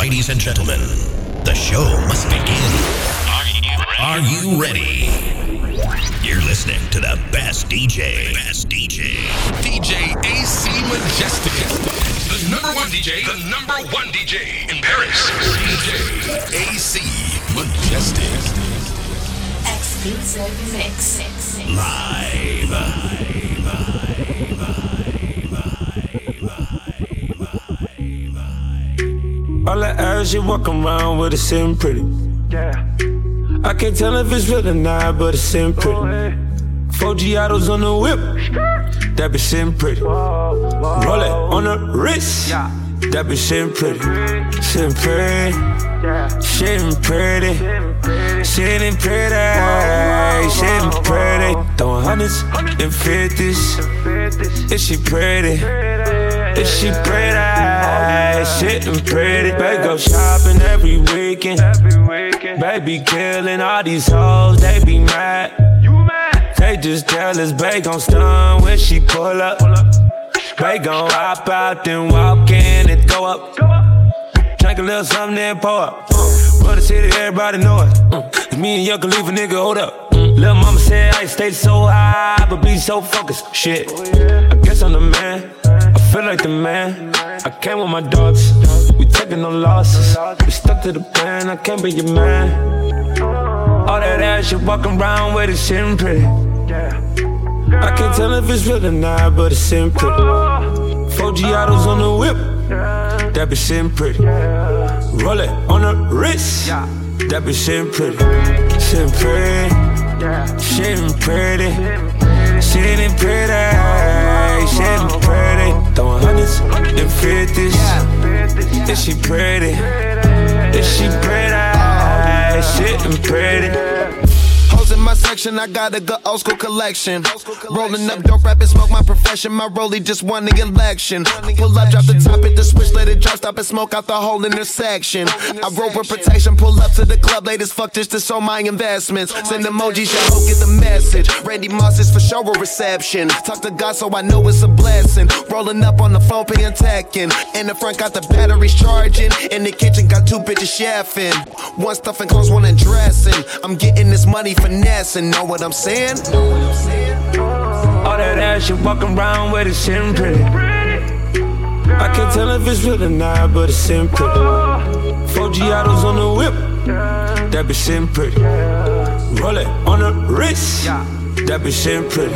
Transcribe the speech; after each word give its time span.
Ladies 0.00 0.30
and 0.30 0.40
gentlemen, 0.40 0.80
the 1.44 1.52
show 1.52 1.84
must 2.08 2.26
begin. 2.30 2.72
Are 4.00 4.18
you 4.18 4.58
ready? 4.58 5.10
You're 6.26 6.40
listening 6.40 6.80
to 6.92 7.00
the 7.00 7.20
best 7.30 7.68
DJ. 7.68 8.32
Best 8.32 8.70
DJ. 8.70 9.28
DJ 9.60 10.16
AC 10.24 10.70
Majestic. 10.88 11.52
The 12.32 12.50
number 12.50 12.68
one 12.68 12.88
DJ. 12.88 13.26
The 13.26 13.46
number 13.50 13.74
one 13.92 14.06
DJ 14.06 14.70
in 14.70 14.80
Paris. 14.80 15.20
DJ 15.68 15.92
AC 16.72 17.00
Majestic. 17.54 18.24
Exclusive 19.66 20.72
mix. 20.72 21.20
Live. 21.76 23.10
All 29.70 29.84
I 29.84 29.90
ask 29.90 30.34
you 30.34 30.42
walk 30.42 30.66
around 30.66 31.18
with 31.18 31.32
a 31.32 31.36
sim 31.36 31.76
pretty. 31.76 32.00
Yeah. 32.50 32.72
I 33.62 33.72
can't 33.72 33.96
tell 33.96 34.16
if 34.16 34.32
it's 34.32 34.48
real 34.48 34.66
or 34.66 34.74
not, 34.74 35.16
but 35.16 35.34
it's 35.34 35.44
sim 35.44 35.72
pretty. 35.74 36.34
Four 36.98 37.14
Giottos 37.14 37.68
on 37.70 37.80
the 37.82 37.94
whip, 37.96 38.18
that 39.16 39.30
be 39.30 39.38
sim 39.38 39.72
pretty. 39.72 40.00
Roll 40.02 41.20
it 41.22 41.30
on 41.30 41.62
the 41.62 41.78
wrist, 41.96 42.48
Yeah. 42.48 42.68
that 43.12 43.28
be 43.28 43.36
sim 43.36 43.72
pretty. 43.72 44.00
Sim 44.60 44.92
pretty, 44.92 45.52
sitting 46.42 46.96
pretty, 47.06 47.54
sitting 48.42 48.96
pretty, 48.96 50.50
sitting 50.50 50.90
pretty. 51.06 51.54
Throwing 51.76 52.04
hundreds 52.04 52.42
and 52.82 52.92
fifties. 52.92 53.78
Is 54.72 54.82
she? 54.84 54.96
Pretty. 54.96 55.62
Is 56.60 56.68
she 56.76 56.90
pretty? 57.04 57.69
Sitting 58.44 59.04
pretty. 59.04 59.50
Baby 59.52 59.82
go 59.84 59.96
shopping 59.96 60.60
every 60.62 60.98
weekend. 60.98 61.60
Every 61.60 62.02
weekend. 62.02 62.60
Baby 62.60 63.02
killing 63.04 63.60
all 63.60 63.82
these 63.82 64.06
hoes, 64.06 64.60
they 64.60 64.82
be 64.84 64.98
mad. 64.98 65.82
You 65.82 65.92
mad? 65.92 66.54
They 66.56 66.76
just 66.76 67.08
jealous, 67.08 67.52
babe 67.52 67.84
gon' 67.84 68.00
stun 68.00 68.62
when 68.62 68.78
she 68.78 69.00
pull 69.00 69.42
up. 69.42 69.58
Babe 70.58 70.84
gon' 70.84 71.10
hop 71.10 71.48
out, 71.48 71.84
then 71.84 72.08
walk 72.08 72.50
in 72.50 72.88
and 72.90 73.08
go 73.08 73.24
up. 73.24 73.56
Go 73.56 73.66
up. 73.66 74.58
Drink 74.58 74.78
a 74.78 74.82
little 74.82 75.04
something, 75.04 75.36
then 75.36 75.58
pour 75.58 75.80
up. 75.80 76.10
Run 76.62 76.76
the 76.76 76.82
city, 76.82 77.08
everybody 77.18 77.58
know 77.58 77.82
it. 77.82 78.34
It's 78.34 78.56
me 78.56 78.76
and 78.76 78.86
Young 78.86 79.00
leave 79.00 79.28
a 79.28 79.32
nigga, 79.32 79.60
hold 79.60 79.78
up. 79.78 80.10
Mm. 80.12 80.38
Lil' 80.38 80.54
mama 80.54 80.78
said 80.78 81.14
I 81.14 81.26
stay 81.26 81.50
so 81.50 81.86
high, 81.86 82.46
but 82.48 82.62
be 82.62 82.76
so 82.78 83.00
focused. 83.00 83.54
Shit, 83.54 83.90
I 83.90 84.54
guess 84.56 84.82
I'm 84.82 84.92
the 84.92 85.00
man. 85.00 85.50
I 85.64 85.98
feel 86.12 86.24
like 86.24 86.42
the 86.42 86.48
man. 86.48 87.12
I 87.42 87.50
came 87.50 87.78
with 87.78 87.88
my 87.88 88.02
dogs. 88.02 88.52
We 88.98 89.06
taking 89.06 89.40
no 89.40 89.50
losses. 89.50 90.16
We 90.44 90.50
stuck 90.50 90.82
to 90.82 90.92
the 90.92 91.00
plan. 91.00 91.48
I 91.48 91.56
can't 91.56 91.82
be 91.82 91.90
your 91.90 92.12
man. 92.12 93.22
All 93.22 93.98
that 93.98 94.20
ass 94.20 94.52
you 94.52 94.58
walking 94.58 95.00
around 95.00 95.34
with 95.34 95.48
is 95.48 95.58
sitting 95.60 95.96
pretty. 95.96 96.24
I 96.24 97.94
can't 97.96 98.14
tell 98.14 98.32
if 98.34 98.50
it's 98.50 98.66
real 98.66 98.84
or 98.84 98.92
not, 98.92 99.36
but 99.36 99.52
it's 99.52 99.60
sitting 99.60 99.90
pretty. 99.90 100.22
Four 101.16 101.32
Giottos 101.32 101.86
on 101.86 101.98
the 101.98 102.12
whip, 102.20 102.36
that 103.34 103.48
be 103.48 103.56
sitting 103.56 103.90
pretty. 103.90 104.22
Roll 104.22 105.40
it 105.40 105.50
on 105.70 105.80
the 105.80 105.94
wrist, 106.14 106.66
that 106.68 107.42
be 107.46 107.52
sitting 107.54 107.90
pretty. 107.90 108.18
Sitting 108.78 109.10
pretty, 109.18 109.70
sitting 110.58 111.12
pretty, 111.20 111.70
sitting 112.60 113.16
pretty, 113.16 114.66
sitting 114.66 115.20
pretty. 115.20 115.49
Throwing 115.49 115.49
hundreds 115.49 115.49
and 116.58 117.10
fifties. 117.10 117.76
Fifties. 118.54 118.88
Is 118.88 119.04
she 119.04 119.14
pretty? 119.14 119.72
Is 120.76 120.86
she 120.96 121.06
pretty? 121.22 121.50
Sitting 122.62 123.22
pretty. 123.22 123.99
Section, 125.40 125.58
I 125.58 125.68
got 125.68 125.94
a 125.94 126.00
good 126.00 126.18
old 126.26 126.40
school 126.40 126.56
collection. 126.58 127.24
Rolling 127.70 128.10
up 128.10 128.22
dope, 128.24 128.44
rapping, 128.44 128.66
smoke 128.66 128.90
my 128.90 129.00
profession. 129.00 129.52
My 129.52 129.68
rollie 129.68 130.04
just 130.04 130.22
won 130.22 130.44
the 130.44 130.54
election. 130.60 131.24
Pull 131.24 131.78
up, 131.78 131.88
drop 131.88 132.04
the 132.04 132.20
top, 132.22 132.44
hit 132.44 132.56
the 132.56 132.62
switch, 132.62 132.92
let 132.92 133.08
it 133.08 133.20
drop, 133.20 133.38
stop 133.38 133.56
and 133.56 133.66
smoke 133.66 133.94
out 133.94 134.06
the 134.06 134.12
whole 134.12 134.44
intersection. 134.44 135.26
I 135.28 135.70
roll 135.72 135.90
for 135.92 136.04
protection, 136.04 136.58
pull 136.58 136.78
up 136.78 136.92
to 136.92 137.06
the 137.06 137.16
club, 137.16 137.46
late 137.46 137.62
as 137.62 137.72
fuck 137.72 137.94
just 137.94 138.10
to 138.10 138.20
show 138.20 138.38
my 138.38 138.60
investments. 138.60 139.32
Send 139.48 139.64
emojis, 139.64 140.12
y'all 140.12 140.46
get 140.46 140.58
the 140.60 140.78
message. 140.78 141.30
Randy 141.42 141.68
Moss 141.68 141.98
is 141.98 142.12
for 142.12 142.20
sure 142.20 142.44
a 142.44 142.58
reception. 142.60 143.28
Talk 143.28 143.62
to 143.62 143.70
God, 143.70 143.96
so 143.96 144.14
I 144.14 144.20
know 144.20 144.46
it's 144.46 144.60
a 144.60 144.68
blessing. 144.68 145.26
Rolling 145.50 145.82
up 145.84 146.02
on 146.02 146.12
the 146.12 146.20
phone, 146.20 146.44
paying 146.44 146.72
techin'. 146.72 147.32
In 147.54 147.66
the 147.66 147.74
front, 147.74 147.96
got 147.96 148.12
the 148.12 148.20
batteries 148.28 148.74
charging. 148.74 149.30
In 149.50 149.64
the 149.64 149.72
kitchen, 149.72 150.06
got 150.06 150.26
two 150.26 150.40
bitches 150.40 150.76
chefing. 150.76 151.32
One 151.78 151.94
stuffing 151.94 152.28
clothes, 152.28 152.50
one 152.50 152.64
dressing. 152.76 153.42
I'm 153.64 153.76
getting 153.76 154.10
this 154.10 154.26
money 154.26 154.52
finessing. 154.52 155.29
Know 155.30 155.44
what 155.44 155.62
I'm 155.62 155.72
saying? 155.72 156.18
All 157.38 158.16
that 158.16 158.38
ass 158.38 158.68
you 158.68 158.76
walking 158.76 159.16
around 159.16 159.52
with 159.52 159.68
is 159.68 159.76
sitting 159.76 160.12
pretty. 160.12 160.42
I 160.42 162.10
can't 162.12 162.32
tell 162.34 162.50
if 162.50 162.66
it's 162.66 162.82
real 162.82 163.02
or 163.02 163.08
not, 163.08 163.54
but 163.54 163.68
it's 163.68 163.78
sitting 163.78 164.08
pretty. 164.08 164.40
Four 165.32 165.50
Giottos 165.50 166.02
on 166.02 166.16
the 166.16 166.34
whip, 166.34 166.54
that 167.52 167.64
be 167.68 167.74
sitting 167.74 168.08
pretty. 168.08 168.40
Roll 169.40 169.56
it 169.56 169.68
on 169.86 170.00
the 170.00 170.12
wrist, 170.26 170.86
that 171.46 171.60
be 171.62 171.70
sitting 171.70 172.10
pretty. 172.10 172.34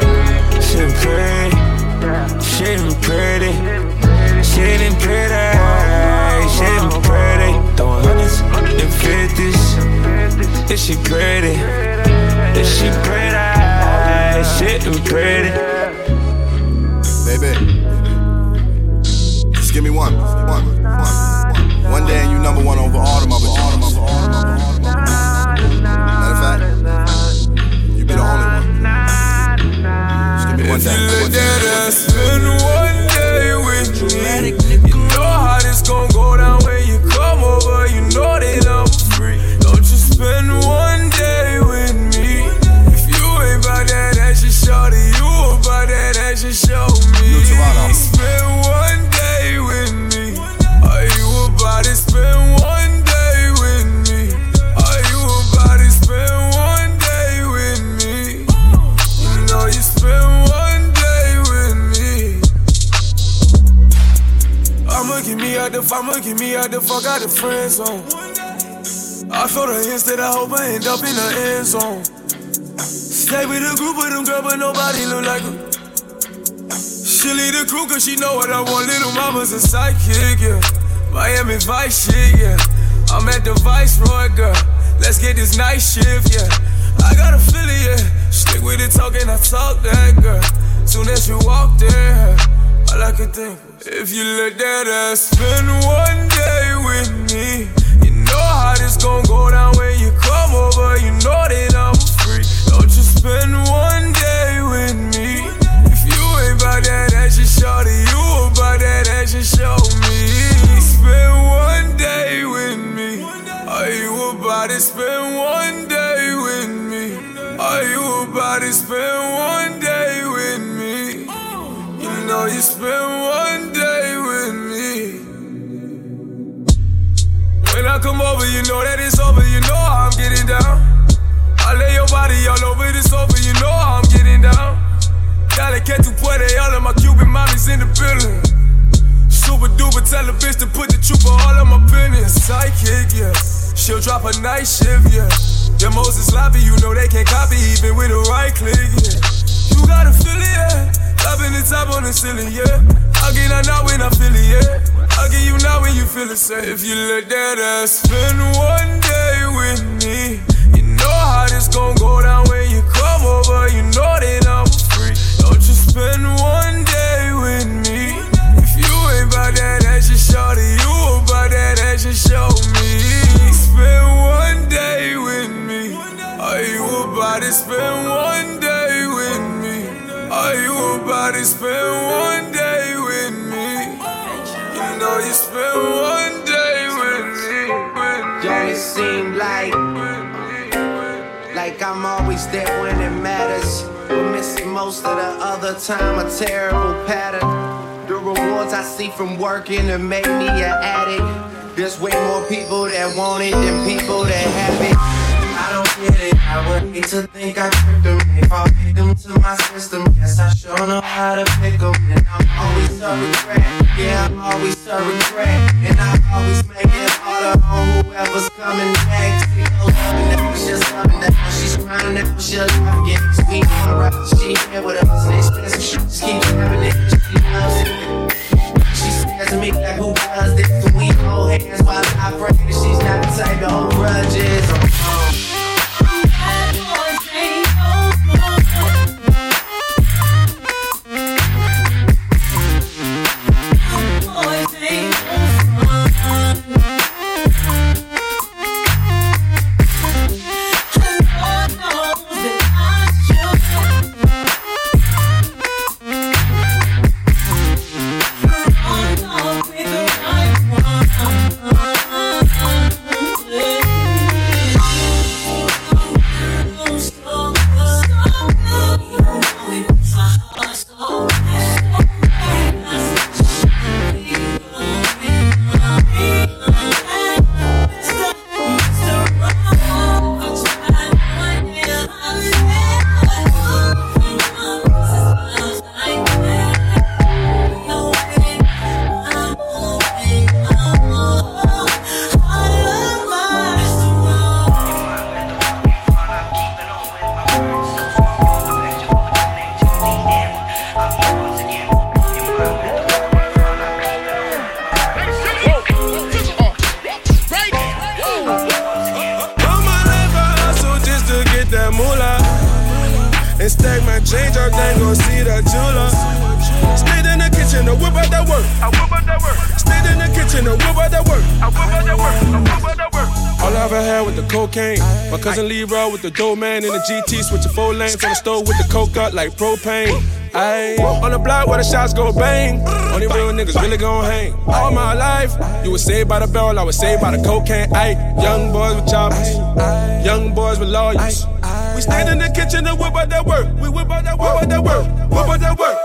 Sitting 0.62 0.94
pretty, 1.03 1.50
sitting 2.41 2.94
pretty, 3.03 3.53
sitting 4.44 4.94
pretty, 5.03 6.49
sitting 6.49 7.03
pretty. 7.03 7.53
Throwing 7.76 8.05
hundreds 8.05 8.82
and 8.82 8.93
fifties. 9.03 10.71
Is 10.71 10.84
she 10.84 10.94
pretty? 11.03 12.24
Is 12.56 12.78
she 12.78 12.88
pretty? 13.03 13.34
Sitting 14.44 15.03
pretty. 15.04 15.50
Baby. 17.26 17.50
Just 19.53 19.72
give 19.72 19.82
me 19.82 19.91
one. 19.91 20.16
One. 20.16 20.47
One. 20.47 21.93
One 21.93 22.06
day 22.06 22.19
and 22.19 22.31
you 22.31 22.38
number 22.38 22.62
one 22.62 22.78
over 22.78 22.98
all 22.98 23.20
them 23.20 23.32
other 23.32 23.47
Jones. 23.47 23.94
Matter 25.82 26.34
of 26.34 26.38
fact, 26.41 26.62
you 27.97 28.04
be 28.04 28.14
the 28.14 28.20
only 28.20 28.47
one. 28.47 28.64
Just 30.37 30.47
give 30.48 30.56
me 30.59 30.69
one 30.70 30.81
day. 30.81 30.97
One 31.22 31.31
day. 31.31 31.38
at 31.38 31.64
us, 31.87 32.06
one 32.09 32.41
day 32.41 32.63
the, 65.89 65.95
I'ma 65.95 66.19
get 66.21 66.39
me 66.39 66.56
out 66.56 66.71
the 66.71 66.81
fuck 66.81 67.05
out 67.05 67.21
the 67.21 67.28
friend 67.28 67.71
zone. 67.71 68.05
I 69.31 69.49
feel 69.49 69.67
the 69.67 69.83
hints 69.84 70.05
that 70.05 70.21
I 70.21 70.33
hope 70.33 70.53
I 70.53 70.75
end 70.75 70.87
up 70.87 71.00
in 71.00 71.15
the 71.15 71.28
end 71.56 71.67
zone. 71.67 72.05
Stay 72.78 73.47
with 73.47 73.62
a 73.65 73.75
group 73.77 73.97
of 73.99 74.11
them 74.11 74.25
girl, 74.25 74.43
but 74.43 74.56
nobody 74.56 75.06
look 75.06 75.25
like 75.25 75.43
her. 75.43 75.56
She 76.75 77.33
lead 77.33 77.55
the 77.56 77.65
crew 77.69 77.87
cause 77.87 78.05
she 78.05 78.17
know 78.17 78.37
what 78.37 78.50
I 78.50 78.61
want. 78.61 78.87
Little 78.87 79.12
mama's 79.12 79.53
a 79.53 79.61
psychic, 79.61 80.41
yeah. 80.41 80.61
Miami 81.12 81.56
Vice 81.56 82.11
shit, 82.11 82.39
yeah. 82.39 82.56
I'm 83.12 83.29
at 83.29 83.44
the 83.44 83.55
Viceroy, 83.64 84.29
girl. 84.37 84.56
Let's 85.00 85.19
get 85.19 85.37
this 85.37 85.56
night 85.56 85.81
shift, 85.81 86.32
yeah. 86.32 86.49
I 87.05 87.14
got 87.14 87.35
a 87.35 87.41
feeling, 87.41 87.81
yeah. 87.85 88.31
Stick 88.31 88.62
with 88.62 88.81
it, 88.81 88.93
talking, 88.93 89.29
I 89.29 89.37
talk 89.41 89.81
that, 89.82 90.20
girl. 90.20 90.43
Soon 90.87 91.08
as 91.08 91.29
you 91.29 91.38
walked 91.43 91.82
in, 91.82 92.37
all 92.94 93.02
I 93.02 93.12
could 93.12 93.32
think 93.32 93.58
was, 93.67 93.87
if 93.87 94.14
you 94.14 94.25
looked 94.25 94.61
at 94.61 94.87
us, 94.87 95.29
spend 95.31 95.67
one 95.82 96.29
day 96.29 96.67
with 96.87 97.11
me. 97.32 97.67
You 98.06 98.12
know 98.23 98.46
how 98.55 98.75
this 98.79 98.96
gon' 98.96 99.25
go 99.25 99.50
down 99.50 99.75
when 99.76 99.99
you 99.99 100.12
come 100.23 100.55
over. 100.55 100.96
You 100.99 101.11
know 101.26 101.43
that 101.50 101.75
I'm 101.75 101.94
free. 102.23 102.46
Don't 102.70 102.91
you 102.94 103.02
spend 103.02 103.52
one 103.67 104.12
day 104.14 104.62
with 104.62 104.94
me. 105.17 105.50
If 105.91 106.00
you 106.06 106.23
ain't 106.43 106.61
about 106.61 106.85
that 106.85 107.14
action, 107.14 107.46
shorty, 107.46 107.91
you 107.91 108.23
about 108.46 108.79
that 108.79 109.08
action, 109.08 109.43
show 109.43 109.76
me. 110.06 110.31
Spend 110.79 111.35
one 111.67 111.96
day 111.96 112.44
with 112.44 112.79
me. 112.79 113.23
Are 113.67 113.91
you 113.91 114.38
about 114.38 114.70
to 114.70 114.79
spend 114.79 115.35
one 115.35 115.88
day 115.88 116.31
with 116.46 116.70
me? 116.70 117.17
Are 117.58 117.82
you 117.82 118.31
about 118.31 118.61
to 118.62 118.73
spend 118.73 119.35
one 119.35 119.44
spend 122.64 122.88
one 122.88 123.72
day 123.76 124.16
with 124.16 124.55
me. 124.72 125.20
When 127.76 127.84
I 127.84 127.99
come 128.00 128.25
over, 128.25 128.49
you 128.49 128.64
know 128.64 128.81
that 128.81 128.96
it's 129.05 129.20
over, 129.20 129.44
you 129.44 129.61
know 129.69 129.76
I'm 129.76 130.08
getting 130.16 130.49
down. 130.49 130.81
I 131.61 131.76
lay 131.76 131.93
your 131.93 132.08
body 132.08 132.40
all 132.49 132.72
over 132.72 132.88
the 132.88 133.05
sofa, 133.05 133.37
you 133.44 133.52
know 133.61 133.69
I'm 133.69 134.08
getting 134.08 134.40
down. 134.40 134.81
Dale 135.52 135.84
que 135.84 135.93
tu 136.00 136.11
puede, 136.16 136.49
all 136.56 136.72
of 136.72 136.82
my 136.82 136.96
Cuban 136.96 137.28
mommies 137.28 137.69
in 137.69 137.84
the 137.84 137.88
building. 138.00 138.40
Super 139.28 139.69
duper, 139.76 140.00
tell 140.00 140.25
a 140.25 140.32
bitch 140.32 140.56
to 140.64 140.67
put 140.67 140.88
the 140.88 140.96
trooper 141.05 141.37
all 141.37 141.60
of 141.60 141.69
my 141.69 141.84
business. 141.93 142.49
Sidekick, 142.49 143.12
yeah. 143.12 143.37
She'll 143.76 144.00
drop 144.00 144.25
a 144.25 144.32
night 144.40 144.64
shift, 144.64 145.12
yeah. 145.12 145.28
Yeah, 145.76 145.93
Moses 145.93 146.32
sloppy, 146.32 146.64
you 146.64 146.72
know 146.81 146.96
they 146.96 147.08
can't 147.12 147.28
copy 147.28 147.60
even 147.76 147.93
with 147.94 148.08
a 148.08 148.25
right 148.32 148.55
click, 148.56 148.88
yeah. 149.05 149.20
You 149.76 149.84
gotta 149.84 150.17
feel 150.17 150.40
it, 150.40 150.49
yeah. 150.49 151.04
Dropping 151.25 151.56
the 151.56 151.65
top 151.65 151.88
on 151.97 152.05
the 152.05 152.12
ceiling, 152.12 152.53
yeah. 152.53 152.85
I'll 153.25 153.32
get 153.32 153.49
that 153.49 153.65
now 153.67 153.82
when 153.88 154.05
I 154.05 154.12
feel 154.12 154.37
it, 154.37 154.44
yeah. 154.44 154.94
Get 155.35 155.50
you 155.50 155.59
now 155.67 155.81
when 155.81 155.97
you 155.97 156.05
feel 156.05 156.31
it, 156.31 156.37
safe. 156.37 156.62
If 156.62 156.85
you 156.87 156.94
let 156.94 157.29
that 157.29 157.59
ass 157.59 158.06
spend 158.06 158.38
one 158.55 159.03
day 159.03 159.35
with 159.50 159.82
me, 160.05 160.38
you 160.79 160.85
know 160.94 161.11
how 161.11 161.49
this 161.50 161.67
gon' 161.67 161.97
go 161.97 162.23
down 162.23 162.47
when 162.47 162.71
you 162.71 162.87
come 162.87 163.26
over. 163.26 163.67
You 163.75 163.82
know 163.91 164.15
that 164.23 164.47
I'm 164.47 164.69
free. 164.94 165.11
Don't 165.43 165.59
you 165.59 165.75
spend 165.75 166.23
one 166.38 166.87
day 166.87 167.35
with 167.35 167.67
me. 167.67 168.15
If 168.62 168.79
you 168.79 168.94
ain't 169.11 169.32
about 169.32 169.59
that 169.59 169.82
action, 169.91 170.15
shorty, 170.15 170.62
you 170.79 170.94
about 171.19 171.50
that 171.50 171.82
action, 171.82 172.15
show 172.15 172.47
me. 172.79 173.03
Spend 173.50 174.06
one 174.06 174.70
day 174.70 175.19
with 175.19 175.50
me. 175.50 175.99
Are 176.38 176.62
you 176.62 177.11
about 177.11 177.43
to 177.43 177.50
spend 177.50 178.06
one 178.06 178.33
to 181.44 181.50
spend 181.50 182.06
one 182.06 182.52
day 182.52 182.94
with 182.96 183.35
me? 183.52 183.75
You 184.76 184.99
know 184.99 185.19
you 185.19 185.32
spend 185.32 185.76
one 185.93 186.37
day 186.46 186.88
with 187.00 187.26
me. 187.49 187.67
Don't 188.43 188.69
it 188.69 188.76
seem 188.76 189.35
like 189.37 189.75
like 191.55 191.82
I'm 191.82 192.06
always 192.06 192.46
there 192.49 192.81
when 192.81 192.99
it 192.99 193.23
matters, 193.23 193.85
missing 194.32 194.70
most 194.70 195.05
of 195.05 195.17
the 195.17 195.44
other 195.44 195.79
time 195.79 196.19
a 196.25 196.31
terrible 196.31 197.05
pattern. 197.05 197.46
The 198.08 198.14
rewards 198.14 198.73
I 198.73 198.82
see 198.82 199.11
from 199.11 199.38
working 199.38 199.85
have 199.93 200.00
made 200.00 200.26
me 200.26 200.49
an 200.49 200.76
addict. 200.96 201.76
There's 201.76 202.00
way 202.00 202.12
more 202.29 202.46
people 202.49 202.85
that 202.85 203.17
want 203.17 203.43
it 203.43 203.52
than 203.52 203.87
people 203.87 204.25
that 204.25 204.46
have 204.61 204.81
it. 204.81 205.24
I 206.05 206.09
get 206.09 206.21
it. 206.21 206.35
I 206.35 206.69
would 206.69 206.95
hate 206.95 207.05
to 207.09 207.23
think 207.29 207.56
I 207.56 207.71
tricked 207.71 208.05
them. 208.05 208.21
If 208.37 208.53
I 208.53 208.69
pick 208.85 208.95
them 208.95 209.15
to 209.15 209.41
my 209.41 209.56
system, 209.73 210.05
guess 210.15 210.39
I 210.39 210.53
sure 210.53 210.77
know 210.87 211.01
how 211.01 211.37
to 211.37 211.45
pick 211.61 211.79
them. 211.81 211.95
And 212.12 212.27
I'm 212.29 212.47
always 212.61 213.01
a 213.01 213.11
regret. 213.17 213.65
Yeah, 213.97 214.29
I'm 214.29 214.39
always 214.39 214.87
a 214.87 214.99
regret. 215.01 215.73
And 215.81 215.97
I 216.01 216.21
always 216.35 216.61
make 216.69 216.85
it 216.85 217.11
harder 217.25 217.56
on 217.65 218.05
whoever's 218.05 218.49
coming 218.51 218.93
next. 219.09 219.49
We 219.56 219.62
go 219.65 219.89
loving 219.89 220.29
that, 220.29 220.56
she's 220.61 220.85
loving 220.93 221.21
that. 221.21 221.33
She's 221.56 221.77
crying 221.81 222.15
that, 222.17 222.41
she'll 222.41 222.67
drop 222.69 223.09
it. 223.09 223.21
We 223.49 223.62
on 223.65 223.97
rock, 223.97 224.15
she 224.29 224.53
here 224.69 224.83
with 224.85 225.01
us. 225.01 225.25
They 225.25 225.39
expensive 225.39 225.83
shit, 225.83 226.01
just 226.01 226.23
keep 226.23 226.43
having 226.53 226.85
it. 226.85 226.97
She 227.17 227.37
loves 227.49 227.81
it. 227.81 228.15
She 228.93 229.09
stares 229.09 229.53
at 229.53 229.61
me 229.61 229.73
like, 229.73 229.97
who 229.97 230.12
does 230.12 230.55
this? 230.56 230.69
We 230.93 231.09
hold 231.25 231.51
hands 231.51 231.83
while 231.83 232.05
I 232.05 232.31
pray 232.37 232.53
she's 232.69 233.01
not 233.01 233.25
the 233.25 233.43
type 233.43 233.61
to 233.61 233.69
hold 233.69 233.91
grudges? 233.95 234.69
Oh, 234.69 235.25
All 235.25 235.33
the 326.25 326.31
dough 326.31 326.56
man 326.56 326.82
in 326.82 326.91
the 326.91 327.00
GT, 327.00 327.44
switching 327.44 327.71
four 327.73 327.93
lanes 327.93 328.17
on 328.25 328.31
the 328.31 328.35
stove 328.35 328.67
with 328.67 328.79
the 328.79 328.91
coke 328.91 329.15
up 329.19 329.35
like 329.35 329.50
propane. 329.59 330.09
Ayy, 330.53 330.99
on 330.99 331.31
the 331.32 331.38
block 331.38 331.67
where 331.67 331.76
the 331.76 331.85
shots 331.85 332.15
go 332.15 332.32
bang. 332.32 332.81
Only 333.12 333.26
real 333.26 333.53
niggas 333.53 333.79
really 333.82 333.99
gon' 333.99 334.25
hang. 334.25 334.55
All 334.67 334.91
my 334.91 335.12
life, 335.12 335.53
you 335.85 335.91
was 335.91 336.03
saved 336.03 336.31
by 336.31 336.38
the 336.38 336.47
bell, 336.47 336.79
I 336.79 336.82
was 336.82 336.97
saved 336.97 337.21
by 337.21 337.37
the 337.37 337.44
cocaine. 337.44 337.91
Ayy, 337.91 338.15
young 338.43 338.72
boys 338.72 338.94
with 338.96 339.06
choppers, 339.06 339.55
young 340.25 340.55
boys 340.55 340.79
with 340.79 340.89
lawyers. 340.89 341.44
We 341.94 342.01
stand 342.01 342.31
in 342.31 342.39
the 342.39 342.48
kitchen 342.56 342.87
and 342.87 342.98
whip 342.98 343.15
out 343.15 343.29
that 343.29 343.44
work. 343.44 343.69
We 343.77 343.91
whip 343.91 344.10
out 344.10 344.25
that 344.25 344.39
work, 344.39 344.55
whip 344.55 344.65
out 344.65 344.70
that 344.70 344.82
work, 344.82 345.05
whip 345.29 345.46
out 345.46 345.60
that 345.60 345.79
work. 345.79 345.96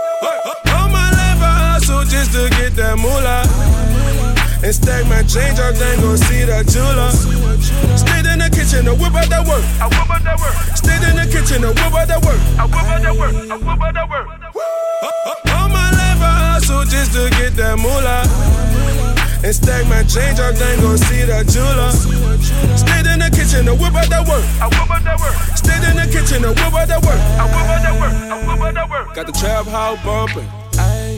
All 0.68 0.88
my 0.92 1.08
life 1.16 1.40
I 1.40 1.80
hustle 1.80 2.04
just 2.04 2.32
to 2.32 2.50
get 2.60 2.76
that 2.76 2.98
moolah. 2.98 3.80
And 4.62 4.74
stack 4.74 5.08
my 5.08 5.22
change 5.22 5.58
up, 5.58 5.74
then 5.76 5.98
go 6.00 6.16
see 6.16 6.44
the 6.44 6.60
jeweler. 6.68 7.08
Stayed 7.96 8.28
in 8.28 8.44
the 8.44 8.50
kitchen 8.52 8.84
to 8.84 8.92
whip 8.92 9.16
out 9.16 9.24
that 9.32 9.48
work. 9.48 9.64
I 9.80 9.88
Stayed 10.76 11.02
in 11.08 11.16
the 11.16 11.26
kitchen 11.30 11.62
to 11.62 11.68
whip 11.68 11.94
out 11.94 12.08
that 12.08 12.22
work. 12.24 12.40
I 12.58 12.64
whip 12.66 12.76
out 12.76 13.02
that 13.02 13.16
work. 13.16 13.34
I 13.34 13.56
whip 13.56 13.82
out 13.82 13.94
that 13.94 14.08
work. 14.10 14.28
All 15.50 15.68
my 15.68 15.90
life 15.90 16.20
I 16.20 16.54
hustle 16.54 16.84
just 16.84 17.12
to 17.12 17.30
get 17.30 17.56
that 17.56 17.78
moolah. 17.78 18.26
And 19.42 19.54
stack 19.54 19.88
my 19.88 20.02
change 20.04 20.38
up, 20.38 20.54
then 20.54 20.80
go 20.80 20.96
see 20.96 21.24
the 21.24 21.40
jeweler. 21.48 21.90
Stayed 22.76 23.06
in 23.08 23.18
the 23.20 23.30
kitchen 23.32 23.64
to 23.64 23.74
whip 23.74 23.94
out 23.94 24.08
that 24.10 24.28
work. 24.28 24.44
I 24.60 24.68
whip 24.68 24.90
out 24.90 25.02
that 25.04 25.18
work. 25.18 25.34
Stayed 25.56 25.82
in 25.88 25.96
the 25.96 26.06
kitchen 26.12 26.42
to 26.42 26.48
whip 26.48 26.74
out 26.74 26.88
that 26.88 27.02
work. 27.02 27.18
I 27.40 27.46
whip 27.48 27.64
out 27.64 27.80
that 27.82 27.96
work. 27.98 28.12
I 28.12 28.36
whip 28.46 28.60
out 28.60 28.74
that 28.74 28.90
work. 28.90 29.14
Got 29.14 29.26
the 29.26 29.32
trap 29.32 29.66
house 29.66 29.98
bumping. 30.04 30.48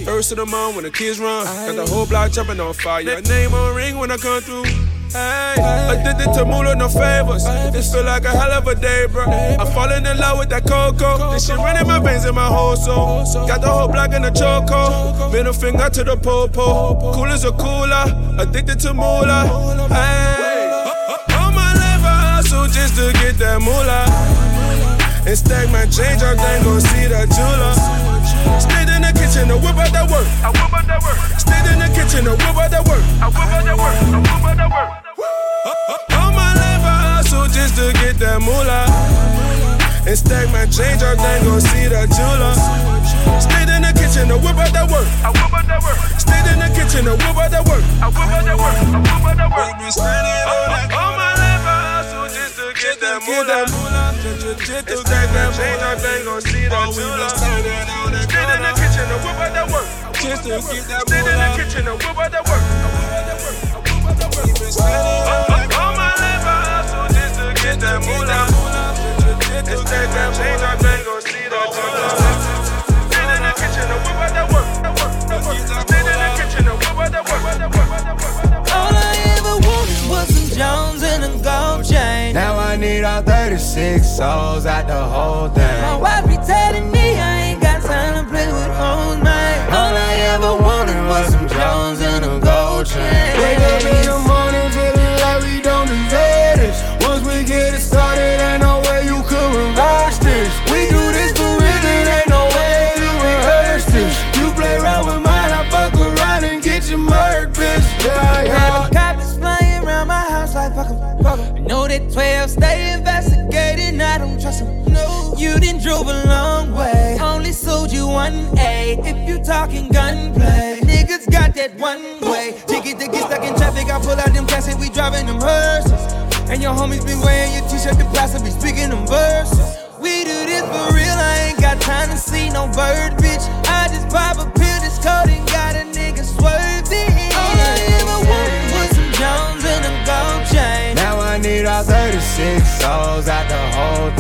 First 0.04 0.32
of 0.32 0.38
the 0.38 0.46
month 0.46 0.76
when 0.76 0.84
the 0.84 0.90
kids 0.90 1.18
run. 1.18 1.44
Got 1.44 1.76
the 1.76 1.86
whole 1.86 2.06
block 2.06 2.30
jumping 2.32 2.60
on 2.60 2.74
fire. 2.74 3.20
Name 3.22 3.54
on 3.54 3.74
ring 3.74 3.98
when 3.98 4.10
I 4.10 4.16
come 4.16 4.40
through. 4.40 4.64
Hey, 5.12 5.56
addicted 5.92 6.32
to 6.32 6.44
moolah, 6.44 6.74
no 6.74 6.88
favors. 6.88 7.44
This 7.72 7.92
feel 7.92 8.04
like 8.04 8.24
a 8.24 8.30
hell 8.30 8.50
of 8.52 8.66
a 8.66 8.74
day, 8.74 9.06
bro. 9.10 9.24
I'm 9.24 9.66
falling 9.74 10.06
in 10.06 10.16
love 10.16 10.38
with 10.38 10.48
that 10.48 10.66
cocoa. 10.66 11.32
This 11.32 11.46
shit 11.46 11.56
running 11.58 11.86
my 11.86 11.98
veins 11.98 12.24
in 12.24 12.34
my 12.34 12.46
whole 12.46 12.76
soul. 12.76 13.24
Got 13.46 13.60
the 13.60 13.68
whole 13.68 13.88
block 13.88 14.12
in 14.12 14.22
the 14.22 14.30
choco. 14.30 15.30
Middle 15.30 15.52
finger 15.52 15.90
to 15.90 16.04
the 16.04 16.16
popo. 16.16 17.12
Cool 17.12 17.26
as 17.26 17.44
a 17.44 17.52
cooler. 17.52 18.06
Addicted 18.38 18.80
to 18.80 18.94
moolah. 18.94 19.44
Hey, 19.88 20.70
all 21.36 21.52
my 21.52 21.74
life 21.74 22.04
I 22.04 22.40
hustle 22.40 22.66
just 22.68 22.96
to 22.96 23.12
get 23.12 23.36
that 23.38 23.60
moolah. 23.60 24.08
And 25.24 25.38
stack 25.38 25.70
my 25.70 25.84
change 25.86 26.22
up, 26.22 26.36
then 26.36 26.64
go 26.64 26.78
see 26.78 27.06
the 27.06 27.26
jeweler. 27.30 28.01
That 32.72 32.84
work. 32.88 33.04
I 33.20 33.28
whip 33.28 33.52
out 33.52 33.64
that 33.68 33.76
work. 33.76 33.94
I 33.94 34.18
whip 34.18 34.44
out 34.48 34.56
that 34.56 34.70
work. 34.72 34.90
All 36.16 36.32
my 36.32 36.50
life 36.56 36.82
I 36.82 37.20
hustle 37.20 37.46
just 37.52 37.76
to 37.76 37.92
get 38.00 38.18
that 38.18 38.40
moolah. 38.40 38.88
And 40.08 40.18
stack 40.18 40.50
my 40.50 40.66
change 40.66 41.02
up, 41.04 41.16
then 41.16 41.44
go 41.44 41.60
see 41.60 41.86
the 41.86 42.08
jeweler. 42.10 42.56
Stayed 43.38 43.70
in 43.70 43.86
the 43.86 43.92
kitchen 43.94 44.26
to 44.28 44.36
whip 44.40 44.58
out 44.58 44.72
that 44.74 44.90
work. 44.90 45.06
I 45.22 45.30
whip 45.30 45.52
out 45.54 45.68
that 45.68 45.80
work. 45.84 45.98
Stayed 46.18 46.46
in 46.50 46.58
the 46.58 46.68
kitchen 46.74 47.04
to 47.06 47.14
whip 47.14 47.38
out 47.38 47.52
that 47.52 47.62
work. 47.68 47.84
I 48.02 48.08
whip 48.10 48.26
out 48.26 48.42
that 48.42 48.58
work. 48.58 48.74
I 48.74 48.98
whip 48.98 49.30
out 49.30 49.36
that 49.36 49.50
work. 49.54 51.51
Get 52.92 53.00
that 53.00 53.24
moolah. 53.24 53.64
It's 54.52 55.02
that 55.08 55.48
change, 55.56 55.82
I 55.82 55.96
think 55.96 56.24
gon' 56.24 56.40
see 56.42 56.68
that 56.68 56.92
tula. 56.92 57.28
Get 58.28 58.48
in 58.52 58.60
the 58.60 58.72
kitchen 58.76 59.08
and 59.08 59.20
whip 59.24 59.40
out 59.40 59.52
that 59.56 59.66
work. 59.72 59.88
Just 60.20 60.44
to 60.44 60.60
get 60.60 60.84
that 60.88 61.08
Stand 61.08 61.26
in 61.28 61.36
the 61.40 61.48
kitchen 61.56 61.88
and 61.88 61.96
whip 61.96 62.18
out 62.18 62.30
that 62.32 62.44
work. 62.44 62.62
All 65.72 65.92
my 65.96 66.12
life 66.20 66.44
I 66.44 66.60
hustle 66.68 67.08
just 67.16 67.34
to 67.40 67.46
get 67.62 67.80
that 67.80 67.98
moolah. 68.04 68.44
It's 69.72 69.84
that 69.88 70.28
change, 70.36 70.60
I 70.60 70.76
think 70.76 71.00
gon' 71.06 71.22
see 71.24 71.48
that 71.48 71.68
tula. 71.72 72.08
Stand 73.08 73.30
in 73.32 73.40
the 73.40 73.52
kitchen 73.56 73.88
and 73.88 74.00
whip 74.04 74.20
out 74.20 74.36
that 74.36 74.46
work. 74.52 74.68
Stand 75.64 76.08
in 76.12 76.16
the 76.20 76.28
kitchen 76.36 76.68
and 76.68 76.76
whip 76.76 76.98
out 77.00 77.08
that 77.08 77.24
work. 77.24 77.40
All 78.72 78.92
I 78.92 79.16
ever 79.36 79.56
wanted 79.64 80.04
was 80.12 80.28
some 80.28 80.50
Jones 80.58 80.91
need 82.82 83.04
all 83.04 83.22
36 83.22 84.04
souls 84.04 84.66
out 84.66 84.88
the 84.88 85.02
whole 85.14 85.48
thing. 85.48 85.82
My 85.82 85.96
wife 85.96 86.26
be 86.26 86.36
telling 86.44 86.90
me 86.90 87.14
I 87.14 87.52
ain't 87.52 87.62
got 87.62 87.80
time 87.80 88.24
to 88.24 88.28
play 88.28 88.46
with 88.46 88.74
hoes, 88.76 89.22
man. 89.22 89.70
All 89.70 89.94
I 89.94 90.14
ever 90.34 90.52
wanted 90.60 91.00
was 91.06 91.28
some 91.32 91.46
Jones 91.46 92.00
and 92.00 92.24
a 92.24 92.40
gold 92.40 92.86
chain. 92.86 93.38
Wake 93.38 93.58
up 93.58 93.82
in 93.84 94.06
the 94.06 94.18
morning 94.18 94.31
1A. 118.22 119.02
If 119.02 119.28
you 119.28 119.42
talking 119.42 119.88
gunplay, 119.88 120.78
niggas 120.86 121.26
got 121.28 121.56
that 121.56 121.74
one 121.74 122.02
way. 122.22 122.54
Ticket 122.70 123.00
to 123.00 123.06
get 123.10 123.26
stuck 123.26 123.42
in 123.42 123.54
traffic, 123.56 123.90
I 123.90 123.98
pull 123.98 124.14
out 124.14 124.32
them 124.32 124.46
cash 124.46 124.72
we 124.78 124.88
driving 124.90 125.26
them 125.26 125.40
hearses. 125.40 125.90
And 126.46 126.62
your 126.62 126.70
homies 126.70 127.02
be 127.02 127.18
wearing 127.18 127.50
your 127.50 127.66
t-shirt 127.66 127.98
to 127.98 128.06
plastic, 128.14 128.44
be 128.46 128.50
speaking 128.54 128.90
them 128.90 129.06
verses. 129.10 129.58
We 129.98 130.22
do 130.22 130.38
this 130.46 130.62
for 130.62 130.94
real, 130.94 131.18
I 131.18 131.50
ain't 131.50 131.60
got 131.60 131.80
time 131.80 132.10
to 132.10 132.16
see 132.16 132.46
no 132.50 132.70
bird, 132.70 133.18
bitch. 133.18 133.42
I 133.66 133.90
just 133.90 134.06
pop 134.06 134.38
a 134.38 134.46
pill, 134.54 134.78
this 134.86 135.02
cold 135.02 135.26
and 135.26 135.42
got 135.50 135.74
a 135.74 135.82
nigga 135.90 136.22
swerving. 136.22 137.26
All 137.34 137.58
I 137.58 137.74
ever 137.98 138.18
wanted 138.22 138.70
was 138.70 138.90
some 138.94 139.10
Jones 139.18 139.64
and 139.66 139.82
a 139.82 139.94
gold 140.06 140.46
chain. 140.46 140.94
Now 140.94 141.18
I 141.18 141.38
need 141.42 141.66
all 141.66 141.82
36 141.82 142.22
souls 142.78 143.26
out 143.26 143.50
the 143.50 143.62
whole 143.74 144.11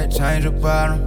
that 0.00 0.10
change 0.10 0.62
bottom, 0.62 1.04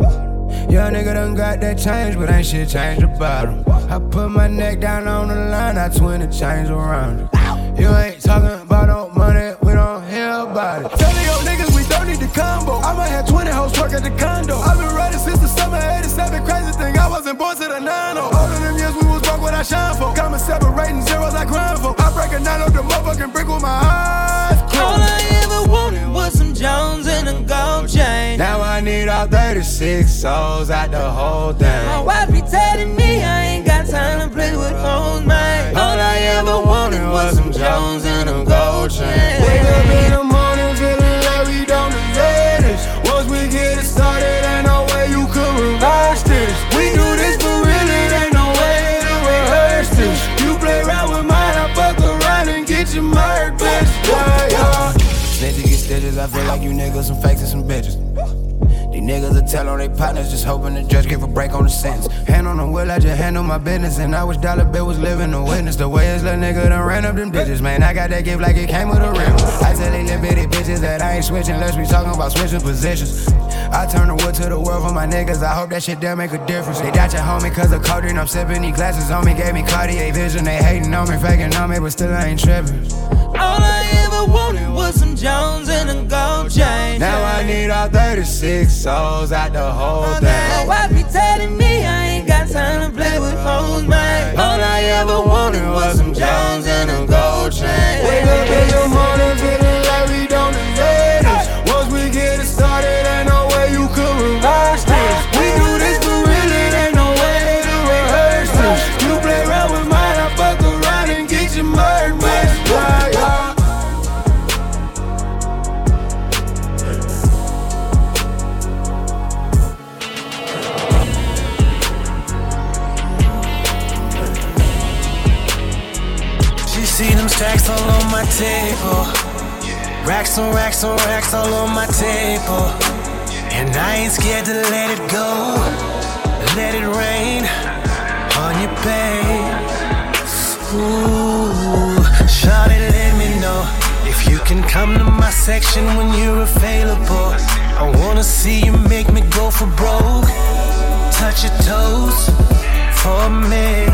Young 0.69 0.93
nigga 0.93 1.13
done 1.15 1.35
got 1.35 1.59
that 1.61 1.77
change, 1.79 2.15
but 2.15 2.29
ain't 2.29 2.45
shit 2.45 2.69
changed 2.69 3.07
bottom. 3.17 3.63
I 3.89 3.97
put 3.97 4.29
my 4.29 4.47
neck 4.47 4.81
down 4.81 5.07
on 5.07 5.27
the 5.29 5.35
line, 5.35 5.77
I 5.77 5.89
twin 5.89 6.21
the 6.21 6.27
change 6.27 6.69
around 6.69 7.21
it. 7.21 7.79
You 7.79 7.89
ain't 7.89 8.21
talking 8.21 8.61
about 8.61 8.87
no 8.87 9.09
money, 9.09 9.55
we 9.63 9.73
don't 9.73 10.05
hear 10.09 10.29
about 10.45 10.85
it. 10.85 10.97
Tell 10.99 11.13
me 11.17 11.23
your 11.25 11.41
niggas 11.41 11.73
we 11.75 11.83
don't 11.89 12.07
need 12.07 12.19
the 12.19 12.29
combo. 12.37 12.77
I 12.85 12.93
might 12.93 13.09
have 13.09 13.27
20 13.27 13.49
hoes 13.49 13.73
work 13.79 13.93
at 13.93 14.03
the 14.03 14.11
condo. 14.11 14.57
I've 14.57 14.77
been 14.77 14.93
riding 14.93 15.19
since 15.19 15.39
the 15.39 15.47
summer 15.47 15.77
87. 15.77 16.45
Crazy 16.45 16.71
thing, 16.77 16.97
I 16.97 17.09
wasn't 17.09 17.39
born 17.39 17.55
to 17.57 17.65
the 17.65 17.79
9 17.79 18.17
All 18.17 18.29
of 18.29 18.61
them 18.61 18.77
years 18.77 18.93
we 18.93 19.09
was 19.09 19.23
broke 19.23 19.41
what 19.41 19.55
I 19.55 19.63
shine 19.63 19.97
for. 19.97 20.13
Got 20.13 20.31
me 20.31 20.37
separating 20.37 21.01
zeros 21.01 21.33
I 21.33 21.45
grind 21.45 21.79
for. 21.79 21.95
I 21.97 22.13
break 22.13 22.31
a 22.39 22.43
nine 22.43 22.61
on 22.61 22.71
the 22.71 22.83
motherfucking 22.83 23.33
brick 23.33 23.47
with 23.47 23.61
my 23.61 23.73
eyes 23.73 24.61
All. 24.77 25.01
I 25.01 25.17
ever 25.41 25.71
wanted 25.71 26.12
was 26.23 26.33
some 26.37 26.53
Jones 26.53 27.07
and 27.07 27.27
a 27.27 27.33
gold 27.33 27.89
chain. 27.89 28.37
Now 28.37 28.61
I 28.61 28.79
need 28.79 29.09
all 29.09 29.27
36 29.27 30.09
souls 30.09 30.69
out 30.69 30.91
the 30.91 31.11
whole 31.11 31.53
thing. 31.53 31.85
My 31.85 32.01
wife 32.01 32.31
be 32.31 32.41
telling 32.41 32.95
me 32.95 33.23
I 33.23 33.45
ain't 33.45 33.65
got 33.65 33.87
time 33.87 34.21
to 34.21 34.33
play 34.33 34.55
with 34.55 34.71
hoes, 34.71 35.25
man. 35.25 35.75
All 35.75 35.99
I 35.99 36.17
ever 36.37 36.61
wanted 36.61 37.05
was 37.09 37.35
some 37.35 37.51
Jones 37.51 38.05
and 38.05 38.29
a 38.29 38.45
gold 38.45 38.91
chain. 38.91 39.41
Wake 39.43 39.67
up 39.75 39.85
in 40.03 40.22
like 56.53 56.61
you 56.61 56.69
niggas 56.69 57.05
some 57.05 57.19
fakes 57.19 57.41
and 57.41 57.49
some 57.49 57.63
bitches. 57.63 57.97
These 58.91 59.01
niggas 59.01 59.41
are 59.41 59.47
tell 59.47 59.67
on 59.69 59.79
their 59.79 59.89
partners, 59.89 60.29
just 60.29 60.45
hoping 60.45 60.75
the 60.75 60.83
judge 60.83 61.07
give 61.07 61.23
a 61.23 61.27
break 61.27 61.51
on 61.53 61.63
the 61.63 61.69
sentence. 61.69 62.05
Hand 62.27 62.47
on 62.47 62.57
the 62.57 62.67
wheel, 62.67 62.91
I 62.91 62.99
just 62.99 63.17
handle 63.17 63.41
my 63.41 63.57
business. 63.57 63.97
And 63.97 64.15
I 64.15 64.23
wish 64.23 64.37
Dollar 64.37 64.63
Bill 64.63 64.85
was 64.85 64.99
living 64.99 65.31
the 65.31 65.41
witness. 65.41 65.77
The 65.77 65.89
way 65.89 66.05
his 66.05 66.21
little 66.21 66.39
nigga 66.39 66.69
done 66.69 66.87
ran 66.87 67.05
up 67.05 67.15
them 67.15 67.31
digits, 67.31 67.59
man. 67.59 67.81
I 67.81 67.91
got 67.95 68.11
that 68.11 68.23
gift 68.23 68.39
like 68.39 68.55
it 68.55 68.69
came 68.69 68.89
with 68.89 68.99
a 68.99 69.11
rim. 69.11 69.33
I 69.65 69.73
tell 69.73 69.91
these 69.91 70.11
little 70.11 70.21
bitty 70.21 70.45
bitches 70.45 70.79
that 70.81 71.01
I 71.01 71.13
ain't 71.13 71.25
switching, 71.25 71.55
unless 71.55 71.75
we 71.75 71.85
talking 71.85 72.13
about 72.13 72.31
switching 72.33 72.61
positions. 72.61 73.27
I 73.73 73.87
turn 73.91 74.09
the 74.09 74.15
wood 74.23 74.35
to 74.35 74.47
the 74.47 74.59
world 74.59 74.87
for 74.87 74.93
my 74.93 75.07
niggas. 75.07 75.41
I 75.41 75.55
hope 75.55 75.71
that 75.71 75.81
shit 75.81 75.99
there 76.01 76.15
make 76.15 76.33
a 76.33 76.45
difference. 76.45 76.81
They 76.81 76.91
got 76.91 77.13
your 77.13 77.23
homie 77.23 77.51
cause 77.51 77.71
of 77.71 77.81
codeine. 77.81 78.19
I'm 78.19 78.27
sipping 78.27 78.61
these 78.61 78.75
glasses 78.75 79.09
on 79.09 79.25
me, 79.25 79.33
gave 79.33 79.55
me 79.55 79.63
Cartier 79.63 80.13
vision. 80.13 80.43
They 80.43 80.57
hating 80.57 80.93
on 80.93 81.09
me, 81.09 81.17
faking 81.17 81.55
on 81.55 81.71
me, 81.71 81.79
but 81.79 81.89
still 81.89 82.13
I 82.13 82.25
ain't 82.27 82.39
tripping. 82.39 83.22
All 83.35 83.61
I 83.61 83.81
ever 84.05 84.31
wanted 84.31 84.69
was 84.69 84.95
some 84.95 85.15
Jones 85.15 85.69
and 85.69 85.89
a 85.89 86.03
gold 86.03 86.51
chain. 86.51 86.99
Now 86.99 87.23
I 87.23 87.43
need 87.45 87.69
all 87.69 87.89
36 87.89 88.71
souls 88.71 89.31
out 89.31 89.53
the 89.53 89.71
whole 89.71 90.13
thing. 90.15 90.67
wife 90.67 90.91
be 90.91 91.03
telling 91.03 91.57
me 91.57 91.85
I 91.85 92.05
ain't 92.05 92.27
got 92.27 92.47
time 92.49 92.89
to 92.89 92.95
play 92.95 93.19
with 93.19 93.37
hoes, 93.39 93.83
man. 93.83 94.37
All 94.37 94.59
I 94.61 94.83
ever 94.99 95.19
wanted 95.21 95.67
was 95.69 95.97
some 95.97 96.13
Jones 96.13 96.67
and 96.67 96.89
a 96.91 97.05
gold 97.07 97.51
chain. 97.53 98.05
Wake 98.05 98.25
up 98.25 98.47
in 98.47 98.67
the 98.69 98.87
morning 98.89 99.62
my 128.23 128.31
table. 128.31 129.03
Racks 130.07 130.37
on 130.37 130.53
racks 130.53 130.83
on 130.83 130.97
racks 130.97 131.33
all 131.33 131.53
on 131.53 131.73
my 131.73 131.85
table. 131.87 132.65
And 133.51 133.69
I 133.75 133.95
ain't 133.95 134.11
scared 134.11 134.45
to 134.45 134.53
let 134.53 134.89
it 134.91 135.03
go. 135.11 135.55
Let 136.55 136.75
it 136.75 136.85
rain 136.85 137.43
on 138.43 138.53
your 138.61 138.73
babe. 138.83 139.55
Ooh, 140.73 142.01
Shawty, 142.27 142.79
let 142.95 143.13
me 143.17 143.39
know 143.39 143.61
if 144.05 144.27
you 144.29 144.39
can 144.39 144.63
come 144.63 144.97
to 144.97 145.03
my 145.03 145.29
section 145.29 145.85
when 145.97 146.13
you're 146.19 146.41
available. 146.41 147.29
I 147.81 147.91
wanna 148.01 148.23
see 148.23 148.65
you 148.65 148.73
make 148.89 149.11
me 149.11 149.21
go 149.21 149.51
for 149.51 149.67
broke. 149.67 150.27
Touch 151.11 151.43
your 151.43 151.55
toes 151.63 152.29
for 153.01 153.29
me. 153.29 153.92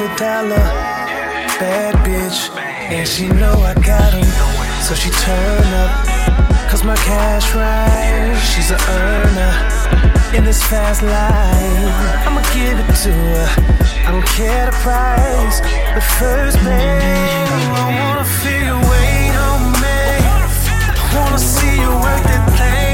To 0.00 0.08
dollar, 0.16 0.56
bad 1.60 1.94
bitch, 2.06 2.48
and 2.90 3.06
she 3.06 3.28
know 3.28 3.56
I 3.60 3.74
got 3.74 4.14
'em, 4.14 4.24
so 4.86 4.94
she 4.94 5.10
turn 5.10 5.66
up. 5.84 5.92
Cause 6.70 6.82
my 6.84 6.96
cash 6.96 7.46
right, 7.54 8.34
she's 8.50 8.70
a 8.70 8.80
earner 8.98 9.52
in 10.36 10.42
this 10.44 10.62
fast 10.70 11.02
life. 11.02 11.96
I'ma 12.26 12.42
give 12.56 12.78
it 12.82 12.90
to 13.04 13.12
her. 13.12 13.48
I 14.06 14.10
don't 14.12 14.28
care 14.38 14.64
the 14.70 14.76
price, 14.86 15.58
but 15.94 16.04
first, 16.18 16.56
babe, 16.64 17.48
I 17.82 17.88
wanna 18.00 18.26
feel 18.40 18.62
your 18.70 18.82
weight 18.92 19.36
on 19.50 19.60
me. 19.84 20.02
I 21.02 21.06
wanna 21.16 21.38
see 21.38 21.74
you 21.82 21.90
work 22.04 22.22
that 22.30 22.44
thing 22.58 22.89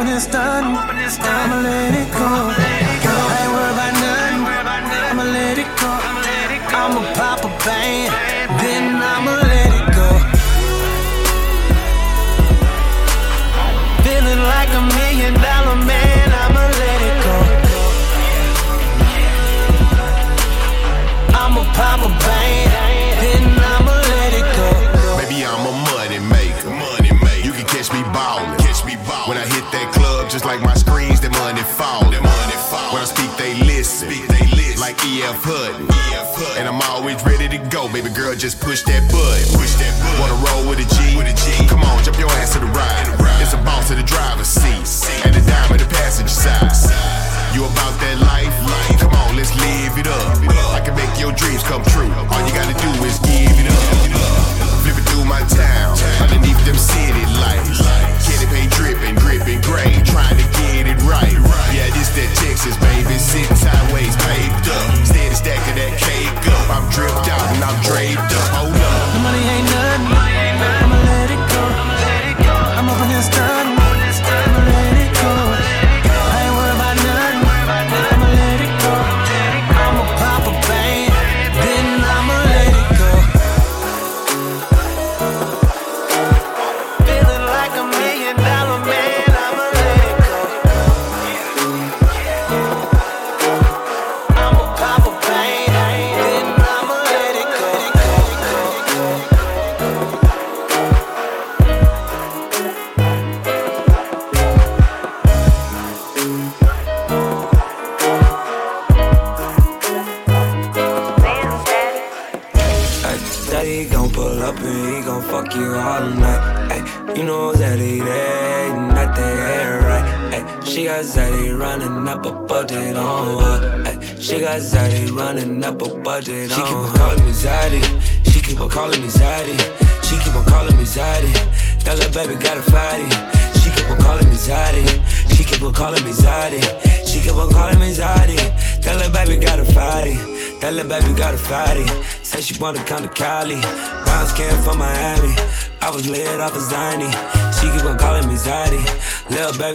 in 0.00 0.06
this 0.06 0.26
done. 0.26 0.64
I'ma 0.64 1.60
let 1.60 1.92
it 1.94 2.08
go. 2.12 2.24
I 2.24 2.56
ain't 3.42 3.52
worried 3.52 3.74
about 3.76 3.92
nothing. 4.00 4.40
I'ma 5.10 5.24
let 5.24 5.58
it 5.58 5.70
go. 5.80 5.90
I'ma 6.80 7.02
pop 7.14 7.44
a 7.44 7.50
band, 7.64 8.10
then 8.60 8.84
I'ma 8.96 9.34
let 9.52 9.70
it 9.78 9.86
go. 9.98 10.08
Feeling 14.04 14.42
like 14.54 14.70
a 14.80 14.82
million 14.96 15.34
dollar 15.34 15.76
man, 15.90 16.26
I'ma 16.44 16.64
let 16.82 17.00
it 17.10 17.16
go. 17.26 17.36
I'ma 21.40 21.62
pop 21.76 22.00
a 22.00 22.10
band, 22.24 22.39
listen. 34.08 34.28
They 34.28 34.46
listen. 34.56 34.80
Like 34.80 34.96
E.F. 35.04 35.42
Hutton. 35.44 35.88
And 36.58 36.68
I'm 36.68 36.80
always 36.88 37.22
ready 37.24 37.48
to 37.48 37.58
go. 37.68 37.88
Baby 37.92 38.10
girl, 38.10 38.34
just 38.34 38.60
push 38.60 38.82
that 38.84 39.04
button. 39.12 39.44
Push 39.56 39.76
that 39.76 39.92
button. 40.00 40.20
Wanna 40.20 40.38
roll 40.48 40.68
with 40.68 40.80
a 40.80 40.88
G? 40.88 41.16
With 41.16 41.28
a 41.28 41.36
G. 41.36 41.66
Come 41.68 41.82
on, 41.82 42.02
jump 42.04 42.18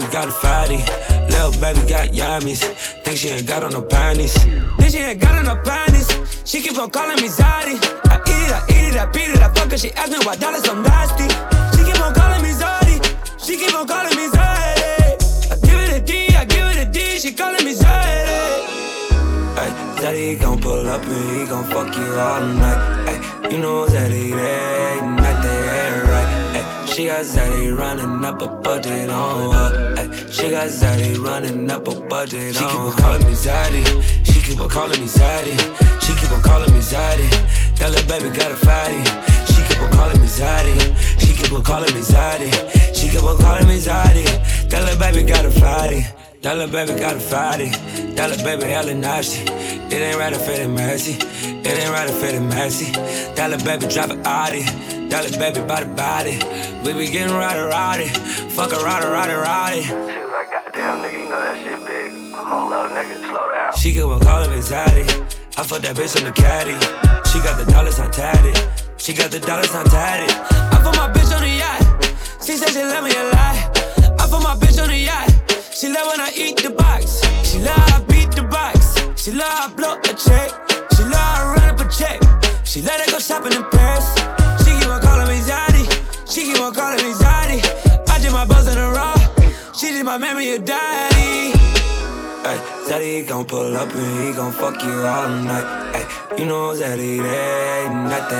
Baby 0.05 0.13
got 0.13 0.27
a 0.27 0.31
fatty. 0.31 0.77
Little 1.33 1.51
baby 1.59 1.79
got 1.89 2.09
yummies. 2.09 2.61
Think 3.03 3.17
she 3.17 3.29
ain't 3.29 3.47
got 3.47 3.63
on 3.63 3.71
no 3.71 3.81
panties. 3.81 4.35
Think 4.37 4.91
she 4.91 4.99
ain't 4.99 5.19
got 5.19 5.35
on 5.35 5.45
no 5.45 5.55
panties. 5.63 6.07
She 6.43 6.61
keep 6.61 6.77
on 6.77 6.91
calling 6.91 7.19
me 7.23 7.27
Zaddy. 7.27 7.79
I 8.05 8.21
eat 8.21 8.45
it, 8.45 8.53
I 8.53 8.61
eat 8.69 8.93
it, 8.93 9.01
I 9.01 9.05
beat 9.07 9.29
it, 9.29 9.41
I 9.41 9.51
fuck 9.51 9.71
her. 9.71 9.77
She 9.79 9.91
ask 9.93 10.11
me 10.11 10.19
why 10.23 10.35
dollars 10.35 10.63
so 10.63 10.79
nasty. 10.79 11.27
She 11.75 11.91
keep 11.91 11.99
on 11.99 12.13
calling 12.13 12.43
me 12.43 12.49
Zaddy. 12.49 13.01
She 13.43 13.57
keep 13.57 13.73
on 13.73 13.87
calling 13.87 14.15
me 14.15 14.27
Zaddy. 14.29 15.51
I 15.51 15.55
give 15.65 15.79
it 15.79 15.97
a 15.97 16.05
D, 16.05 16.35
I 16.35 16.45
give 16.45 16.67
it 16.67 16.87
a 16.87 16.91
D. 16.91 16.99
She 17.17 17.31
calling 17.33 17.65
me 17.65 17.73
Zaddy. 17.73 19.57
Ay, 19.57 19.97
daddy 20.01 20.35
gon' 20.35 20.59
pull 20.59 20.87
up 20.87 21.01
and 21.03 21.39
he 21.39 21.47
gon' 21.47 21.63
fuck 21.63 21.95
you 21.97 22.13
all 22.13 22.41
night. 22.41 23.09
Ay, 23.09 23.49
you 23.49 23.57
know 23.57 23.87
that 23.87 24.11
it 24.11 24.35
ain't 24.35 25.19
right. 26.03 26.29
Ay, 26.53 26.85
she 26.85 27.07
got 27.07 27.25
Zaddy 27.25 27.75
running 27.75 28.23
up 28.23 28.39
a 28.43 28.47
budget 28.47 29.09
on 29.09 29.51
her. 29.51 29.94
She 30.45 30.51
got 30.51 30.67
Zaddy 30.67 31.17
running 31.17 31.71
up 31.71 31.87
a 31.87 31.99
budget 32.01 32.53
she 32.53 32.63
on 32.63 32.69
her. 32.69 32.93
She 32.93 33.01
keep 33.01 33.01
on 33.01 33.01
calling 33.01 33.25
me 33.25 33.33
Zaddy. 33.33 34.25
She 34.25 34.41
keep 34.41 34.61
on 34.61 34.69
calling 34.69 35.01
me 35.01 35.07
Zaddy. 35.07 35.57
She 36.05 36.13
keep 36.13 36.31
on 36.31 36.41
calling 36.43 36.71
me 36.71 36.81
Zaddy. 36.81 37.27
That 37.79 37.89
little 37.89 38.07
baby 38.07 38.29
got 38.29 38.51
a 38.51 38.55
fatty. 38.55 39.01
She 39.49 39.63
keep 39.65 39.81
on 39.81 39.89
calling 39.91 40.21
me 40.21 40.27
Zaddy. 40.27 40.77
She 41.19 41.33
keep 41.33 41.51
on 41.51 41.63
calling 41.63 41.91
me 41.95 42.01
Zaddy. 42.01 42.51
She 42.93 43.09
keep 43.09 43.23
on 43.23 43.39
calling 43.39 43.67
me 43.67 43.79
Zaddy. 43.79 44.69
That 44.69 44.83
little 44.83 44.99
baby 44.99 45.23
got 45.23 45.45
a 45.45 45.49
fatty. 45.49 46.05
That 46.43 46.57
little 46.57 46.71
baby 46.71 46.99
got 46.99 47.15
a 47.15 47.19
fatty. 47.19 47.69
That 48.13 48.29
little 48.29 48.45
baby 48.45 48.65
hella 48.65 48.93
nasty. 48.93 49.49
It 49.49 49.93
ain't 49.93 50.19
right 50.19 50.31
to 50.31 50.37
fit 50.37 50.59
in 50.59 50.75
mercy. 50.75 51.13
It 51.17 51.65
ain't 51.65 51.89
right 51.89 52.07
to 52.07 52.13
fit 52.13 52.35
in 52.35 52.47
mercy. 52.49 52.91
That 53.33 53.49
little 53.49 53.65
baby 53.65 53.91
drive 53.91 54.11
a 54.11 54.21
Audi. 54.21 54.61
That 55.09 55.23
little 55.23 55.39
baby 55.39 55.61
body 55.65 55.87
body. 55.97 56.37
We 56.85 56.93
be 56.93 57.11
getting 57.11 57.33
rowdy 57.33 57.61
rowdy. 57.61 58.09
Fuck 58.53 58.73
a 58.73 58.75
rowdy 58.75 59.07
rowdy 59.07 59.33
rowdy. 59.33 60.24
She 63.85 63.93
keep 63.93 64.03
on 64.05 64.19
calling 64.19 64.49
me 64.49 64.57
Zaddy. 64.57 65.05
I 65.57 65.63
fuck 65.63 65.81
that 65.81 65.95
bitch 65.95 66.17
on 66.17 66.25
the 66.25 66.31
caddy. 66.31 66.73
She 67.29 67.37
got 67.39 67.57
the 67.57 67.71
dollars 67.71 67.99
on 67.99 68.09
tatted. 68.09 68.57
She 68.97 69.13
got 69.13 69.29
the 69.29 69.39
dollars 69.39 69.73
on 69.75 69.85
tatted. 69.85 70.29
I 70.29 70.81
put 70.81 70.95
my 70.97 71.09
bitch 71.13 71.29
on 71.35 71.41
the 71.41 71.49
yacht. 71.49 71.85
She 72.41 72.57
said 72.57 72.69
she 72.69 72.81
love 72.81 73.03
me 73.03 73.13
a 73.13 73.25
lot. 73.33 73.55
I 74.17 74.25
put 74.29 74.41
my 74.41 74.55
bitch 74.57 74.81
on 74.81 74.89
the 74.89 74.97
yacht. 74.97 75.29
She 75.73 75.89
love 75.89 76.07
when 76.07 76.19
I 76.19 76.31
eat 76.35 76.57
the 76.57 76.71
box. 76.71 77.21
She 77.43 77.59
love 77.59 77.77
I 77.77 78.01
beat 78.09 78.31
the 78.31 78.43
box. 78.43 78.97
She 79.21 79.31
love 79.31 79.45
I 79.49 79.73
blow 79.75 79.97
a 79.97 80.13
check. 80.17 80.49
She 80.97 81.03
love 81.03 81.13
I 81.13 81.55
run 81.57 81.69
up 81.69 81.79
a 81.79 81.85
check. 81.89 82.17
She 82.65 82.81
let 82.81 83.01
her 83.01 83.11
go 83.11 83.19
shopping 83.19 83.53
in 83.53 83.63
Paris. 83.69 84.05
She 84.65 84.73
keep 84.77 84.89
on 84.89 85.01
calling 85.01 85.27
me 85.29 85.41
Zaddy. 85.45 85.85
She 86.25 86.41
keep 86.49 86.61
on 86.61 86.73
calling 86.73 87.05
me 87.05 87.13
Zaddy 87.13 87.24
my 90.05 90.19
memory 90.19 90.51
a 90.51 90.59
daddy. 90.59 91.51
Ay, 92.45 92.85
daddy 92.87 93.23
gon' 93.23 93.43
pull 93.43 93.75
up 93.75 93.89
and 93.91 94.27
he 94.27 94.33
gon' 94.33 94.51
fuck 94.51 94.81
you 94.83 94.93
all 95.01 95.29
night. 95.29 95.65
Ay, 95.95 96.35
you 96.37 96.45
know 96.45 96.77
daddy 96.77 97.17
there 97.17 97.85
ain't 97.87 97.95
nothing 98.05 98.37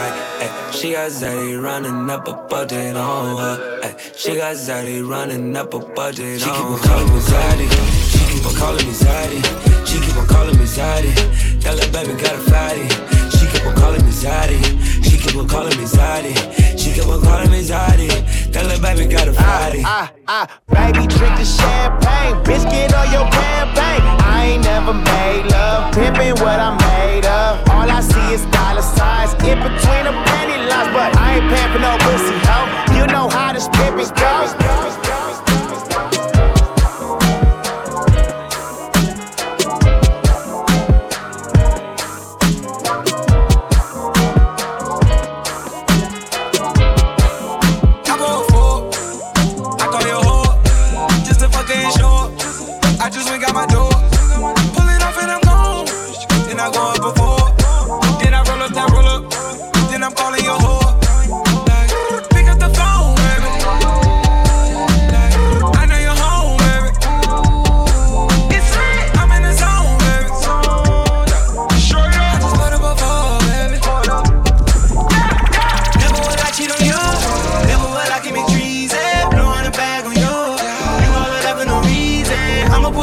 right. 0.00 0.14
Ay, 0.40 0.70
she 0.72 0.92
got 0.92 1.12
Daddy 1.20 1.54
running 1.54 2.08
up 2.08 2.26
a 2.26 2.32
budget 2.48 2.96
on 2.96 3.36
her. 3.36 3.80
Ay, 3.84 3.94
she 4.16 4.36
got 4.36 4.56
Daddy 4.66 5.02
running 5.02 5.54
up 5.54 5.74
a 5.74 5.78
budget 5.78 6.40
she 6.40 6.48
on 6.48 6.72
her. 6.72 6.78
She 6.78 6.82
keep 6.82 6.86
on 6.86 6.88
calling 6.88 7.12
me 7.12 7.20
Daddy, 7.28 7.68
She 8.08 8.18
keep 8.32 8.46
on 8.46 8.54
calling 8.56 8.86
me 8.86 8.94
Daddy, 9.04 9.40
She 9.84 10.00
keep 10.00 10.16
on 10.16 10.26
calling 10.26 10.58
me 10.58 10.66
Daddy. 10.74 11.12
Tell 11.60 11.76
her 11.76 11.92
baby 11.92 12.14
got 12.20 12.34
a 12.34 12.40
fatty. 12.48 12.88
She 13.36 13.44
keep 13.52 13.66
on 13.66 13.74
calling 13.76 14.04
me 14.04 14.12
Daddy, 14.22 14.58
She 15.04 15.18
keep 15.18 15.36
on 15.36 15.48
calling 15.48 15.76
me 15.76 15.84
Daddy, 15.84 16.34
She 16.78 16.92
keep 16.94 17.06
on 17.06 17.20
calling 17.20 17.50
me 17.50 17.66
Daddy. 17.66 18.08
That 18.54 18.66
little 18.66 18.82
baby 18.86 19.10
got 19.10 19.26
a 19.26 19.34
ah, 19.34 19.42
Friday. 19.42 19.82
Ah, 19.82 20.12
ah, 20.28 20.46
baby, 20.70 21.10
drink 21.10 21.34
the 21.34 21.44
champagne. 21.44 22.38
Biscuit 22.46 22.94
on 22.94 23.10
your 23.10 23.26
campaign. 23.26 23.98
I 24.22 24.54
ain't 24.54 24.62
never 24.62 24.94
made 24.94 25.50
love. 25.50 25.90
Pimping 25.92 26.38
what 26.38 26.62
I 26.62 26.70
made 26.86 27.26
of. 27.26 27.66
All 27.74 27.90
I 27.90 27.98
see 27.98 28.30
is 28.30 28.46
dollar 28.54 28.86
signs 28.86 29.34
in 29.42 29.58
between 29.58 30.06
the 30.06 30.14
penny 30.30 30.70
lines. 30.70 30.86
But 30.94 31.18
I 31.18 31.42
ain't 31.42 31.50
paying 31.50 31.82
no 31.82 31.98
pussy, 32.06 32.38
hoe. 32.46 32.94
You 32.94 33.10
know 33.10 33.26
how 33.28 33.52
this 33.52 33.66
pimpin' 33.74 34.14
goes. 34.14 35.03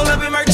pull 0.02 0.10
up 0.10 0.24
in 0.24 0.32
my 0.32 0.51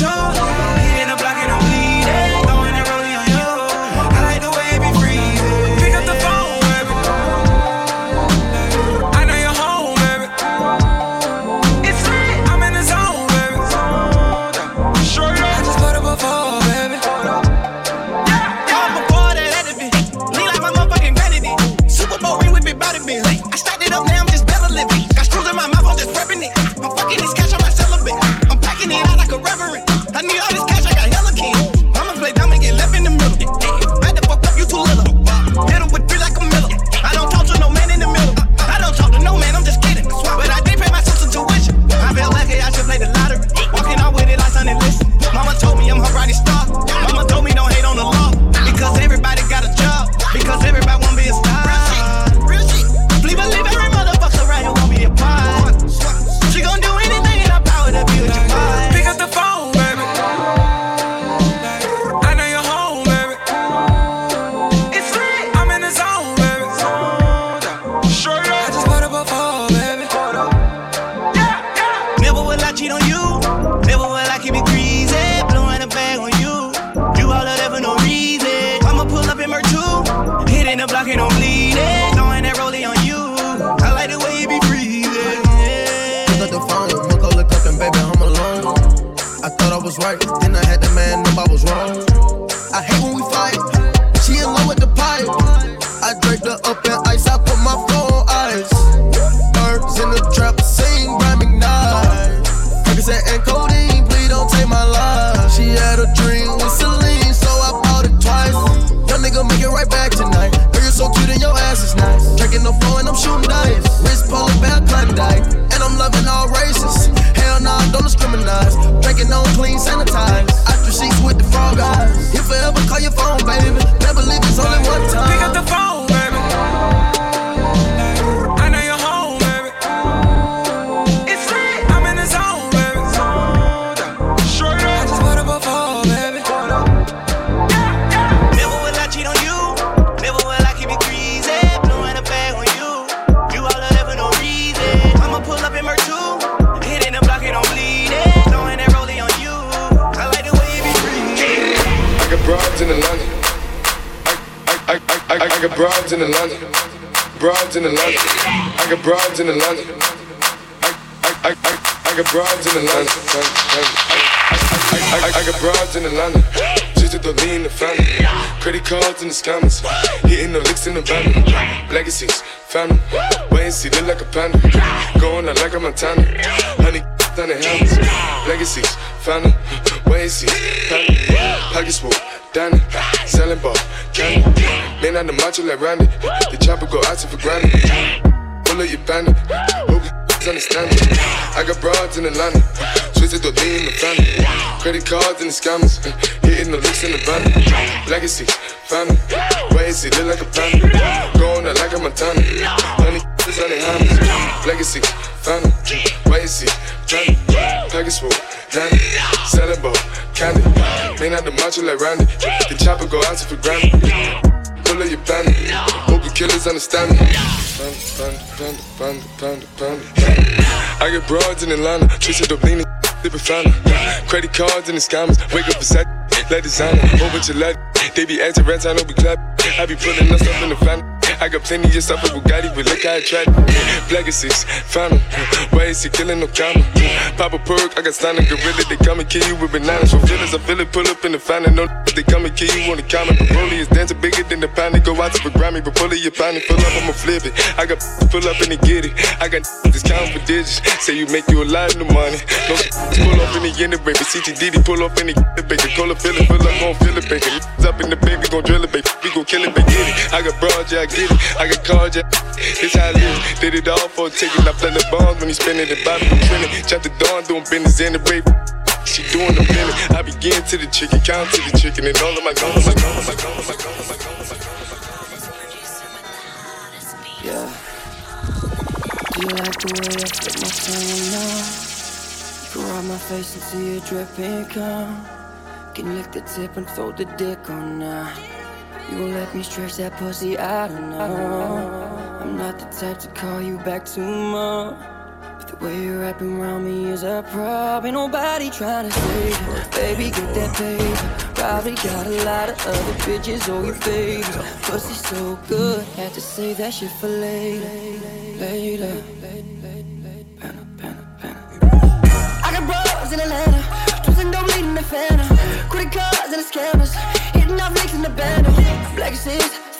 broads 156.07 156.23
in 156.23 156.31
Atlanta, 156.31 157.39
broads 157.39 157.75
in 157.75 157.83
Atlanta. 157.83 158.19
I 158.79 158.87
got 158.89 159.03
broads 159.03 159.39
in 159.41 159.49
Atlanta. 159.49 159.83
I 160.81 160.95
I 161.21 161.31
I 161.43 161.51
I, 161.51 161.75
I 162.05 162.15
got 162.15 162.31
broads 162.31 162.65
in 162.65 162.77
Atlanta. 162.79 163.11
I, 163.27 163.43
I, 164.87 165.19
I, 165.19 165.31
I 165.35 165.45
got 165.51 165.59
broads 165.59 165.95
in 165.97 166.05
Atlanta. 166.05 166.39
Just 166.95 167.13
at 167.15 167.23
the 167.23 167.33
lean 167.43 167.63
the 167.63 167.69
family. 167.69 168.05
Credit 168.61 168.85
cards 168.85 169.21
and 169.21 169.31
the 169.31 169.35
scammers. 169.35 169.83
Hitting 170.25 170.53
the 170.53 170.59
licks 170.59 170.87
in 170.87 170.93
the 170.93 171.01
van. 171.01 171.27
Legacies, 171.91 172.41
family. 172.67 172.99
Wait 173.51 173.65
and 173.65 173.73
see, 173.73 173.89
look 173.89 174.07
like 174.07 174.21
a 174.21 174.25
panda. 174.31 174.59
Going 175.19 175.49
out 175.49 175.57
like 175.57 175.73
a 175.73 175.79
Montana. 175.79 176.23
Honey, 176.79 177.01
down 177.35 177.49
the 177.49 177.59
helmets. 177.59 177.97
Legacies, 178.47 178.95
family. 179.19 179.53
Wait 180.05 180.21
and 180.21 180.31
see, 180.31 180.47
Pack 180.87 181.73
Pockets 181.73 181.99
full 181.99 182.36
done. 182.53 182.81
Selling 183.25 183.59
ball, 183.59 183.75
candy. 184.13 184.61
Man 185.01 185.17
on 185.17 185.27
the 185.27 185.33
macho 185.33 185.63
like 185.63 185.79
Randy. 185.79 186.05
The 186.51 186.57
chopper 186.61 186.85
go 186.87 187.01
out 187.05 187.19
for 187.19 187.37
granted. 187.37 187.71
Pull 188.65 188.81
up 188.81 188.89
your 188.89 188.99
bandit. 189.05 189.35
Hope 189.89 190.03
understand 190.47 190.89
it. 190.91 191.19
I 191.57 191.63
got 191.67 191.79
broads 191.81 192.17
in 192.17 192.25
Atlanta. 192.25 192.61
Twisted 193.15 193.41
the 193.41 193.51
lean 193.51 193.79
in 193.79 193.85
the 193.85 193.91
family. 193.91 194.45
Credit 194.79 195.05
cards 195.05 195.41
and 195.41 195.49
the 195.49 195.55
scammers. 195.55 195.99
Hitting 196.43 196.71
the 196.71 196.77
looks 196.77 197.03
in 197.03 197.11
the 197.11 197.17
van. 197.27 197.43
Legacy, 198.09 198.45
family. 198.87 199.17
Why 199.75 199.83
is 199.83 200.05
it 200.05 200.15
look 200.17 200.27
like 200.27 200.41
a 200.41 200.45
family? 200.45 200.89
Going 201.39 201.67
out 201.67 201.75
like 201.75 201.93
a 201.93 201.99
Montana. 201.99 202.41
Honey 203.01 203.36
this 203.47 203.63
how 203.63 203.69
they 203.69 203.79
hunt 203.79 204.67
Legacy, 204.67 204.99
thunder, 205.39 205.71
legacy, 206.27 206.67
thunder, 207.07 207.39
package 207.87 208.19
swoop, 208.19 208.35
dandy, 208.75 208.99
selling 209.47 209.79
ball, 209.79 209.95
candy. 210.35 210.59
May 211.15 211.31
not 211.31 211.47
the 211.47 211.55
macho 211.55 211.79
like 211.79 211.95
Randy. 212.03 212.25
The 212.67 212.75
chopper 212.75 213.07
go 213.07 213.23
out 213.23 213.39
for 213.39 213.55
Grammy. 213.63 213.87
Pull 214.83 214.99
up 214.99 215.07
your 215.07 215.23
bandit. 215.23 215.55
Hope 216.11 216.23
the 216.23 216.31
killers 216.35 216.67
understand 216.67 217.15
me. 217.15 217.23
Panda, 218.19 218.43
panda, 218.59 218.83
panda, 218.99 219.23
panda, 219.39 219.65
panda, 219.79 220.03
panda. 220.19 220.43
I 220.99 221.07
get 221.09 221.25
broads 221.25 221.63
in 221.63 221.71
Atlanta, 221.71 222.07
Trisha 222.19 222.43
Dublini, 222.51 222.83
sipping 223.23 223.39
Fanta. 223.39 224.27
Credit 224.27 224.51
cards 224.51 224.89
in 224.89 224.95
the 224.95 225.01
scammers, 225.01 225.39
wake 225.55 225.69
up 225.69 225.79
beside 225.79 226.03
sec, 226.03 226.51
let 226.51 226.63
designer, 226.63 226.99
over 227.23 227.39
to 227.39 227.53
let. 227.53 227.79
They 228.13 228.25
be 228.25 228.41
acting 228.41 228.65
rent, 228.65 228.85
I 228.85 228.91
know 228.91 229.03
we 229.07 229.13
clap. 229.13 229.39
I 229.79 229.85
be 229.85 229.95
pulling 229.95 230.33
us 230.33 230.45
up 230.45 230.61
in 230.63 230.67
the 230.67 230.75
van. 230.83 231.16
I 231.39 231.49
got 231.49 231.63
plenty 231.63 231.95
of 231.95 232.03
stuff 232.03 232.23
with 232.23 232.31
Bugatti, 232.33 232.73
but 232.73 232.85
look 232.85 233.03
how 233.03 233.13
I 233.13 233.21
tried. 233.21 233.47
Six, 234.27 234.65
found 234.91 235.13
him. 235.13 235.21
Why 235.71 235.85
is 235.85 236.03
he 236.03 236.09
killing 236.09 236.39
no 236.39 236.47
comma? 236.47 236.83
Pop 237.37 237.53
a 237.53 237.59
perk, 237.59 237.97
I 237.97 238.01
got 238.01 238.13
signed 238.13 238.39
a 238.39 238.43
gorilla. 238.43 238.83
They 238.89 238.97
come 238.97 239.19
and 239.19 239.29
kill 239.29 239.45
you 239.47 239.55
with 239.55 239.71
bananas 239.71 240.11
for 240.11 240.19
feelings. 240.27 240.53
I 240.53 240.59
feel 240.59 240.79
it, 240.81 240.91
pull 240.91 241.07
up 241.07 241.23
in 241.23 241.31
the 241.31 241.39
fountain. 241.39 241.75
No, 241.75 241.87
they 242.13 242.23
come 242.23 242.45
and 242.45 242.55
kill 242.55 242.73
you 242.75 242.91
on 242.91 242.97
the. 242.97 243.03
But 243.07 243.47
Broly 243.53 243.79
is 243.79 243.87
dancing 243.87 244.19
bigger 244.19 244.43
than 244.43 244.59
the 244.59 244.67
pound. 244.67 244.95
They 244.95 244.99
go 244.99 245.15
out 245.21 245.33
to 245.33 245.43
the 245.43 245.49
Grammy, 245.57 245.83
but 245.83 245.95
pull 245.95 246.11
it, 246.11 246.19
your 246.19 246.31
pound. 246.31 246.59
Pull 246.67 246.77
up, 246.77 246.93
I'ma 247.01 247.13
flip 247.13 247.45
it. 247.45 247.53
I 247.79 247.85
got 247.85 248.03
pull 248.29 248.43
up 248.49 248.59
and 248.59 248.73
they 248.73 248.81
get 248.83 249.05
it. 249.05 249.13
I 249.39 249.47
got 249.47 249.63
discount 249.87 250.33
for 250.33 250.43
digits. 250.45 250.83
Say 251.05 251.15
you 251.15 251.27
make 251.27 251.47
you 251.47 251.63
a 251.63 251.69
lot 251.69 251.95
of 251.95 252.03
money. 252.11 252.41
No, 252.67 252.75
pull 253.15 253.39
up 253.39 253.55
in 253.55 253.63
the 253.63 253.73
end 253.79 253.93
of 253.93 254.03
baby. 254.03 254.19
CTD, 254.19 254.83
pull 254.83 255.01
up 255.03 255.15
in 255.21 255.31
the 255.31 255.63
baby. 255.63 255.87
Cola 255.95 256.15
fill 256.15 256.35
it, 256.35 256.47
fill 256.51 256.61
up, 256.61 256.73
gon' 256.83 256.95
fill 256.99 257.17
it, 257.17 257.29
baby. 257.29 257.47
Up 257.87 258.01
in 258.01 258.09
the 258.09 258.17
baby, 258.17 258.43
gon' 258.49 258.63
drill 258.63 258.83
it, 258.83 258.91
baby. 258.91 259.07
We 259.23 259.31
gon' 259.31 259.45
kill 259.45 259.63
it, 259.63 259.73
baby. 259.73 259.87
It. 259.93 260.33
I 260.33 260.41
got 260.41 260.59
broad, 260.59 260.91
yeah, 260.91 261.01
I 261.01 261.05
get 261.07 261.25
it. 261.25 261.26
I 261.59 261.67
got 261.67 261.83
cards, 261.83 262.15
yeah. 262.15 262.29
This 262.55 262.93
how 262.93 263.09
I 263.09 263.11
live. 263.11 263.59
Did 263.59 263.75
it 263.75 263.87
all 263.87 264.07
for 264.09 264.27
a 264.27 264.29
ticket. 264.29 264.67
I 264.67 264.71
play 264.73 264.91
the 264.91 265.05
bombs 265.11 265.39
when 265.39 265.49
he 265.49 265.53
spinning 265.53 265.87
the 265.87 265.97
Bobby 266.03 266.27
trending. 266.47 266.71
Chop 266.87 267.03
the 267.03 267.09
dawn, 267.19 267.43
doing 267.43 267.63
business 267.69 267.99
in 267.99 268.13
the 268.13 268.19
rape. 268.29 268.45
She 269.05 269.23
doing 269.31 269.55
the 269.55 269.63
minute. 269.63 269.95
I 270.11 270.21
begin 270.21 270.61
to 270.63 270.77
the 270.77 270.87
chicken, 270.87 271.19
count 271.21 271.49
to 271.53 271.61
the 271.71 271.77
chicken, 271.77 272.05
and 272.05 272.17
all 272.19 272.37
of 272.37 272.43
my 272.43 272.53
guns, 272.53 272.85
my 272.85 272.93
guns, 272.93 273.27
my 273.27 273.35
guns, 273.35 273.67
my 273.67 273.75
guns, 273.75 274.09
my 274.09 274.17
guns, 274.17 274.49
my 274.51 274.57
guns. 274.57 274.87
Yeah. 277.43 277.71
You 279.37 279.47
like 279.53 279.77
the 279.79 279.89
way 279.95 280.11
I 280.11 280.27
flip 280.27 280.55
my 280.59 280.69
tongue 280.69 281.29
now? 281.31 281.61
You 282.61 282.73
can 282.73 282.81
rub 282.89 283.05
my 283.05 283.17
face 283.17 283.53
and 283.55 283.63
see 283.63 283.97
it 283.97 284.05
dripping 284.05 284.65
come. 284.65 285.25
Can 285.93 286.15
lick 286.15 286.31
the 286.31 286.41
tip 286.41 286.75
and 286.77 286.87
throw 286.89 287.11
the 287.11 287.25
dick 287.37 287.69
on 287.69 287.99
now. 287.99 288.56
You 289.09 289.27
let 289.27 289.55
me 289.55 289.63
stretch 289.63 289.95
that 289.97 290.17
pussy 290.17 290.57
out 290.57 290.91
no? 290.91 292.39
I'm 292.41 292.57
not 292.57 292.77
the 292.77 292.85
type 292.85 293.19
to 293.19 293.27
call 293.29 293.61
you 293.61 293.77
back 293.79 294.05
too 294.05 294.21
much. 294.21 294.95
But 295.57 295.67
the 295.69 295.85
way 295.85 296.03
you're 296.03 296.19
wrapping 296.19 296.59
around 296.59 296.85
me 296.85 297.09
is 297.11 297.23
a 297.23 297.43
problem. 297.51 298.05
Ain't 298.05 298.13
nobody 298.13 298.69
trying 298.69 299.09
to 299.09 299.11
save 299.11 299.61
you. 299.61 299.91
Baby, 299.91 300.29
get 300.29 300.53
that 300.55 300.75
paper. 300.75 301.53
Probably 301.55 301.95
got 301.95 302.27
a 302.27 302.43
lot 302.43 302.69
of 302.69 302.87
other 302.87 303.13
bitches 303.23 303.73
on 303.73 303.85
your 303.85 303.95
favor. 303.95 304.65
Pussy 304.83 305.13
so 305.13 305.57
good, 305.67 306.03
had 306.15 306.33
to 306.33 306.41
say 306.41 306.73
that 306.73 306.93
shit 306.93 307.11
for 307.11 307.29
later. 307.29 307.87
Later. 308.59 309.36
The 314.97 315.03
phantom. 315.03 315.57
Credit 315.89 316.11
cards 316.11 316.53
and 316.53 316.61
the 316.61 316.67
scammers, 316.67 317.13
hitting 317.53 317.79
off 317.79 317.93
licks 317.93 318.13
in 318.13 318.21
the 318.21 318.29
bando. 318.29 318.71
Black 319.15 319.33
is 319.33 319.43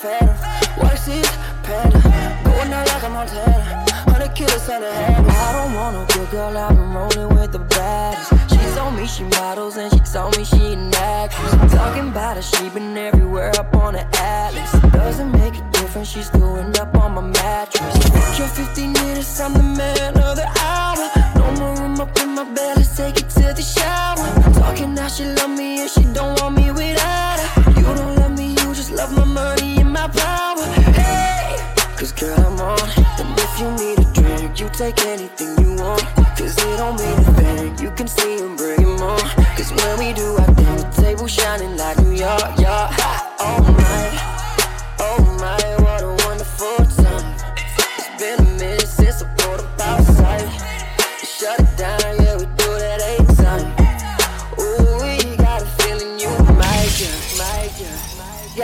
phantom, 0.01 0.35
white 0.81 1.07
is 1.07 1.29
panda. 1.63 1.99
Going 2.43 2.73
out 2.73 2.87
like 2.87 3.03
a 3.03 3.09
Montana, 3.09 3.85
hundred 4.09 4.33
killers 4.33 4.69
on 4.69 4.81
the 4.81 4.91
hand. 4.91 5.27
I 5.27 5.53
don't 5.53 5.73
want 5.75 5.93
no 5.97 6.05
good 6.13 6.29
girl, 6.31 6.57
I've 6.57 6.75
been 6.75 6.93
rolling 6.93 7.29
with 7.35 7.51
the 7.51 7.59
baddest. 7.59 8.29
She 8.49 8.57
told 8.75 8.95
me 8.95 9.05
she 9.05 9.23
models 9.39 9.77
and 9.77 9.91
she 9.93 9.99
told 9.99 10.35
me 10.37 10.43
she 10.43 10.73
an 10.73 10.93
actress. 10.95 11.51
Talking 11.71 12.09
about 12.09 12.37
her, 12.37 12.41
she 12.41 12.69
been 12.69 12.97
everywhere 12.97 13.51
up 13.59 13.75
on 13.75 13.93
the 13.93 14.05
atlas. 14.17 14.71
Doesn't 14.91 15.31
make 15.31 15.55
a 15.55 15.71
difference, 15.71 16.09
she's 16.09 16.27
still 16.27 16.57
end 16.57 16.79
up 16.79 16.95
on 16.97 17.13
my 17.13 17.21
mattress. 17.21 17.93
Fuck 18.09 18.39
your 18.39 18.47
15 18.47 18.93
minutes, 18.93 19.39
I'm 19.39 19.53
the 19.53 19.63
man 19.63 20.17
of 20.17 20.35
the 20.35 20.47
hour. 20.59 21.26
No 21.47 21.53
more 21.53 21.75
room 21.75 21.99
up 22.01 22.19
in 22.19 22.35
my 22.35 22.43
bed, 22.43 22.75
let's 22.75 22.97
take 22.97 23.17
it 23.17 23.29
to 23.29 23.53
the 23.55 23.61
shower. 23.61 24.27
Talking 24.53 24.93
now 24.93 25.07
she 25.07 25.23
love 25.23 25.49
me 25.49 25.79
and 25.81 25.89
she 25.89 26.03
don't 26.13 26.37
want 26.41 26.57
me 26.57 26.71
without 26.71 27.39
her. 27.39 27.71
You 27.71 27.85
don't 27.95 28.15
love 28.17 28.37
me, 28.37 28.49
you 28.49 28.75
just 28.75 28.91
love 28.91 29.15
my 29.15 29.23
money 29.23 29.79
and 29.79 29.91
my 29.93 30.09
power. 30.09 30.65
Hey, 30.91 31.55
cause 31.95 32.11
girl, 32.11 32.37
I'm 32.37 32.59
on. 32.59 32.79
And 33.19 33.39
if 33.39 33.59
you 33.61 33.71
need 33.79 33.99
a 33.99 34.05
drink, 34.13 34.59
you 34.59 34.67
take 34.73 34.99
anything 35.05 35.57
you 35.63 35.75
want. 35.81 36.03
Cause 36.37 36.57
it 36.57 36.77
don't 36.77 36.97
mean 36.99 37.17
a 37.17 37.33
thing, 37.39 37.79
you 37.79 37.91
can 37.91 38.09
see 38.09 38.39
and 38.39 38.57
bring 38.57 38.81
him 38.81 39.01
on. 39.01 39.19
Cause 39.55 39.71
when 39.71 39.99
we 39.99 40.11
do 40.13 40.35
our 40.35 40.53
thing, 40.53 40.75
the 40.75 41.01
table 41.01 41.27
shining 41.27 41.77
like 41.77 41.97
New 41.99 42.11
York, 42.11 42.59
yeah. 42.59 42.91
Oh 43.39 43.63
my, 43.63 44.36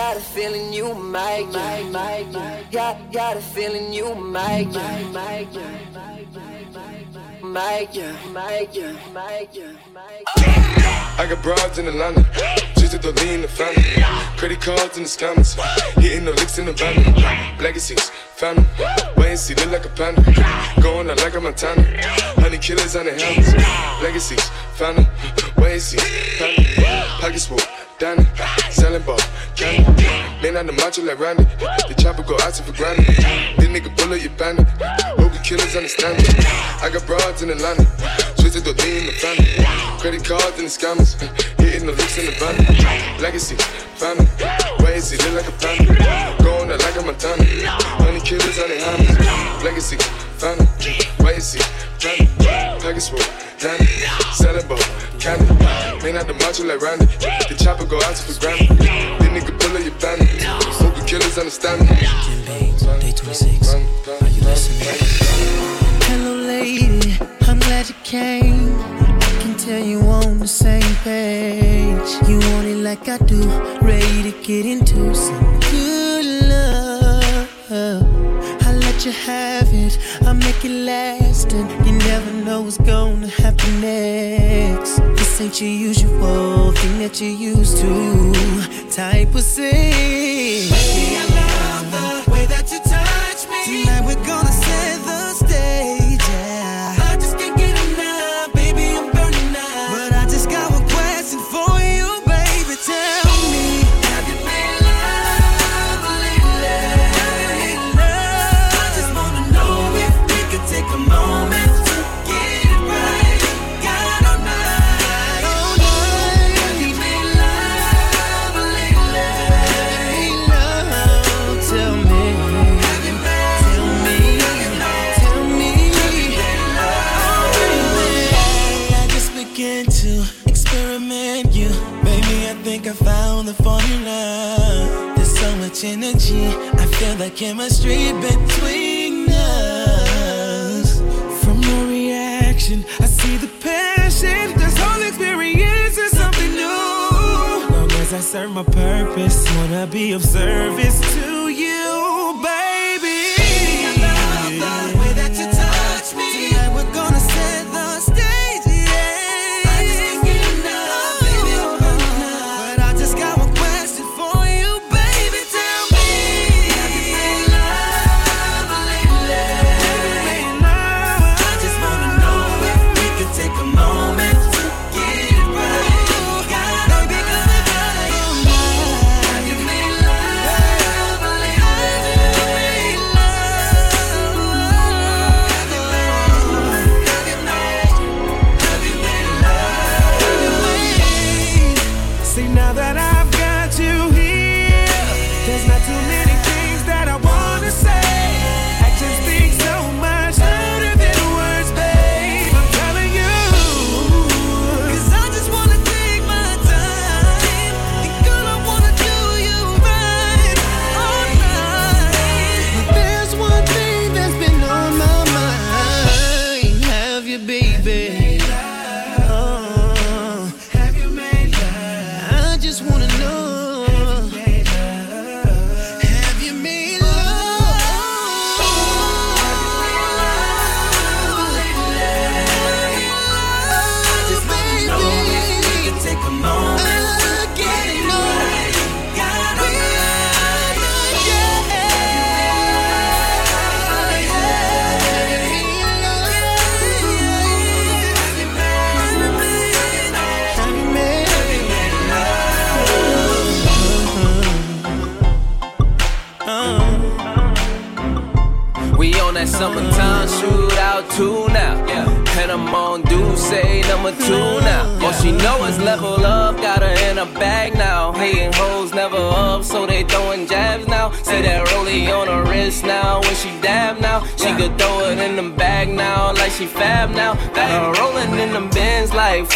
Got 0.04 0.18
a 0.18 0.20
feeling 0.20 0.74
you 0.74 0.94
might, 0.94 1.50
might, 1.54 2.28
yeah. 2.30 2.62
Got, 2.74 3.14
got 3.14 3.38
a 3.38 3.40
feeling 3.40 3.94
you 3.94 4.14
might, 4.14 4.68
might. 4.74 5.10
Might, 5.14 5.54
might, 5.54 5.94
might, 8.34 8.76
yeah, 8.76 8.92
might, 9.14 9.58
I 11.18 11.26
got 11.30 11.42
broads 11.42 11.80
in 11.80 11.88
Atlanta, 11.88 12.26
just 12.76 13.02
to 13.02 13.12
lean 13.12 13.44
the 13.44 13.48
family. 13.48 14.04
Credit 14.36 14.60
cards 14.60 14.98
in 14.98 15.04
the 15.04 15.10
scammers, 15.10 15.56
hitting 16.02 16.26
the 16.26 16.34
licks 16.34 16.58
in 16.60 16.66
the 16.66 16.74
van. 16.74 16.98
Legacies, 17.60 18.10
family, 18.10 18.66
see, 19.36 19.56
look 19.56 19.72
like 19.72 19.86
a 19.86 19.90
panda. 19.90 20.22
Going 20.82 21.10
out 21.10 21.18
like 21.18 21.36
a 21.36 21.42
Montana, 21.42 21.82
honey 22.42 22.58
killers 22.58 22.96
on 22.96 23.06
the 23.06 23.14
helmets. 23.14 23.54
Legacies, 24.04 24.50
family, 24.76 25.08
see, 25.80 25.98
family. 26.38 26.66
Pockets 27.20 27.48
full, 27.48 27.60
Danny, 28.00 28.26
selling 28.70 29.02
ball, 29.04 29.20
candy. 29.56 30.04
Man 30.42 30.58
on 30.58 30.66
the 30.68 30.74
macho 30.74 31.04
like 31.04 31.20
Randy, 31.20 31.46
the 31.88 31.96
chopper 31.98 32.24
go 32.24 32.36
out 32.42 32.56
for 32.56 32.74
granted. 32.74 33.06
This 33.06 33.68
nigga 33.68 33.96
bullet 33.98 34.22
you 34.22 34.30
bandit, 34.30 34.68
hope 35.18 35.34
killers 35.44 35.76
understand 35.76 36.20
it. 36.20 36.30
I 36.84 36.90
got 36.92 37.06
broads 37.08 37.42
in 37.42 37.50
Atlanta, 37.50 37.86
twisted 38.38 38.66
the 38.66 38.74
lean 38.84 38.98
in 38.98 39.06
the 39.08 39.14
family. 39.14 39.56
Credit 40.00 40.24
cards 40.26 40.60
and 40.60 40.68
the 40.68 40.74
scammers, 40.74 41.16
hitting 41.60 41.88
the 41.88 41.94
licks 41.94 42.18
in 42.18 42.26
the 42.26 42.34
van. 42.38 42.56
Legacy, 43.22 43.56
family, 43.96 44.28
and 44.94 45.04
see, 45.04 45.18
look 45.24 45.42
like 45.42 45.48
a 45.48 45.56
panda. 45.64 46.44
Going 46.44 46.63
out 46.72 46.80
like 46.80 46.96
a 46.96 47.02
Montana, 47.02 47.44
honey 48.00 48.20
killers 48.22 48.60
on 48.60 48.70
the. 48.70 48.78
Legacy, 49.64 49.98
family, 50.38 50.68
see, 51.40 51.60
family. 52.00 52.28
Package 52.80 53.10
full, 53.10 53.20
Danny, 53.60 53.88
ball, 54.68 54.78
candy. 55.20 55.46
Man 56.04 56.18
out 56.18 56.28
the 56.28 56.34
macho 56.34 56.64
like 56.66 56.82
Randy, 56.82 57.06
the 57.48 57.56
chopper 57.58 57.86
go 57.86 57.98
out 57.98 58.18
for 58.18 58.40
granted. 58.40 58.78
This 58.78 59.30
nigga 59.32 59.58
pull 59.60 59.78
up 59.78 59.84
your 59.84 59.96
bandit, 60.00 60.44
hope 60.44 60.96
the 60.96 61.06
killers 61.06 61.38
understand 61.38 61.82
me. 61.82 61.96
Day 63.00 63.12
26. 63.12 63.74
Are 63.74 64.28
you 64.28 64.42
listening? 64.44 64.98
Hello, 66.04 66.36
lady. 66.36 67.18
I'm 67.48 67.60
glad 67.60 67.88
you 67.88 67.96
came. 68.04 68.76
I 68.80 69.38
can 69.42 69.56
tell 69.58 69.84
you 69.84 70.00
on 70.02 70.40
the 70.40 70.48
same 70.48 70.96
page. 71.04 72.10
You 72.28 72.40
want 72.52 72.68
it 72.68 72.78
like 72.78 73.08
I 73.08 73.18
do. 73.20 73.42
Ready 73.82 74.32
to 74.32 74.32
get 74.44 74.66
into 74.66 75.16
some 75.16 75.63
you 79.06 79.12
have 79.12 79.68
it. 79.74 79.98
I 80.22 80.32
make 80.34 80.64
it 80.64 80.72
last, 80.72 81.52
and 81.52 81.86
you 81.86 81.92
never 81.92 82.32
know 82.46 82.62
what's 82.62 82.78
gonna 82.78 83.28
happen 83.28 83.82
next. 83.82 85.00
This 85.18 85.42
ain't 85.42 85.60
your 85.60 85.70
usual 85.70 86.72
thing 86.72 87.00
that 87.00 87.20
you 87.20 87.28
used 87.30 87.78
to. 87.80 88.90
Type 88.90 89.36
of 89.36 89.42
sex. 89.42 89.98
Baby, 90.72 91.18
I 91.18 91.26
love 91.40 91.92
the 91.92 92.32
way 92.32 92.46
that 92.46 92.72
you 92.72 92.80
touch 92.80 93.50
me. 93.50 93.84
Tonight 93.84 94.06
we're 94.06 94.26
gonna 94.26 94.43
Energy. 135.84 136.48
I 136.48 136.86
feel 136.86 137.16
the 137.16 137.30
chemistry 137.30 138.14
between 138.14 139.28
us. 139.30 141.02
From 141.44 141.62
your 141.62 141.88
reaction, 141.88 142.86
I 143.02 143.06
see 143.06 143.36
the 143.36 143.50
passion. 143.60 144.58
This 144.58 144.78
whole 144.78 145.02
experience 145.02 145.98
is 145.98 146.18
something 146.18 146.52
new. 146.52 147.76
Long 147.76 147.92
as 147.92 148.14
I 148.14 148.22
serve 148.22 148.52
my 148.52 148.64
purpose. 148.64 149.46
Wanna 149.58 149.86
be 149.86 150.14
of 150.14 150.24
service 150.24 151.02
to 151.16 151.43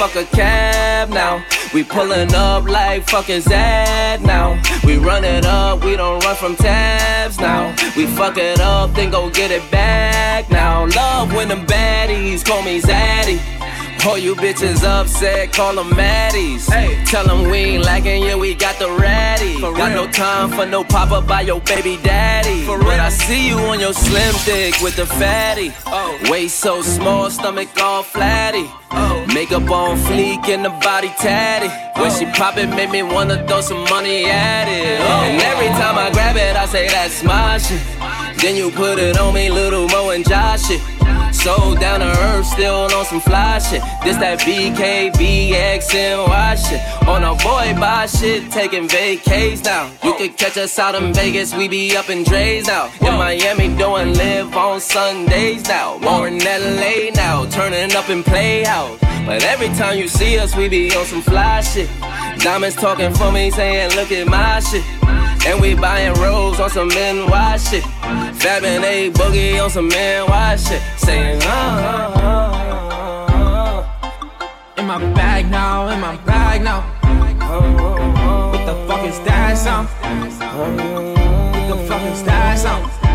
fuck 0.07 0.23
a 0.23 0.35
cab 0.35 1.09
now. 1.09 1.43
We 1.73 1.83
pulling 1.83 2.33
up 2.33 2.63
like 2.65 3.07
fuck 3.07 3.29
is 3.29 3.47
now. 3.47 4.61
We 4.83 4.97
run 4.97 5.23
it 5.23 5.45
up, 5.45 5.83
we 5.83 5.95
don't 5.95 6.23
run 6.23 6.35
from 6.35 6.55
tabs 6.55 7.39
now. 7.39 7.75
We 7.95 8.05
fuck 8.05 8.37
it 8.37 8.59
up, 8.59 8.93
then 8.93 9.11
go 9.11 9.29
get 9.29 9.51
it 9.51 9.69
back 9.71 10.49
now. 10.49 10.85
Love 10.85 11.33
when 11.33 11.49
them 11.49 11.65
baddies 11.65 12.45
call 12.45 12.61
me 12.63 12.79
Zaddy. 12.81 13.39
All 14.05 14.17
you 14.17 14.35
bitches 14.35 14.83
upset, 14.85 15.51
call 15.51 15.75
them 15.75 15.89
Maddies. 15.89 16.71
Hey. 16.71 17.03
Tell 17.05 17.25
them 17.25 17.49
we 17.51 17.57
ain't 17.57 17.83
lacking, 17.83 18.23
yeah, 18.23 18.35
we 18.35 18.55
got 18.55 18.79
the 18.79 18.89
ratty. 18.89 19.59
Got 19.59 19.91
no 19.91 20.09
time 20.09 20.49
for 20.51 20.65
no 20.65 20.85
pop 20.85 21.11
up 21.11 21.27
by 21.27 21.41
your 21.41 21.59
baby 21.61 21.97
daddy. 22.03 22.63
For 22.63 22.79
But 22.79 23.01
I 23.01 23.09
see 23.09 23.49
you 23.49 23.57
on 23.57 23.81
your 23.81 23.93
slim 23.93 24.33
dick 24.45 24.79
with 24.81 24.95
the 24.95 25.05
fatty. 25.05 25.73
Oh. 25.87 26.17
Waist 26.29 26.59
so 26.59 26.81
small, 26.81 27.29
stomach 27.29 27.67
all 27.81 28.03
flatty. 28.03 28.69
Makeup 29.37 29.69
on 29.69 29.97
fleek 29.97 30.49
and 30.49 30.65
the 30.65 30.71
body 30.81 31.09
tatty. 31.09 31.69
When 32.01 32.09
she 32.09 32.25
pop 32.25 32.57
it, 32.57 32.69
make 32.69 32.89
me 32.89 33.03
wanna 33.03 33.45
throw 33.45 33.61
some 33.61 33.83
money 33.83 34.25
at 34.25 34.67
it. 34.67 34.99
And 34.99 35.39
every 35.39 35.67
time 35.77 35.95
I 35.95 36.09
grab 36.09 36.35
it, 36.37 36.55
I 36.55 36.65
say 36.65 36.87
that's 36.87 37.23
my 37.23 37.59
shit. 37.59 37.79
Then 38.41 38.55
you 38.55 38.71
put 38.71 38.97
it 38.97 39.15
on 39.19 39.35
me, 39.35 39.51
little 39.51 39.87
Mo 39.89 40.09
and 40.09 40.27
Josh 40.27 40.65
shit. 40.65 40.96
So 41.47 41.55
down 41.75 42.01
to 42.01 42.07
earth, 42.07 42.45
still 42.45 42.93
on 42.93 43.05
some 43.05 43.21
fly 43.21 43.59
shit. 43.59 43.81
This 44.03 44.17
that 44.17 44.39
BKBXNY 44.41 45.87
shit. 46.57 46.81
On 47.07 47.23
a 47.23 47.35
boy 47.35 47.73
buy 47.79 48.05
shit, 48.07 48.51
taking 48.51 48.89
vacays 48.89 49.63
now. 49.63 49.89
You 50.03 50.13
could 50.15 50.35
catch 50.35 50.57
us 50.57 50.77
out 50.77 50.95
in 50.95 51.13
Vegas, 51.13 51.55
we 51.55 51.69
be 51.69 51.95
up 51.95 52.09
in 52.09 52.25
Drai's 52.25 52.67
now. 52.67 52.91
In 52.99 53.13
Miami, 53.13 53.69
doing 53.77 54.13
live 54.15 54.53
on 54.57 54.81
Sundays 54.81 55.65
now. 55.69 55.97
More 55.99 56.27
in 56.27 56.39
LA 56.39 57.11
now, 57.15 57.45
turning 57.45 57.95
up 57.95 58.09
in 58.09 58.23
Playhouse. 58.23 58.99
But 59.25 59.41
every 59.45 59.69
time 59.69 59.97
you 59.97 60.09
see 60.09 60.37
us, 60.39 60.53
we 60.53 60.67
be 60.67 60.93
on 60.97 61.05
some 61.05 61.21
fly 61.21 61.61
shit. 61.61 61.89
Diamonds 62.39 62.75
talking 62.75 63.13
for 63.13 63.31
me, 63.31 63.51
saying, 63.51 63.95
look 63.95 64.11
at 64.11 64.27
my 64.27 64.59
shit. 64.59 64.83
And 65.47 65.61
we 65.61 65.75
buying 65.75 66.13
rolls 66.15 66.59
on 66.59 66.69
some 66.69 66.89
men 66.89 67.25
NY 67.25 67.57
shit. 67.57 67.83
Fabbing 68.41 68.83
a 68.83 69.09
boogie 69.11 69.63
on 69.63 69.69
some 69.69 69.87
NY 69.87 70.57
shit. 70.57 70.81
Saying, 70.97 71.41
uh, 71.41 71.47
uh, 72.21 73.31
uh, 73.31 74.77
In 74.77 74.85
my 74.85 74.99
bag 75.13 75.49
now, 75.49 75.87
in 75.87 76.01
my 76.01 76.17
bag 76.25 76.61
now. 76.61 76.81
What 78.51 78.65
the 78.65 78.75
fuck 78.87 79.05
is 79.07 79.19
that 79.21 79.57
sound? 79.57 79.87
What 79.87 81.67
the 81.69 81.77
fuck 81.87 82.01
is 82.11 82.23
that 82.23 82.59
sound? 82.59 83.06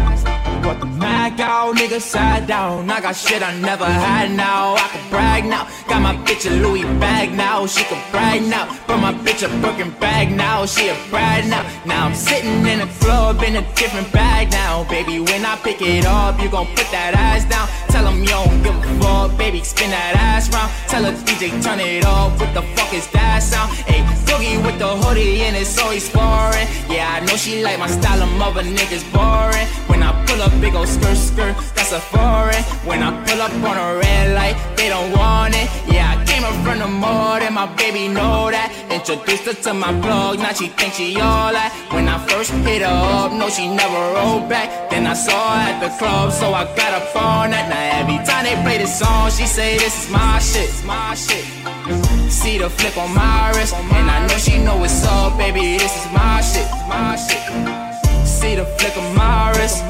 Brought 0.62 0.78
the 0.78 0.86
Mac 0.86 1.40
out, 1.40 1.74
nigga 1.74 2.00
sat 2.00 2.46
down. 2.46 2.88
I 2.88 3.00
got 3.00 3.16
shit 3.16 3.42
I 3.42 3.52
never 3.58 3.84
had 3.84 4.30
now. 4.30 4.74
I 4.76 4.88
can 4.92 5.10
brag 5.10 5.44
now. 5.44 5.66
Got 5.88 6.02
my 6.02 6.14
bitch 6.24 6.46
a 6.46 6.54
Louis 6.54 6.84
bag 7.00 7.34
now. 7.34 7.66
She 7.66 7.82
can 7.82 8.00
brag 8.12 8.42
now. 8.42 8.70
Brought 8.86 9.00
my 9.00 9.12
bitch 9.12 9.42
a 9.42 9.48
Birkin 9.60 9.90
bag 9.98 10.30
now. 10.30 10.64
She 10.64 10.88
a 10.88 10.96
brag 11.10 11.50
now. 11.50 11.66
Now 11.84 12.06
I'm 12.06 12.14
sitting 12.14 12.64
in 12.64 12.80
a 12.80 12.86
club 13.00 13.42
in 13.42 13.56
a 13.56 13.74
different 13.74 14.12
bag 14.12 14.52
now. 14.52 14.84
Baby, 14.88 15.18
when 15.18 15.44
I 15.44 15.56
pick 15.56 15.82
it 15.82 16.06
up, 16.06 16.40
you 16.40 16.48
gon' 16.48 16.66
put 16.78 16.88
that 16.94 17.14
ass 17.14 17.44
down. 17.50 17.66
Tell 17.92 18.06
him 18.06 18.22
you 18.22 18.28
don't 18.28 18.62
give 18.62 18.74
a 18.74 18.82
fuck. 19.00 19.36
Baby, 19.36 19.62
spin 19.62 19.90
that 19.90 20.16
ass 20.16 20.48
round. 20.48 20.72
Tell 20.88 21.04
her 21.04 21.12
DJ, 21.26 21.62
turn 21.62 21.78
it 21.78 22.04
up. 22.06 22.32
What 22.40 22.54
the 22.54 22.62
fuck 22.74 22.92
is 22.94 23.06
that 23.08 23.42
sound? 23.42 23.70
Hey, 23.84 24.00
Boogie 24.24 24.56
with 24.64 24.78
the 24.78 24.88
hoodie 24.88 25.42
and 25.42 25.54
it's 25.54 25.78
always 25.78 26.08
foreign. 26.08 26.66
Yeah, 26.88 27.20
I 27.20 27.20
know 27.26 27.36
she 27.36 27.62
like 27.62 27.78
my 27.78 27.86
style 27.86 28.22
of 28.22 28.32
mother 28.38 28.62
niggas 28.62 29.04
boring. 29.12 29.66
When 29.90 30.02
I 30.02 30.10
pull 30.24 30.40
up, 30.40 30.52
big 30.60 30.74
ol' 30.74 30.86
skirt, 30.86 31.16
skirt, 31.16 31.54
that's 31.74 31.92
a 31.92 32.00
foreign. 32.00 32.62
When 32.88 33.02
I 33.02 33.10
pull 33.26 33.42
up 33.42 33.52
on 33.52 33.76
a 33.76 33.98
red 33.98 34.34
light, 34.34 34.56
they 34.76 34.88
don't 34.88 35.12
want 35.12 35.54
it. 35.54 35.68
Yeah, 35.86 36.16
I 36.16 36.24
came 36.32 36.44
up 36.44 36.56
from 36.64 36.78
the 36.78 36.86
mud 36.86 37.42
and 37.42 37.54
my 37.54 37.66
baby 37.76 38.08
know 38.08 38.50
that. 38.50 38.68
Introduced 38.90 39.44
her 39.44 39.56
to 39.66 39.74
my 39.74 39.92
plug, 40.00 40.38
now 40.38 40.52
she 40.52 40.68
thinks 40.68 40.96
she 40.96 41.16
all 41.20 41.52
that. 41.52 41.70
When 41.92 42.08
I 42.08 42.18
first 42.26 42.52
hit 42.66 42.82
her 42.82 42.98
up, 43.20 43.32
no, 43.32 43.48
she 43.48 43.68
never 43.68 44.02
rolled 44.16 44.48
back. 44.48 44.68
Then 44.90 45.06
I 45.06 45.14
saw 45.14 45.40
her 45.54 45.70
at 45.70 45.78
the 45.84 45.90
club, 45.98 46.32
so 46.32 46.46
I 46.54 46.64
got 46.76 46.90
her 46.96 47.06
phone 47.12 47.50
that. 47.54 47.66
Now 47.72 48.00
every 48.00 48.18
time 48.24 48.44
they 48.46 48.56
play 48.64 48.78
this 48.78 48.98
song, 48.98 49.30
she 49.30 49.46
say 49.46 49.78
this 49.78 49.94
is 50.04 50.10
my 50.10 50.38
shit, 50.38 50.68
it's 50.68 50.84
my 50.84 51.14
shit. 51.14 51.44
See 52.30 52.56
the 52.58 52.70
flip 52.70 52.96
on 52.96 53.14
my 53.14 53.52
wrist, 53.54 53.74
and 53.74 54.10
I 54.10 54.26
know 54.26 54.38
she 54.38 54.58
know 54.58 54.76
what's 54.78 55.04
up, 55.04 55.36
baby. 55.36 55.76
This 55.76 55.94
is 56.00 56.12
my 56.12 56.40
shit, 56.40 56.68
my 56.88 57.16
shit. 57.16 57.91
See 58.52 58.58
the 58.58 58.66
flick 58.66 58.94
of 58.98 59.16
my 59.16 59.48
wrist. 59.56 59.80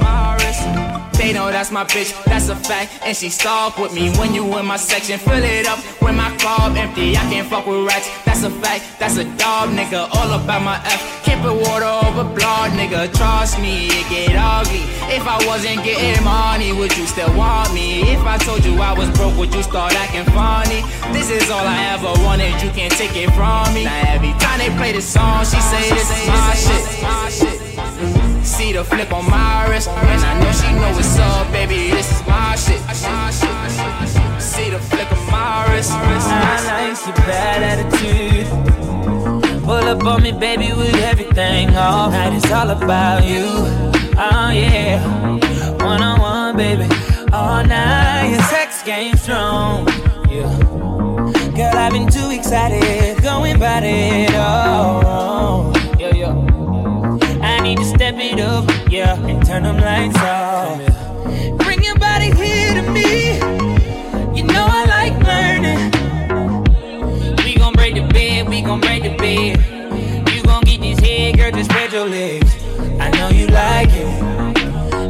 They 1.18 1.32
know 1.32 1.50
that's 1.50 1.72
my 1.72 1.82
bitch, 1.82 2.14
that's 2.24 2.48
a 2.48 2.54
fact. 2.54 2.92
And 3.04 3.16
she 3.16 3.28
stalk 3.28 3.76
with 3.76 3.92
me 3.92 4.10
when 4.18 4.34
you 4.34 4.44
in 4.56 4.66
my 4.66 4.76
section. 4.76 5.18
Fill 5.18 5.42
it 5.42 5.66
up 5.66 5.80
when 6.00 6.14
my 6.14 6.30
club 6.38 6.76
empty. 6.76 7.16
I 7.16 7.22
can't 7.30 7.48
fuck 7.48 7.66
with 7.66 7.84
rats, 7.84 8.08
that's 8.24 8.44
a 8.44 8.50
fact. 8.50 8.84
That's 9.00 9.16
a 9.16 9.24
dog, 9.34 9.70
nigga. 9.70 10.06
All 10.14 10.30
about 10.38 10.62
my 10.62 10.76
F. 10.84 11.24
Can't 11.24 11.42
put 11.42 11.54
water 11.58 11.90
over 12.06 12.22
blood, 12.22 12.70
nigga. 12.78 13.12
Trust 13.12 13.58
me, 13.58 13.88
it 13.90 14.06
get 14.08 14.36
ugly. 14.38 14.86
If 15.10 15.26
I 15.26 15.44
wasn't 15.44 15.82
getting 15.82 16.22
money, 16.22 16.72
would 16.72 16.96
you 16.96 17.06
still 17.06 17.34
want 17.36 17.74
me? 17.74 18.02
If 18.14 18.22
I 18.22 18.38
told 18.38 18.64
you 18.64 18.78
I 18.80 18.92
was 18.96 19.10
broke, 19.18 19.36
would 19.38 19.52
you 19.52 19.64
start 19.64 19.92
acting 19.96 20.26
funny? 20.32 20.86
This 21.12 21.30
is 21.30 21.50
all 21.50 21.66
I 21.66 21.98
ever 21.98 22.14
wanted, 22.22 22.54
you 22.62 22.70
can't 22.70 22.92
take 22.92 23.16
it 23.16 23.30
from 23.34 23.74
me. 23.74 23.82
Now 23.90 24.14
every 24.14 24.34
time 24.38 24.58
they 24.62 24.70
play 24.78 24.92
this 24.92 25.08
song, 25.08 25.42
she 25.50 25.58
say 25.58 25.90
this 25.90 26.10
is 26.14 26.28
my 26.28 27.28
shit. 27.28 27.61
See 28.52 28.72
the 28.72 28.84
flip 28.84 29.12
on 29.12 29.28
my 29.30 29.66
wrist, 29.68 29.88
and 29.88 30.20
I 30.24 30.38
know 30.38 30.52
she 30.52 30.72
know 30.74 30.92
what's 30.92 31.18
up, 31.18 31.50
baby. 31.50 31.90
This 31.90 32.12
is 32.12 32.22
my 32.26 32.54
shit. 32.54 32.80
See 34.40 34.70
the 34.70 34.78
flick 34.78 35.10
of 35.10 35.26
my 35.30 35.66
wrist. 35.72 35.90
I 35.92 36.60
like 36.68 37.06
your 37.06 37.16
bad 37.26 37.62
attitude. 37.72 38.46
Pull 39.64 39.88
up 39.88 40.04
on 40.04 40.22
me, 40.22 40.32
baby, 40.32 40.70
with 40.72 40.94
everything. 40.96 41.74
All 41.76 42.10
night, 42.10 42.34
it's 42.34 42.52
all 42.52 42.70
about 42.70 43.24
you. 43.24 43.46
Oh 44.18 44.50
yeah, 44.52 45.00
one 45.84 46.02
on 46.02 46.20
one, 46.20 46.56
baby. 46.56 46.86
All 47.32 47.64
night, 47.64 48.28
your 48.32 48.42
sex 48.42 48.82
game 48.84 49.16
strong. 49.16 49.88
Yeah, 50.30 50.52
girl, 51.56 51.74
I've 51.74 51.92
been 51.92 52.06
too 52.06 52.30
excited, 52.30 53.22
going 53.22 53.56
about 53.56 53.82
it. 53.82 54.30
Oh, 54.34 55.72
need 57.74 57.78
to 57.78 57.88
step 57.88 58.16
it 58.18 58.38
up, 58.38 58.68
yeah, 58.90 59.14
and 59.26 59.46
turn 59.46 59.62
them 59.62 59.78
lights 59.78 60.18
off. 60.18 60.78
Bring 61.58 61.82
your 61.82 61.96
body 61.98 62.30
here 62.32 62.74
to 62.74 62.82
me. 62.90 63.36
You 64.36 64.44
know 64.44 64.66
I 64.68 64.84
like 64.96 65.14
learning. 65.30 65.90
We 67.44 67.54
gon' 67.54 67.72
break 67.72 67.94
the 67.94 68.06
bed, 68.12 68.48
we 68.48 68.60
gon' 68.60 68.80
break 68.80 69.02
the 69.04 69.16
bed. 69.16 69.56
You 70.34 70.42
gon' 70.42 70.64
get 70.64 70.80
this 70.82 71.00
head, 71.00 71.38
girl, 71.38 71.50
just 71.50 71.70
spread 71.70 71.92
your 71.92 72.06
legs. 72.06 72.54
I 73.00 73.08
know 73.16 73.30
you 73.30 73.46
like 73.46 73.88
it. 73.88 74.22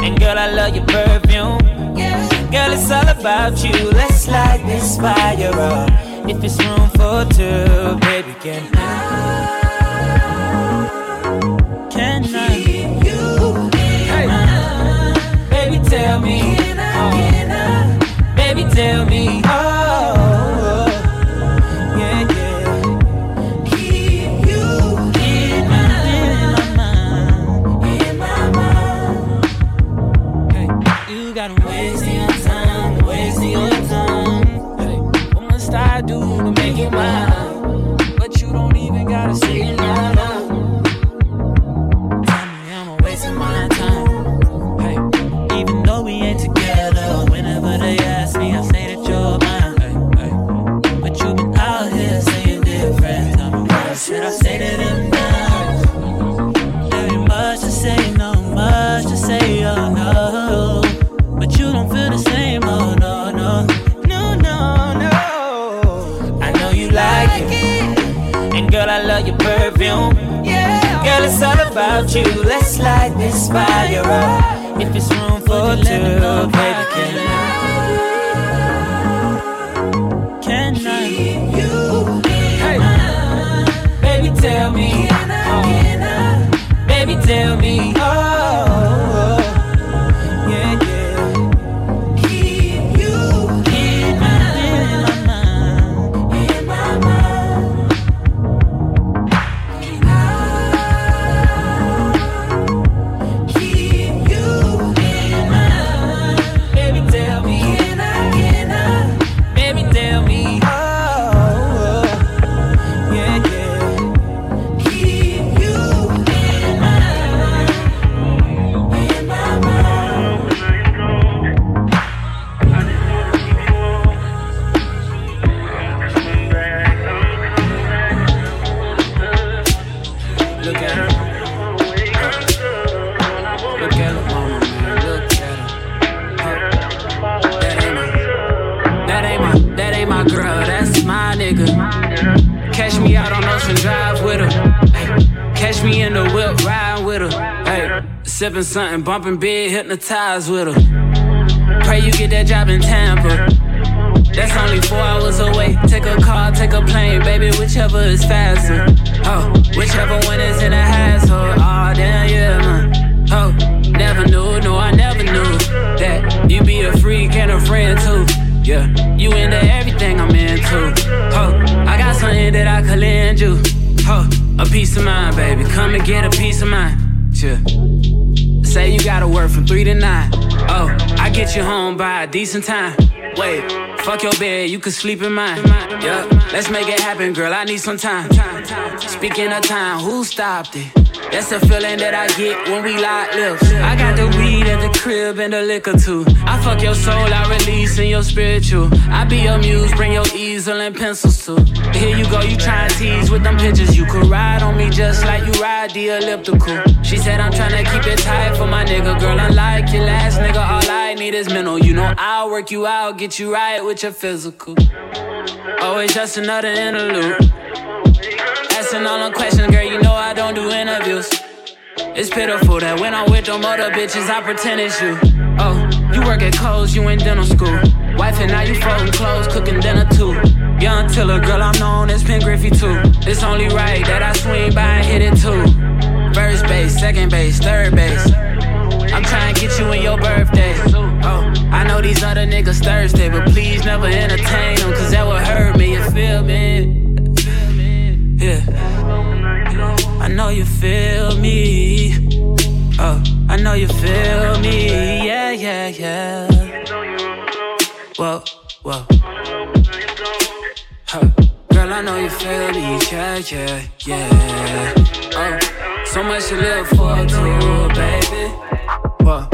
And 0.04 0.16
girl, 0.20 0.38
I 0.38 0.48
love 0.52 0.76
your 0.76 0.86
perfume. 0.86 1.58
Girl, 2.52 2.70
it's 2.76 2.90
all 2.92 3.08
about 3.08 3.64
you. 3.64 3.90
Let's 3.90 4.28
light 4.28 4.62
this 4.66 4.98
fire 4.98 5.52
up. 5.58 5.90
If 6.28 6.44
it's 6.44 6.58
room 6.64 6.88
for 6.90 7.24
two, 7.34 7.98
baby, 8.06 8.34
can 8.40 8.70
I? 8.74 9.62
Tell 16.02 16.20
me. 16.20 16.56
Baby, 18.34 18.64
tell 18.74 19.06
me. 19.06 19.40
Oh, 19.44 19.81
you. 72.14 72.24
Let's 72.44 72.78
light 72.78 73.16
this 73.16 73.48
fire 73.48 74.02
up. 74.04 74.80
If 74.80 74.94
it's 74.94 75.10
room 75.14 75.40
for 75.40 75.76
two, 75.76 76.50
baby, 76.52 76.84
can 76.94 77.16
I? 77.18 77.40
Can 80.42 80.76
I? 80.86 80.88
Hey. 82.62 82.78
Baby, 84.00 84.30
tell 84.40 84.70
me. 84.72 85.08
Oh. 85.10 86.84
Baby, 86.86 87.14
tell 87.26 87.56
me. 87.56 88.01
Me 143.02 143.16
out 143.16 143.32
on 143.32 143.44
Ocean 143.44 143.74
Drive 143.76 144.22
with 144.24 144.40
her. 144.40 144.50
Catch 145.54 145.82
me 145.82 146.02
in 146.02 146.14
the 146.14 146.24
whip 146.30 146.64
riding 146.64 147.04
with 147.04 147.22
her. 147.22 147.64
Hey, 147.64 148.02
sipping 148.22 148.62
something, 148.62 149.02
bumping 149.02 149.36
big, 149.38 149.70
hypnotized 149.70 150.50
with 150.50 150.68
her. 150.68 151.82
Pray 151.84 152.00
you 152.00 152.12
get 152.12 152.30
that 152.30 152.46
job 152.46 152.68
in 152.68 152.80
Tampa. 152.80 153.48
That's 154.34 154.56
only 154.56 154.80
four 154.80 154.98
hours 154.98 155.40
away. 155.40 155.76
Take 155.86 156.06
a 156.06 156.16
car, 156.22 156.52
take 156.52 156.72
a 156.72 156.82
plane, 156.82 157.20
baby, 157.22 157.50
whichever 157.58 158.00
is 158.00 158.24
faster. 158.24 158.86
Oh, 159.24 159.52
whichever 159.76 160.18
one 160.26 160.40
is 160.40 160.62
in 160.62 160.70
the 160.70 160.82
household. 160.82 161.58
Oh, 161.58 161.92
damn, 161.94 162.28
yeah, 162.28 162.58
man. 162.58 163.26
Oh, 163.30 163.50
never 163.90 164.24
knew, 164.26 164.60
no, 164.60 164.76
I 164.76 164.90
never 164.92 165.22
knew 165.22 165.58
that 165.98 166.50
you 166.50 166.62
be 166.62 166.82
a 166.82 166.96
freak 166.98 167.32
and 167.32 167.50
a 167.50 167.60
friend 167.60 167.98
too. 168.00 168.26
Yeah, 168.62 168.86
you 169.16 169.32
into 169.32 169.60
everything 169.60 170.20
I'm 170.20 170.34
into. 170.34 170.94
Oh, 171.34 171.81
something 172.22 172.52
that 172.52 172.68
I 172.68 172.82
could 172.82 173.00
lend 173.00 173.40
you. 173.40 173.60
Oh, 174.06 174.28
a 174.58 174.66
piece 174.66 174.96
of 174.96 175.04
mind, 175.04 175.34
baby. 175.34 175.64
Come 175.64 175.94
and 175.94 176.04
get 176.04 176.24
a 176.24 176.30
piece 176.30 176.62
of 176.62 176.68
mind. 176.68 176.96
Yeah. 177.34 177.58
Say 178.62 178.92
you 178.94 179.00
gotta 179.00 179.26
work 179.26 179.50
from 179.50 179.66
three 179.66 179.84
to 179.84 179.94
nine. 179.94 180.30
Oh, 180.76 180.86
I 181.18 181.30
get 181.30 181.56
you 181.56 181.64
home 181.64 181.96
by 181.96 182.22
a 182.22 182.26
decent 182.26 182.64
time. 182.64 182.94
Wait, 183.36 183.60
fuck 184.02 184.22
your 184.22 184.32
bed, 184.38 184.70
you 184.70 184.78
can 184.78 184.92
sleep 184.92 185.20
in 185.22 185.32
mine. 185.32 185.58
Yeah, 186.06 186.28
let's 186.52 186.70
make 186.70 186.88
it 186.88 187.00
happen, 187.00 187.32
girl. 187.32 187.52
I 187.52 187.64
need 187.64 187.78
some 187.78 187.96
time. 187.96 188.30
Speaking 189.00 189.52
of 189.52 189.62
time, 189.62 189.98
who 189.98 190.22
stopped 190.24 190.76
it? 190.76 191.01
That's 191.30 191.50
the 191.50 191.60
feeling 191.60 191.98
that 191.98 192.14
I 192.14 192.26
get 192.36 192.68
when 192.68 192.82
we 192.84 192.96
lock 193.00 193.34
lips. 193.34 193.70
I 193.72 193.96
got 193.96 194.16
the 194.16 194.26
weed 194.38 194.66
at 194.66 194.80
the 194.80 194.98
crib 194.98 195.38
and 195.38 195.52
the 195.52 195.62
liquor 195.62 195.96
too. 195.96 196.24
I 196.44 196.62
fuck 196.62 196.82
your 196.82 196.94
soul, 196.94 197.14
I 197.14 197.48
release 197.48 197.98
in 197.98 198.08
your 198.08 198.22
spiritual. 198.22 198.88
I 199.10 199.24
be 199.24 199.38
your 199.38 199.58
muse, 199.58 199.92
bring 199.94 200.12
your 200.12 200.26
easel 200.34 200.80
and 200.80 200.94
pencils 200.94 201.44
too. 201.44 201.56
Here 201.92 202.16
you 202.16 202.24
go, 202.30 202.40
you 202.42 202.56
try 202.56 202.84
and 202.84 202.94
tease 202.94 203.30
with 203.30 203.42
them 203.42 203.56
pictures. 203.56 203.96
You 203.96 204.04
could 204.06 204.26
ride 204.26 204.62
on 204.62 204.76
me 204.76 204.90
just 204.90 205.24
like 205.24 205.42
you 205.46 205.52
ride 205.60 205.90
the 205.92 206.08
elliptical. 206.10 206.82
She 207.02 207.16
said 207.16 207.40
I'm 207.40 207.52
tryna 207.52 207.84
keep 207.90 208.06
it 208.12 208.18
tight 208.18 208.56
for 208.56 208.66
my 208.66 208.84
nigga, 208.84 209.18
girl. 209.18 209.38
Unlike 209.38 209.92
your 209.92 210.04
last 210.04 210.38
nigga, 210.38 210.56
all 210.56 210.90
I 210.90 211.14
need 211.14 211.34
is 211.34 211.48
mental. 211.48 211.78
You 211.78 211.94
know 211.94 212.14
I'll 212.18 212.50
work 212.50 212.70
you 212.70 212.86
out, 212.86 213.18
get 213.18 213.38
you 213.38 213.52
right 213.52 213.84
with 213.84 214.02
your 214.02 214.12
physical. 214.12 214.76
Always 215.80 216.14
just 216.14 216.36
another 216.36 216.68
interlude. 216.68 217.36
Asking 218.70 219.06
all 219.06 219.18
them 219.18 219.32
questions, 219.32 219.70
girl, 219.70 219.84
you 219.84 220.00
know 220.00 220.11
I 220.11 220.11
don't 220.42 220.54
do 220.54 220.70
interviews. 220.70 221.30
It's 222.18 222.28
pitiful 222.28 222.80
that 222.80 222.98
when 222.98 223.14
I'm 223.14 223.30
with 223.30 223.44
them 223.44 223.64
other 223.64 223.90
bitches, 223.92 224.28
I 224.28 224.42
pretend 224.42 224.80
it's 224.80 225.00
you. 225.00 225.16
Oh, 225.60 225.76
you 226.12 226.20
work 226.26 226.42
at 226.42 226.52
Kohl's, 226.56 226.96
you 226.96 227.06
in 227.06 227.20
dental 227.20 227.44
school. 227.44 227.78
Wife 228.18 228.40
and 228.40 228.50
now 228.50 228.62
you 228.62 228.74
folding 228.74 229.12
clothes, 229.12 229.46
cooking 229.54 229.78
dinner 229.78 230.04
too. 230.10 230.34
Young 230.82 231.06
Tiller, 231.08 231.38
girl, 231.38 231.62
I'm 231.62 231.78
known 231.78 232.10
as 232.10 232.24
Ken 232.24 232.40
Griffey 232.40 232.70
too. 232.70 233.00
It's 233.30 233.44
only 233.44 233.68
right 233.68 234.04
that 234.06 234.20
I 234.20 234.32
swing 234.32 234.74
by 234.74 234.82
and 234.82 235.06
hit 235.06 235.22
it 235.22 235.36
too. 235.38 235.62
First 236.34 236.66
base, 236.66 236.98
second 236.98 237.30
base, 237.30 237.60
third 237.60 237.94
base. 237.94 238.26
I'm 239.14 239.22
trying 239.22 239.54
to 239.54 239.60
get 239.60 239.78
you 239.78 239.92
in 239.92 240.02
your 240.02 240.18
birthday. 240.18 240.74
Oh, 241.22 241.52
I 241.70 241.84
know 241.84 242.00
these 242.00 242.24
other 242.24 242.46
niggas 242.46 242.82
Thursday, 242.82 243.28
but 243.28 243.48
please 243.50 243.84
never 243.84 244.06
entertain 244.06 244.76
them, 244.78 244.92
cause 244.92 245.12
that 245.12 245.24
would 245.24 245.42
hurt 245.42 245.76
me, 245.76 245.92
you 245.92 246.02
feel 246.10 246.42
me? 246.42 246.98
Yeah. 248.44 249.11
Feel 250.82 251.38
me. 251.38 252.12
Oh, 252.98 253.22
I 253.48 253.56
know 253.56 253.74
you 253.74 253.86
feel 253.86 254.58
me. 254.60 255.26
Yeah, 255.26 255.52
yeah, 255.52 255.88
yeah. 255.88 256.48
Whoa, 258.16 258.42
whoa. 258.82 259.06
Huh. 261.06 261.28
Girl, 261.72 261.92
I 261.92 262.02
know 262.02 262.16
you 262.16 262.30
feel 262.30 262.70
me. 262.72 262.98
Yeah, 263.12 263.36
yeah, 263.50 263.82
yeah. 264.06 264.94
Oh, 265.40 266.04
so 266.04 266.22
much 266.24 266.48
to 266.48 266.56
live 266.56 266.88
for, 266.88 267.16
too, 267.32 267.88
baby. 267.94 268.44
Whoa. 269.24 269.46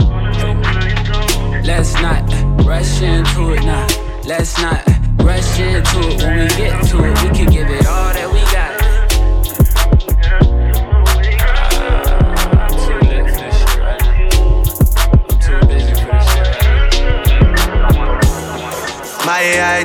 Let's 1.62 1.92
not 2.00 2.24
rush 2.64 3.02
into 3.02 3.52
it 3.52 3.64
now. 3.64 3.86
Let's 4.24 4.56
not 4.58 4.82
rush 5.20 5.58
into 5.60 5.98
it. 6.08 6.22
When 6.22 6.38
we 6.38 6.48
get 6.56 6.82
to 6.88 7.04
it, 7.04 7.22
we 7.22 7.28
can 7.36 7.50
give 7.52 7.68
it 7.68 7.86
all 7.86 8.12
that 8.14 8.32
we 8.32 8.47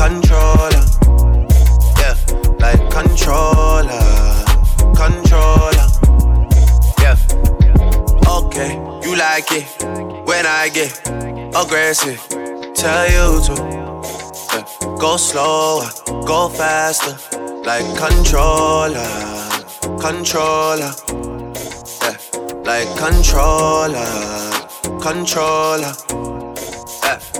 controller, 0.00 0.84
yeah, 2.00 2.16
like 2.58 2.80
controller, 2.90 4.00
controller, 4.96 5.88
yeah. 7.02 7.16
Okay, 8.26 8.72
you 9.04 9.14
like 9.14 9.52
it 9.52 9.66
when 10.24 10.46
I 10.46 10.70
get 10.72 10.98
aggressive. 11.54 12.18
Tell 12.74 13.04
you 13.12 13.44
to 13.44 13.54
yeah. 13.60 14.96
go 14.98 15.18
slower, 15.18 15.90
go 16.26 16.48
faster, 16.48 17.18
like 17.68 17.84
controller, 17.98 19.12
controller, 20.00 20.94
yeah, 22.00 22.16
like 22.64 22.88
controller 22.96 24.40
controller. 25.00 25.92
Yeah. 27.02 27.39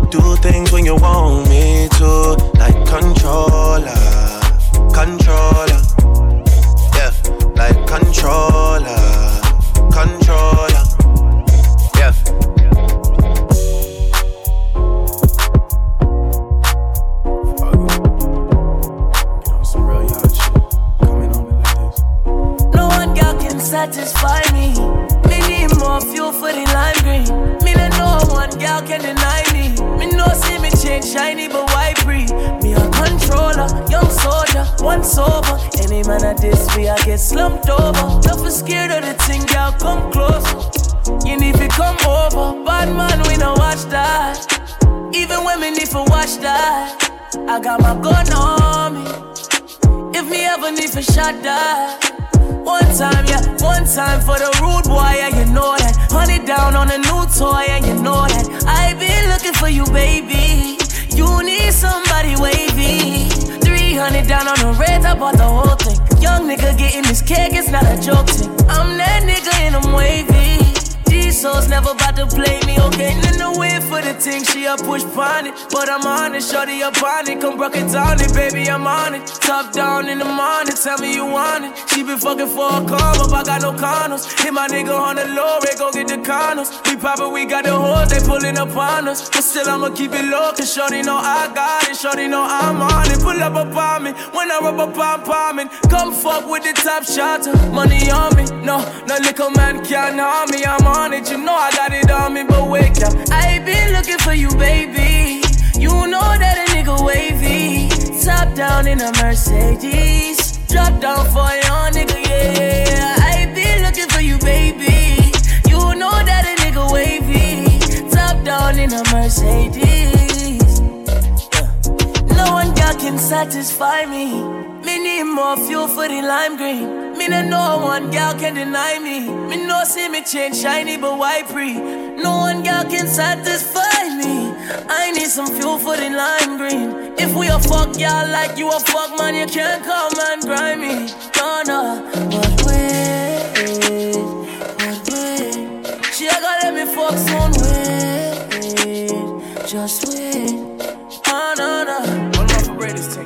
Do 0.11 0.35
things 0.35 0.73
when 0.73 0.83
you 0.83 0.95
want 0.97 1.47
me 1.47 1.87
to. 1.97 2.35
Like 2.59 2.75
controller, 2.85 3.95
controller. 4.93 5.81
Yeah, 6.97 7.13
like 7.55 7.87
controller, 7.87 9.41
controller. 9.89 10.83
Yeah. 11.95 12.11
No 22.75 22.87
one 22.89 23.13
girl 23.13 23.35
can 23.39 23.59
satisfy 23.61 24.41
me. 24.51 25.00
More 25.81 25.99
fuel 25.99 26.31
for 26.31 26.53
the 26.53 26.63
lime 26.77 27.01
green. 27.01 27.25
Me 27.65 27.73
no 27.97 28.21
one 28.29 28.53
girl 28.61 28.81
can 28.85 29.01
deny 29.01 29.41
me. 29.51 29.73
Me 29.97 30.05
no 30.15 30.27
see 30.29 30.59
me 30.59 30.69
change 30.69 31.05
shiny, 31.05 31.47
but 31.47 31.65
why 31.73 31.93
breathe? 32.03 32.31
Me 32.61 32.73
a 32.73 32.85
controller, 32.91 33.67
young 33.89 34.09
soldier, 34.09 34.63
one 34.79 35.03
sober. 35.03 35.57
Any 35.81 36.03
man 36.03 36.23
at 36.23 36.37
this 36.37 36.67
way, 36.75 36.87
I 36.89 36.97
get 37.03 37.19
slumped 37.19 37.69
over. 37.69 38.21
Don't 38.21 38.43
be 38.43 38.51
scared 38.51 38.91
of 38.91 39.01
the 39.03 39.15
thing, 39.25 39.43
girl, 39.47 39.71
come 39.73 40.11
close. 40.11 40.45
You 41.25 41.37
need 41.37 41.55
to 41.55 41.67
come 41.69 41.97
over. 42.05 42.63
Bad 42.63 42.95
man, 42.95 43.21
we 43.27 43.37
no 43.37 43.53
watch 43.53 43.83
that. 43.89 44.37
Even 45.13 45.43
women 45.43 45.73
me 45.73 45.79
need 45.79 45.89
to 45.89 46.03
watch 46.07 46.37
that. 46.37 46.97
I 47.47 47.59
got 47.59 47.81
my 47.81 47.95
gun 48.01 48.31
on 48.33 49.03
me. 49.03 50.17
If 50.17 50.29
me 50.29 50.45
ever 50.45 50.71
need 50.71 50.89
for 50.89 51.01
shot 51.01 51.41
that. 51.43 52.00
One 52.63 52.85
time, 52.95 53.25
yeah, 53.25 53.41
one 53.63 53.85
time 53.85 54.21
for 54.21 54.37
the 54.37 54.49
rude 54.61 54.85
boy, 54.85 55.17
yeah, 55.17 55.29
you 55.29 55.45
know 55.51 55.75
that. 55.77 55.97
Honey 56.11 56.45
down 56.45 56.75
on 56.75 56.91
a 56.91 56.97
new 56.97 57.25
toy, 57.33 57.65
and 57.69 57.85
you 57.85 57.95
know 57.95 58.27
that. 58.27 58.45
i 58.67 58.93
been 58.93 59.29
looking 59.29 59.53
for 59.53 59.67
you, 59.67 59.83
baby. 59.85 60.77
You 61.09 61.41
need 61.43 61.73
somebody 61.73 62.35
wavy. 62.37 63.29
300 63.65 64.27
down 64.27 64.47
on 64.47 64.59
the 64.59 64.77
red, 64.79 65.03
I 65.03 65.17
bought 65.17 65.37
the 65.37 65.43
whole 65.43 65.75
thing. 65.75 65.97
Young 66.21 66.47
nigga 66.47 66.77
getting 66.77 67.03
this 67.03 67.21
cake, 67.21 67.53
it's 67.53 67.69
not 67.69 67.83
a 67.83 67.99
joke 67.99 68.29
thing. 68.29 68.49
I'm 68.69 68.95
that 68.97 69.23
nigga 69.23 69.53
and 69.65 69.75
I'm 69.75 69.93
wavy. 69.93 70.60
Souls 71.41 71.67
never 71.67 71.89
about 71.89 72.15
to 72.17 72.27
play 72.27 72.59
me, 72.67 72.77
okay? 72.77 73.17
In 73.17 73.35
the 73.41 73.49
way 73.57 73.73
for 73.89 73.99
the 73.99 74.13
thing, 74.13 74.43
she 74.43 74.65
a 74.65 74.77
push 74.77 75.01
pon 75.17 75.47
it. 75.47 75.55
But 75.71 75.89
I'm 75.89 76.05
on 76.05 76.35
it, 76.35 76.43
shorty 76.43 76.83
up 76.83 77.01
on 77.01 77.27
it. 77.27 77.41
Come 77.41 77.57
broke 77.57 77.75
it 77.75 77.91
down 77.91 78.21
it, 78.21 78.31
baby, 78.35 78.69
I'm 78.69 78.85
on 78.85 79.15
it. 79.15 79.25
Top 79.25 79.73
down 79.73 80.07
in 80.07 80.19
the 80.19 80.25
morning, 80.25 80.75
tell 80.77 80.99
me 80.99 81.15
you 81.15 81.25
want 81.25 81.65
it. 81.65 81.73
She 81.89 82.03
been 82.03 82.19
fucking 82.19 82.45
for 82.45 82.69
a 82.69 82.85
come 82.85 83.17
up, 83.25 83.33
I 83.33 83.41
got 83.41 83.63
no 83.63 83.73
condoms. 83.73 84.29
Hit 84.37 84.53
my 84.53 84.67
nigga 84.67 84.93
on 84.93 85.15
the 85.15 85.25
low, 85.33 85.57
red, 85.65 85.79
go 85.79 85.91
get 85.91 86.09
the 86.09 86.21
condoms. 86.21 86.69
We 86.85 86.95
poppin', 86.95 87.33
we 87.33 87.47
got 87.47 87.65
the 87.65 87.73
hoes, 87.73 88.13
they 88.13 88.21
pulling 88.21 88.59
up 88.59 88.77
on 88.77 89.07
us. 89.07 89.27
But 89.27 89.41
still, 89.41 89.67
I'ma 89.67 89.89
keep 89.95 90.13
it 90.13 90.25
low, 90.25 90.53
cause 90.53 90.71
shorty 90.71 91.01
know 91.01 91.17
I 91.17 91.49
got 91.55 91.89
it. 91.89 91.97
Shorty 91.97 92.27
know 92.27 92.45
I'm 92.45 92.79
on 92.79 93.09
it. 93.09 93.17
Pull 93.17 93.41
up 93.41 93.55
up 93.55 93.75
on 93.75 94.03
me, 94.03 94.11
when 94.37 94.51
I 94.51 94.59
rub 94.61 94.77
up 94.77 94.95
on 94.95 95.25
palming. 95.25 95.69
Come 95.89 96.13
fuck 96.13 96.45
with 96.45 96.69
the 96.69 96.73
top 96.77 97.01
shot, 97.01 97.49
money 97.73 98.11
on 98.11 98.29
me. 98.37 98.45
No, 98.61 98.77
no 99.09 99.17
little 99.17 99.49
man 99.49 99.83
can't 99.83 100.19
harm 100.19 100.51
me, 100.51 100.63
I'm 100.63 100.85
on 100.85 101.13
it. 101.13 101.30
You 101.31 101.37
know 101.37 101.55
I 101.55 101.71
got 101.71 101.93
it 101.93 102.11
on 102.11 102.33
me, 102.33 102.43
but 102.43 102.69
wake 102.69 103.01
up. 103.01 103.13
I 103.31 103.59
been 103.59 103.93
looking 103.93 104.17
for 104.17 104.33
you, 104.33 104.49
baby. 104.49 105.41
You 105.79 106.07
know 106.07 106.19
that 106.19 106.57
a 106.59 106.65
nigga 106.75 107.05
wavy. 107.07 107.87
Top 108.21 108.53
down 108.53 108.85
in 108.85 108.99
a 108.99 109.13
Mercedes. 109.13 110.57
Drop 110.67 110.99
down 110.99 111.25
for 111.27 111.47
your 111.63 111.87
nigga, 111.95 112.19
yeah. 112.27 113.15
I 113.19 113.45
been 113.55 113.81
looking 113.83 114.09
for 114.09 114.19
you, 114.19 114.37
baby. 114.39 115.31
You 115.69 115.95
know 115.95 116.11
that 116.11 116.43
a 116.51 116.61
nigga 116.61 116.91
wavy. 116.91 117.79
Top 118.09 118.43
down 118.43 118.77
in 118.77 118.91
a 118.91 119.01
Mercedes. 119.13 120.81
Yeah. 121.53 122.35
No 122.35 122.51
one 122.51 122.75
can 122.75 123.17
satisfy 123.17 124.05
me. 124.05 124.70
Me 124.83 124.97
need 124.97 125.23
more 125.23 125.57
fuel 125.57 125.87
for 125.87 126.07
the 126.07 126.21
lime 126.21 126.57
green. 126.57 127.17
Me 127.17 127.27
no 127.27 127.79
one 127.83 128.09
girl 128.09 128.33
can 128.33 128.55
deny 128.55 128.97
me. 128.99 129.19
Me 129.29 129.57
no 129.65 129.83
see 129.83 130.09
me 130.09 130.23
change 130.23 130.57
shiny, 130.57 130.97
but 130.97 131.17
why 131.17 131.43
pre? 131.43 131.73
No 131.73 132.37
one 132.37 132.63
girl 132.63 132.83
can 132.85 133.07
satisfy 133.07 134.03
me. 134.17 134.53
I 134.89 135.11
need 135.11 135.27
some 135.27 135.47
fuel 135.47 135.77
for 135.77 135.95
the 135.95 136.09
lime 136.09 136.57
green. 136.57 137.13
If 137.17 137.35
we 137.35 137.47
a 137.47 137.59
fuck 137.59 137.97
y'all 137.99 138.27
like 138.29 138.57
you 138.57 138.69
a 138.69 138.79
fuck 138.79 139.17
man, 139.19 139.35
you 139.35 139.45
can't 139.45 139.83
come 139.83 140.13
and 140.29 140.41
grind 140.41 140.81
me. 140.81 141.07
No, 141.37 141.61
no, 141.67 142.01
but 142.31 142.63
wait, 142.65 143.53
but 144.79 145.09
wait. 145.11 146.13
She 146.13 146.25
a 146.27 146.33
gonna 146.41 146.57
let 146.63 146.73
me 146.73 146.85
fuck 146.95 147.17
soon, 147.27 147.51
wait, 147.61 148.07
just 149.67 150.07
wait. 150.09 150.71
Oh, 151.27 151.53
no, 151.57 151.83
no. 151.83 151.99
One 152.37 152.47
more 152.47 152.59
for 152.59 152.75
greatest. 152.75 153.17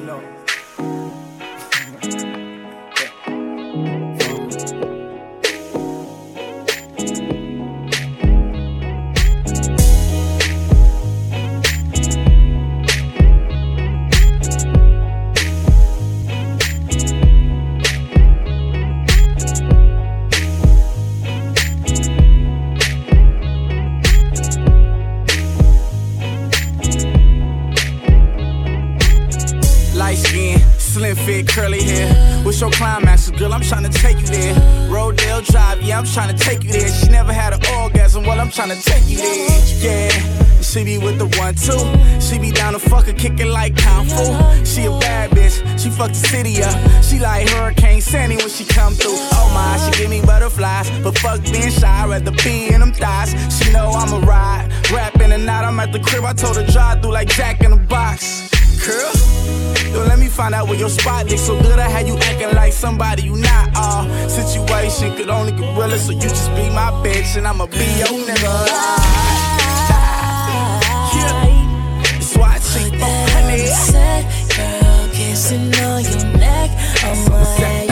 Fit, 31.25 31.47
curly 31.47 31.81
hair. 31.81 32.13
What's 32.43 32.61
your 32.61 32.69
climax, 32.69 33.31
girl? 33.31 33.51
I'm 33.51 33.61
trying 33.61 33.81
to 33.81 33.89
take 33.89 34.19
you 34.19 34.27
there. 34.27 34.53
Rodeo 34.91 35.41
Drive, 35.41 35.81
yeah, 35.81 35.97
I'm 35.97 36.05
trying 36.05 36.35
to 36.35 36.37
take 36.37 36.63
you 36.63 36.71
there. 36.71 36.87
She 36.87 37.09
never 37.09 37.33
had 37.33 37.51
an 37.51 37.61
orgasm, 37.81 38.25
well, 38.25 38.39
I'm 38.39 38.51
trying 38.51 38.69
to 38.69 38.79
take 38.83 39.07
you 39.07 39.17
there. 39.17 40.09
Yeah. 40.11 40.61
She 40.61 40.83
be 40.83 40.99
with 40.99 41.17
the 41.17 41.25
one 41.39 41.55
two. 41.55 41.81
She 42.21 42.37
be 42.37 42.51
down 42.51 42.73
to 42.73 42.79
fuck 42.79 43.07
her, 43.07 43.13
kicking 43.13 43.47
like 43.47 43.75
Kung 43.75 44.05
Fu. 44.05 44.65
She 44.65 44.85
a 44.85 44.91
bad 44.99 45.31
bitch. 45.31 45.57
She 45.81 45.89
fuck 45.89 46.09
the 46.09 46.15
city 46.15 46.61
up. 46.61 46.77
She 47.03 47.17
like 47.17 47.49
Hurricane 47.49 48.01
Sandy 48.01 48.35
when 48.37 48.49
she 48.49 48.63
come 48.63 48.93
through. 48.93 49.17
Oh 49.17 49.49
my, 49.51 49.77
she 49.83 50.03
give 50.03 50.11
me 50.11 50.21
butterflies, 50.21 50.91
but 51.01 51.17
fuck 51.17 51.41
being 51.43 51.71
shy. 51.71 51.87
I'd 51.87 52.09
rather 52.09 52.31
be 52.43 52.67
in 52.71 52.81
them 52.81 52.93
thighs. 52.93 53.33
She 53.57 53.71
know 53.71 53.89
I'm 53.89 54.13
a 54.13 54.25
ride. 54.27 54.69
Rapping 54.91 55.31
and 55.31 55.45
night, 55.45 55.65
I'm 55.65 55.79
at 55.79 55.91
the 55.91 55.99
crib. 55.99 56.23
I 56.23 56.33
told 56.33 56.57
her 56.57 56.65
drive 56.67 57.01
through 57.01 57.13
like 57.13 57.29
Jack 57.29 57.63
in 57.63 57.71
the 57.71 57.77
Box. 57.77 58.54
Girl. 58.85 59.11
Yo, 59.91 60.03
let 60.05 60.19
me 60.19 60.27
find 60.27 60.53
out 60.53 60.67
where 60.67 60.77
your 60.77 60.89
spot 60.89 61.31
is. 61.31 61.43
So 61.43 61.59
good 61.59 61.79
I 61.79 61.89
had 61.89 62.07
you 62.07 62.17
acting 62.17 62.53
like 62.55 62.71
somebody 62.71 63.23
you 63.23 63.35
not. 63.35 63.69
Uh, 63.75 64.27
situation 64.27 65.15
could 65.15 65.29
only 65.29 65.53
gorilla, 65.53 65.97
so 65.97 66.11
you 66.11 66.19
just 66.19 66.49
be 66.51 66.69
my 66.69 66.91
bitch 67.03 67.35
and 67.35 67.47
I'ma 67.47 67.65
be 67.65 67.77
your 67.77 68.13
nigga. 68.27 69.15
Girl, 74.55 75.09
kissing 75.13 75.73
on 75.75 76.03
your 76.03 76.37
neck. 76.37 76.69
I'ma 77.03 77.43
have 77.43 77.84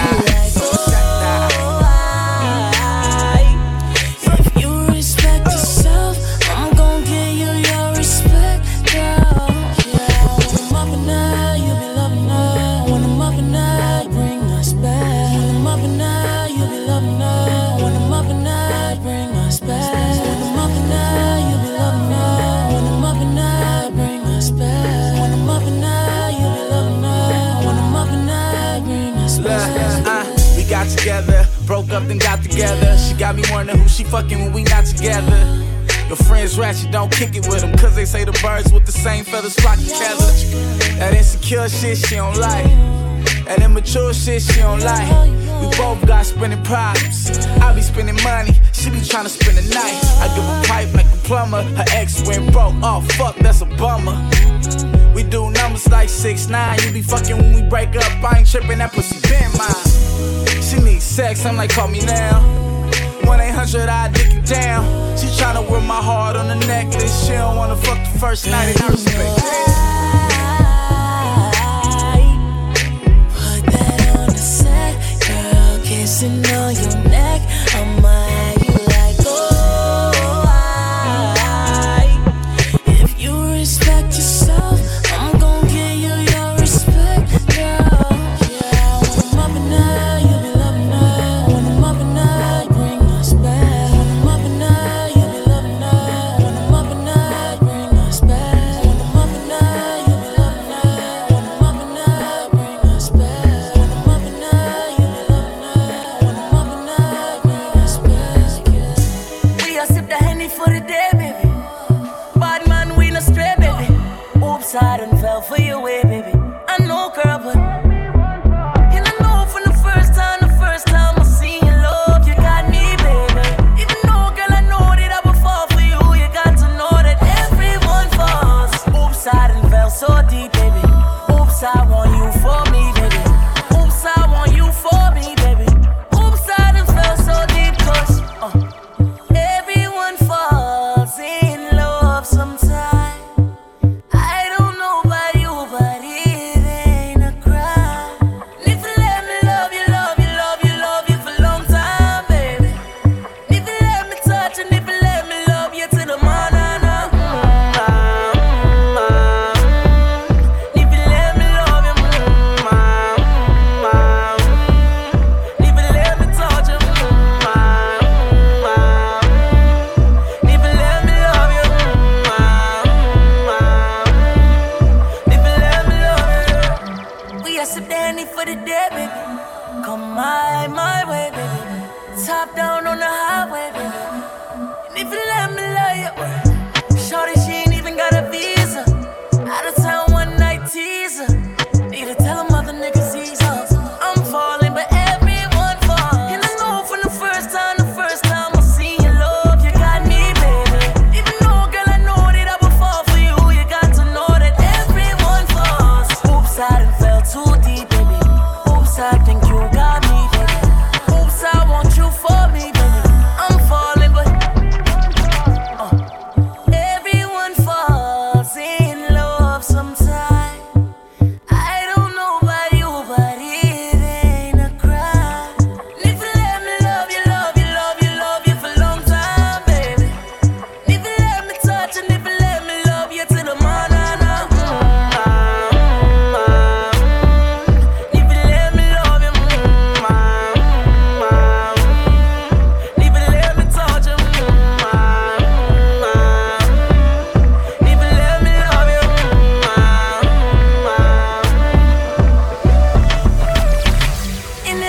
me 33.35 33.43
wondering 33.51 33.79
who 33.79 33.87
she 33.87 34.03
fucking 34.03 34.39
when 34.39 34.53
we 34.53 34.63
not 34.63 34.85
together. 34.85 35.63
Your 36.07 36.17
friends 36.17 36.57
ratchet, 36.57 36.91
don't 36.91 37.11
kick 37.11 37.35
it 37.35 37.47
with 37.47 37.61
them, 37.61 37.75
cause 37.77 37.95
they 37.95 38.05
say 38.05 38.23
the 38.23 38.33
birds 38.43 38.71
with 38.71 38.85
the 38.85 38.91
same 38.91 39.23
feathers 39.23 39.55
flock 39.55 39.79
together. 39.79 40.31
That 40.99 41.13
insecure 41.13 41.67
shit 41.69 41.97
she 41.97 42.15
don't 42.15 42.37
like. 42.37 42.67
That 43.45 43.61
immature 43.61 44.13
shit 44.13 44.41
she 44.41 44.59
don't 44.59 44.81
like. 44.81 45.09
We 45.61 45.77
both 45.77 46.05
got 46.05 46.25
spending 46.25 46.63
problems. 46.63 47.29
I 47.61 47.73
be 47.73 47.81
spending 47.81 48.21
money, 48.23 48.51
she 48.73 48.89
be 48.89 49.01
trying 49.01 49.23
to 49.23 49.29
spend 49.29 49.57
the 49.57 49.73
night. 49.73 49.99
I 50.21 50.27
give 50.35 50.43
a 50.43 50.63
pipe 50.67 50.93
like 50.93 51.05
a 51.05 51.17
plumber. 51.27 51.63
Her 51.63 51.85
ex 51.91 52.25
went 52.27 52.51
broke. 52.51 52.73
Oh 52.83 53.01
fuck, 53.17 53.35
that's 53.37 53.61
a 53.61 53.65
bummer. 53.65 54.17
We 55.13 55.23
do 55.23 55.49
numbers 55.51 55.87
like 55.89 56.09
six 56.09 56.47
nine. 56.47 56.79
You 56.83 56.91
be 56.91 57.01
fucking 57.01 57.37
when 57.37 57.53
we 57.53 57.61
break 57.61 57.95
up. 57.95 58.23
I 58.23 58.39
ain't 58.39 58.49
tripping, 58.49 58.79
that 58.79 58.91
pussy 58.91 59.19
been 59.27 59.51
mine. 59.57 60.61
She 60.61 60.79
needs 60.79 61.03
sex, 61.03 61.45
I'm 61.45 61.55
like, 61.55 61.71
call 61.71 61.87
me 61.87 62.01
now. 62.01 62.62
1 63.25 63.39
800, 63.39 63.89
I 63.89 64.09
dick 64.09 64.33
it 64.33 64.45
down. 64.45 64.83
She 65.17 65.27
tryna 65.27 65.67
wear 65.69 65.81
my 65.81 66.01
heart 66.01 66.35
on 66.35 66.47
the 66.47 66.55
necklace. 66.67 67.25
She 67.25 67.33
don't 67.33 67.55
wanna 67.55 67.75
fuck 67.75 67.97
the 68.11 68.19
first 68.19 68.47
night, 68.47 68.75
and 68.75 68.81
I 68.81 68.87
respect 68.89 69.35
that. 69.37 69.83
on 74.19 74.27
the 74.27 74.37
set, 74.37 74.95
girl, 75.27 75.79
kissing 75.83 76.45
on 76.45 76.75
your 76.75 77.09
neck. 77.09 77.41
I'ma 77.75 78.09
have 78.09 78.42
henny 110.43 110.49
for 110.49 110.65
the 110.65 110.79
day, 110.87 111.09
baby. 111.13 111.49
Bad 112.39 112.67
man, 112.67 112.95
we 112.97 113.11
no 113.11 113.19
stray, 113.19 113.53
baby. 113.57 113.93
Oops, 114.43 114.75
I 114.75 114.97
done 114.97 115.17
fell 115.17 115.41
for 115.41 115.59
your 115.59 115.81
way, 115.81 116.03
baby. 116.03 116.32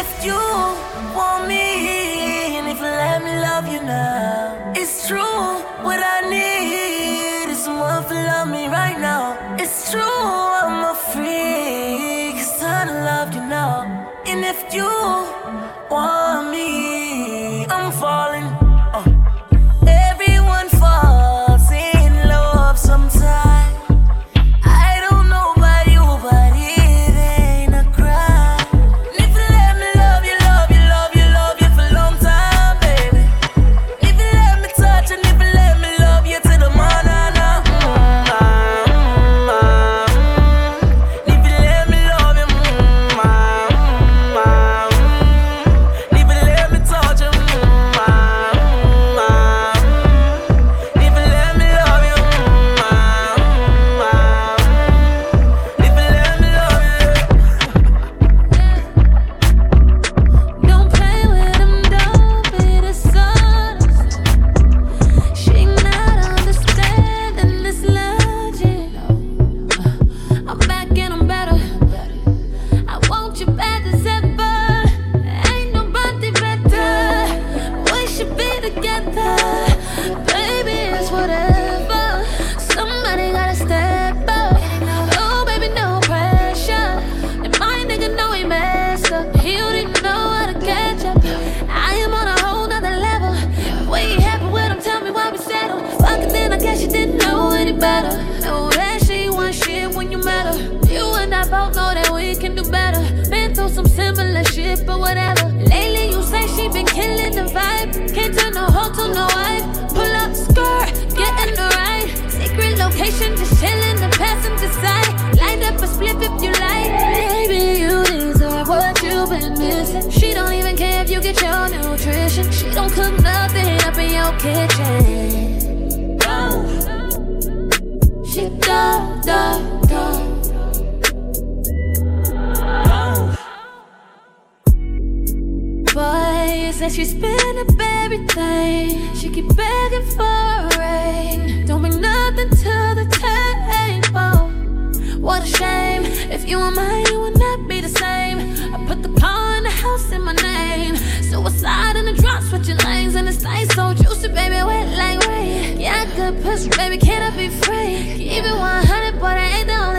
if 0.04 0.24
you 0.24 0.44
want 1.16 1.48
me 1.48 2.56
and 2.56 2.68
if 2.68 2.78
you 2.78 2.92
let 3.04 3.22
me 3.24 3.34
love 3.48 3.66
you 3.72 3.80
now. 3.82 4.72
It's 4.76 5.08
true, 5.08 5.46
what 5.86 6.00
I 6.16 6.18
need 6.34 7.50
is 7.52 7.64
someone 7.64 8.04
to 8.04 8.14
love 8.14 8.48
me 8.48 8.66
right 8.68 8.98
now. 8.98 9.56
It's 9.58 9.90
true. 9.90 10.43
What 145.24 145.42
a 145.42 145.46
shame. 145.46 146.04
If 146.30 146.46
you 146.46 146.58
were 146.58 146.70
mine, 146.70 147.06
you 147.10 147.18
would 147.18 147.38
not 147.38 147.66
be 147.66 147.80
the 147.80 147.88
same. 147.88 148.36
I 148.74 148.86
put 148.86 149.02
the 149.02 149.08
car 149.18 149.56
and 149.56 149.64
the 149.64 149.70
house 149.70 150.12
in 150.12 150.20
my 150.20 150.34
name. 150.34 150.96
Suicide 151.22 151.96
in 151.96 152.04
the 152.04 152.12
drop, 152.12 152.42
switching 152.42 152.76
lanes, 152.84 153.14
and 153.14 153.26
it's 153.26 153.42
nice, 153.42 153.74
so 153.74 153.94
juicy, 153.94 154.28
baby, 154.28 154.62
wet 154.62 154.86
like 154.98 155.26
rain. 155.26 155.80
Yeah, 155.80 156.04
I 156.04 156.14
could 156.14 156.42
push, 156.42 156.66
baby, 156.76 156.98
can 156.98 157.22
I 157.22 157.34
be 157.34 157.48
free? 157.48 158.18
Keep 158.18 158.44
it 158.44 158.54
100, 158.54 159.18
but 159.18 159.38
I 159.38 159.46
ain't 159.46 159.66
the 159.66 159.76
only 159.76 159.93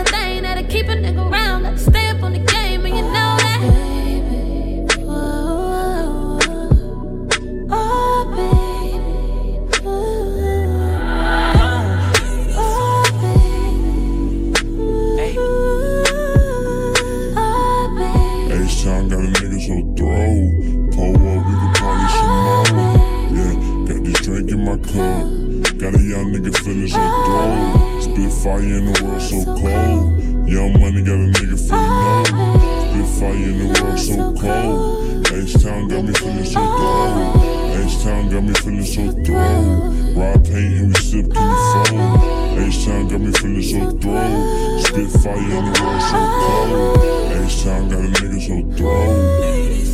my. 24.78 25.36
Got 25.78 25.94
a 25.94 26.02
young 26.02 26.32
nigga 26.32 26.56
feeling 26.58 26.88
so 26.88 26.98
cold. 26.98 28.02
Spit 28.02 28.32
fire 28.32 28.60
in 28.60 28.92
the 28.92 29.04
world 29.04 29.22
so 29.22 29.44
cold. 29.44 30.48
Young 30.48 30.72
money 30.80 31.02
got 31.02 31.14
a 31.14 31.28
nigga 31.36 31.58
feeling 31.58 31.92
numb. 32.02 32.26
Spit 32.90 33.08
fire 33.20 33.34
in 33.34 33.58
the 33.58 33.66
world 33.82 33.98
so 33.98 34.14
cold. 34.40 35.26
H-Town 35.32 35.88
got 35.88 36.04
me 36.04 36.12
feeling 36.12 36.44
so 36.44 36.60
cold. 36.60 37.36
H-Town 37.76 38.28
got 38.30 38.42
me 38.42 38.54
feeling 38.54 38.84
so 38.84 39.12
thrown. 39.24 40.14
Rob 40.16 40.44
paint 40.44 40.74
and 40.80 40.88
we 40.88 40.94
sip 41.00 41.26
to 41.26 41.32
the 41.32 41.36
phone. 41.90 42.58
H-Town 42.58 43.08
got 43.08 43.20
me 43.20 43.32
feeling 43.32 43.62
so 43.62 43.90
thrown. 43.98 44.80
Spit 44.82 45.10
fire 45.22 45.36
in 45.36 45.64
the 45.64 45.80
world 45.80 46.02
so 46.02 46.20
cold. 46.40 46.98
H-Town 47.44 47.88
got 47.88 48.00
a 48.00 48.08
nigga 48.08 48.40
so 48.40 48.76
thrown. 48.76 49.85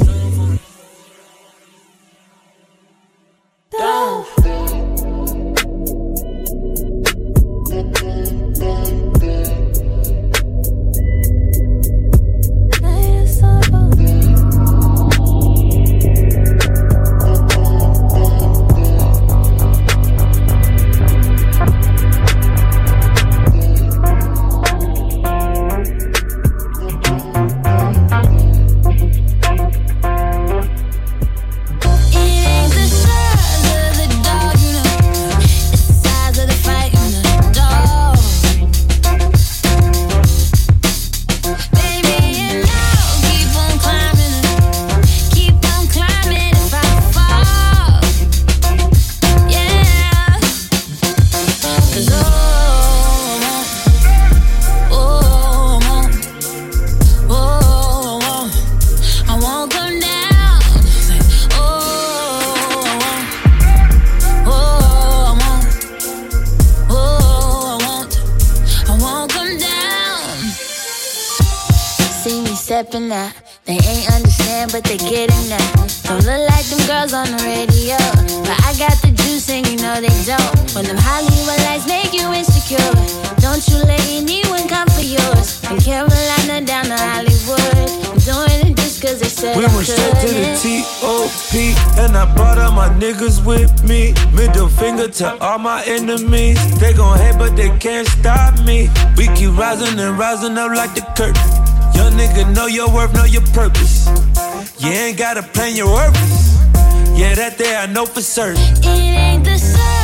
they 80.03 80.25
don't. 80.27 80.75
When 80.75 80.85
them 80.85 80.99
Hollywood 80.99 81.63
lights 81.63 81.87
make 81.87 82.13
you 82.13 82.27
insecure, 82.35 82.91
don't 83.39 83.63
you 83.69 83.79
let 83.87 84.03
anyone 84.11 84.67
come 84.67 84.89
for 84.91 85.01
yours. 85.01 85.63
From 85.63 85.79
Carolina 85.79 86.67
down 86.67 86.91
to 86.91 86.99
Hollywood, 86.99 87.87
I'm 88.11 88.19
doing 88.19 88.67
it 88.67 88.77
just 88.77 89.01
cause 89.01 89.21
they 89.21 89.31
said 89.31 89.57
We 89.57 89.65
I 89.65 89.71
went 89.75 89.87
straight 89.87 90.19
to 90.27 90.31
the 90.35 90.59
T.O.P. 90.59 91.75
and 92.03 92.17
I 92.19 92.27
brought 92.35 92.59
all 92.59 92.73
my 92.73 92.89
niggas 92.99 93.47
with 93.47 93.71
me. 93.87 94.13
Middle 94.35 94.69
finger 94.69 95.07
to 95.07 95.39
all 95.39 95.59
my 95.59 95.85
enemies. 95.87 96.59
They 96.81 96.93
gon' 96.95 97.19
hate, 97.19 97.39
but 97.39 97.55
they 97.55 97.71
can't 97.79 98.09
stop 98.09 98.59
me. 98.67 98.91
We 99.17 99.29
keep 99.39 99.55
rising 99.57 99.99
and 100.01 100.19
rising 100.19 100.59
up 100.59 100.75
like 100.75 100.95
the 100.95 101.07
curtain. 101.15 101.49
Young 101.95 102.13
nigga, 102.19 102.53
know 102.55 102.67
your 102.67 102.93
worth, 102.93 103.15
know 103.15 103.25
your 103.25 103.47
purpose. 103.55 104.09
You 104.79 104.91
ain't 104.91 105.17
gotta 105.19 105.43
plan 105.43 105.77
your 105.77 105.95
purpose. 105.95 106.53
Yeah, 107.23 107.37
that 107.37 107.57
there 107.57 107.79
I 107.79 107.87
know 107.87 108.05
for 108.05 108.21
certain. 108.21 108.61
It 108.83 108.85
ain't 108.85 109.45
the 109.45 109.57
size 109.57 110.02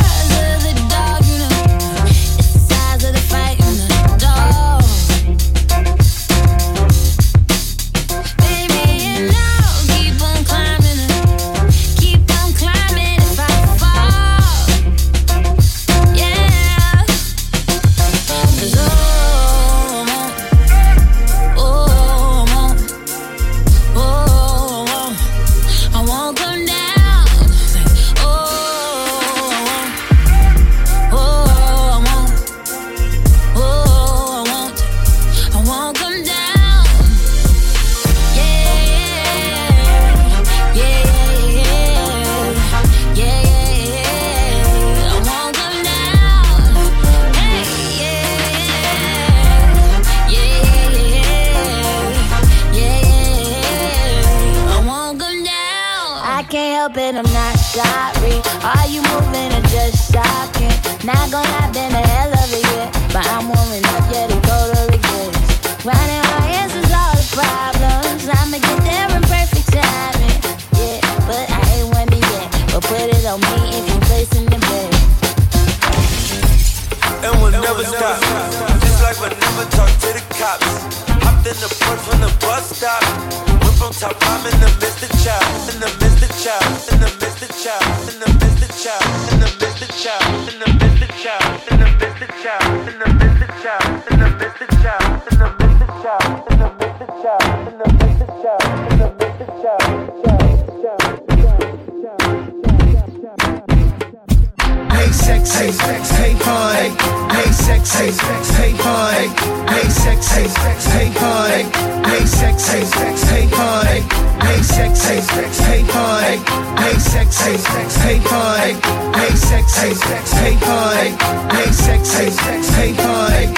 hey 105.59 105.73
sex, 105.73 106.11
hey 106.11 106.35
pun, 106.39 107.31
hey 107.35 107.51
sex, 107.51 107.93
hey 107.93 108.13
sex, 108.13 108.51
hey 108.51 108.73
pun, 108.75 109.29
hey 109.67 109.89
sex, 109.89 110.29
hey 110.31 110.47
sex, 110.47 110.85
hey 110.87 111.11
pun, 111.19 112.05
hey 112.07 112.25
sex, 112.27 112.69
hey 112.71 112.85
sex, 112.85 113.23
hey 113.25 113.49
pun, 113.51 113.87
hey 114.47 114.63
sex, 114.63 115.03
hey 115.03 115.21
sex, 115.21 115.59
hey 115.59 115.83
pun, 115.91 116.39
hey 116.79 116.99
sex, 116.99 117.43
hey 117.43 117.57
sex, 117.57 117.97
hey 117.97 118.21
pun, 118.21 118.71
hey 119.19 119.35
sex, 119.35 119.75
hey 119.75 119.95
sex, 119.95 120.33
hey 120.33 120.57
pun, 120.61 121.51
hey 121.51 121.73
sex, 121.73 122.13
hey 122.15 122.31
sex, 122.31 122.69
hey 122.77 122.95
pun. 122.95 123.49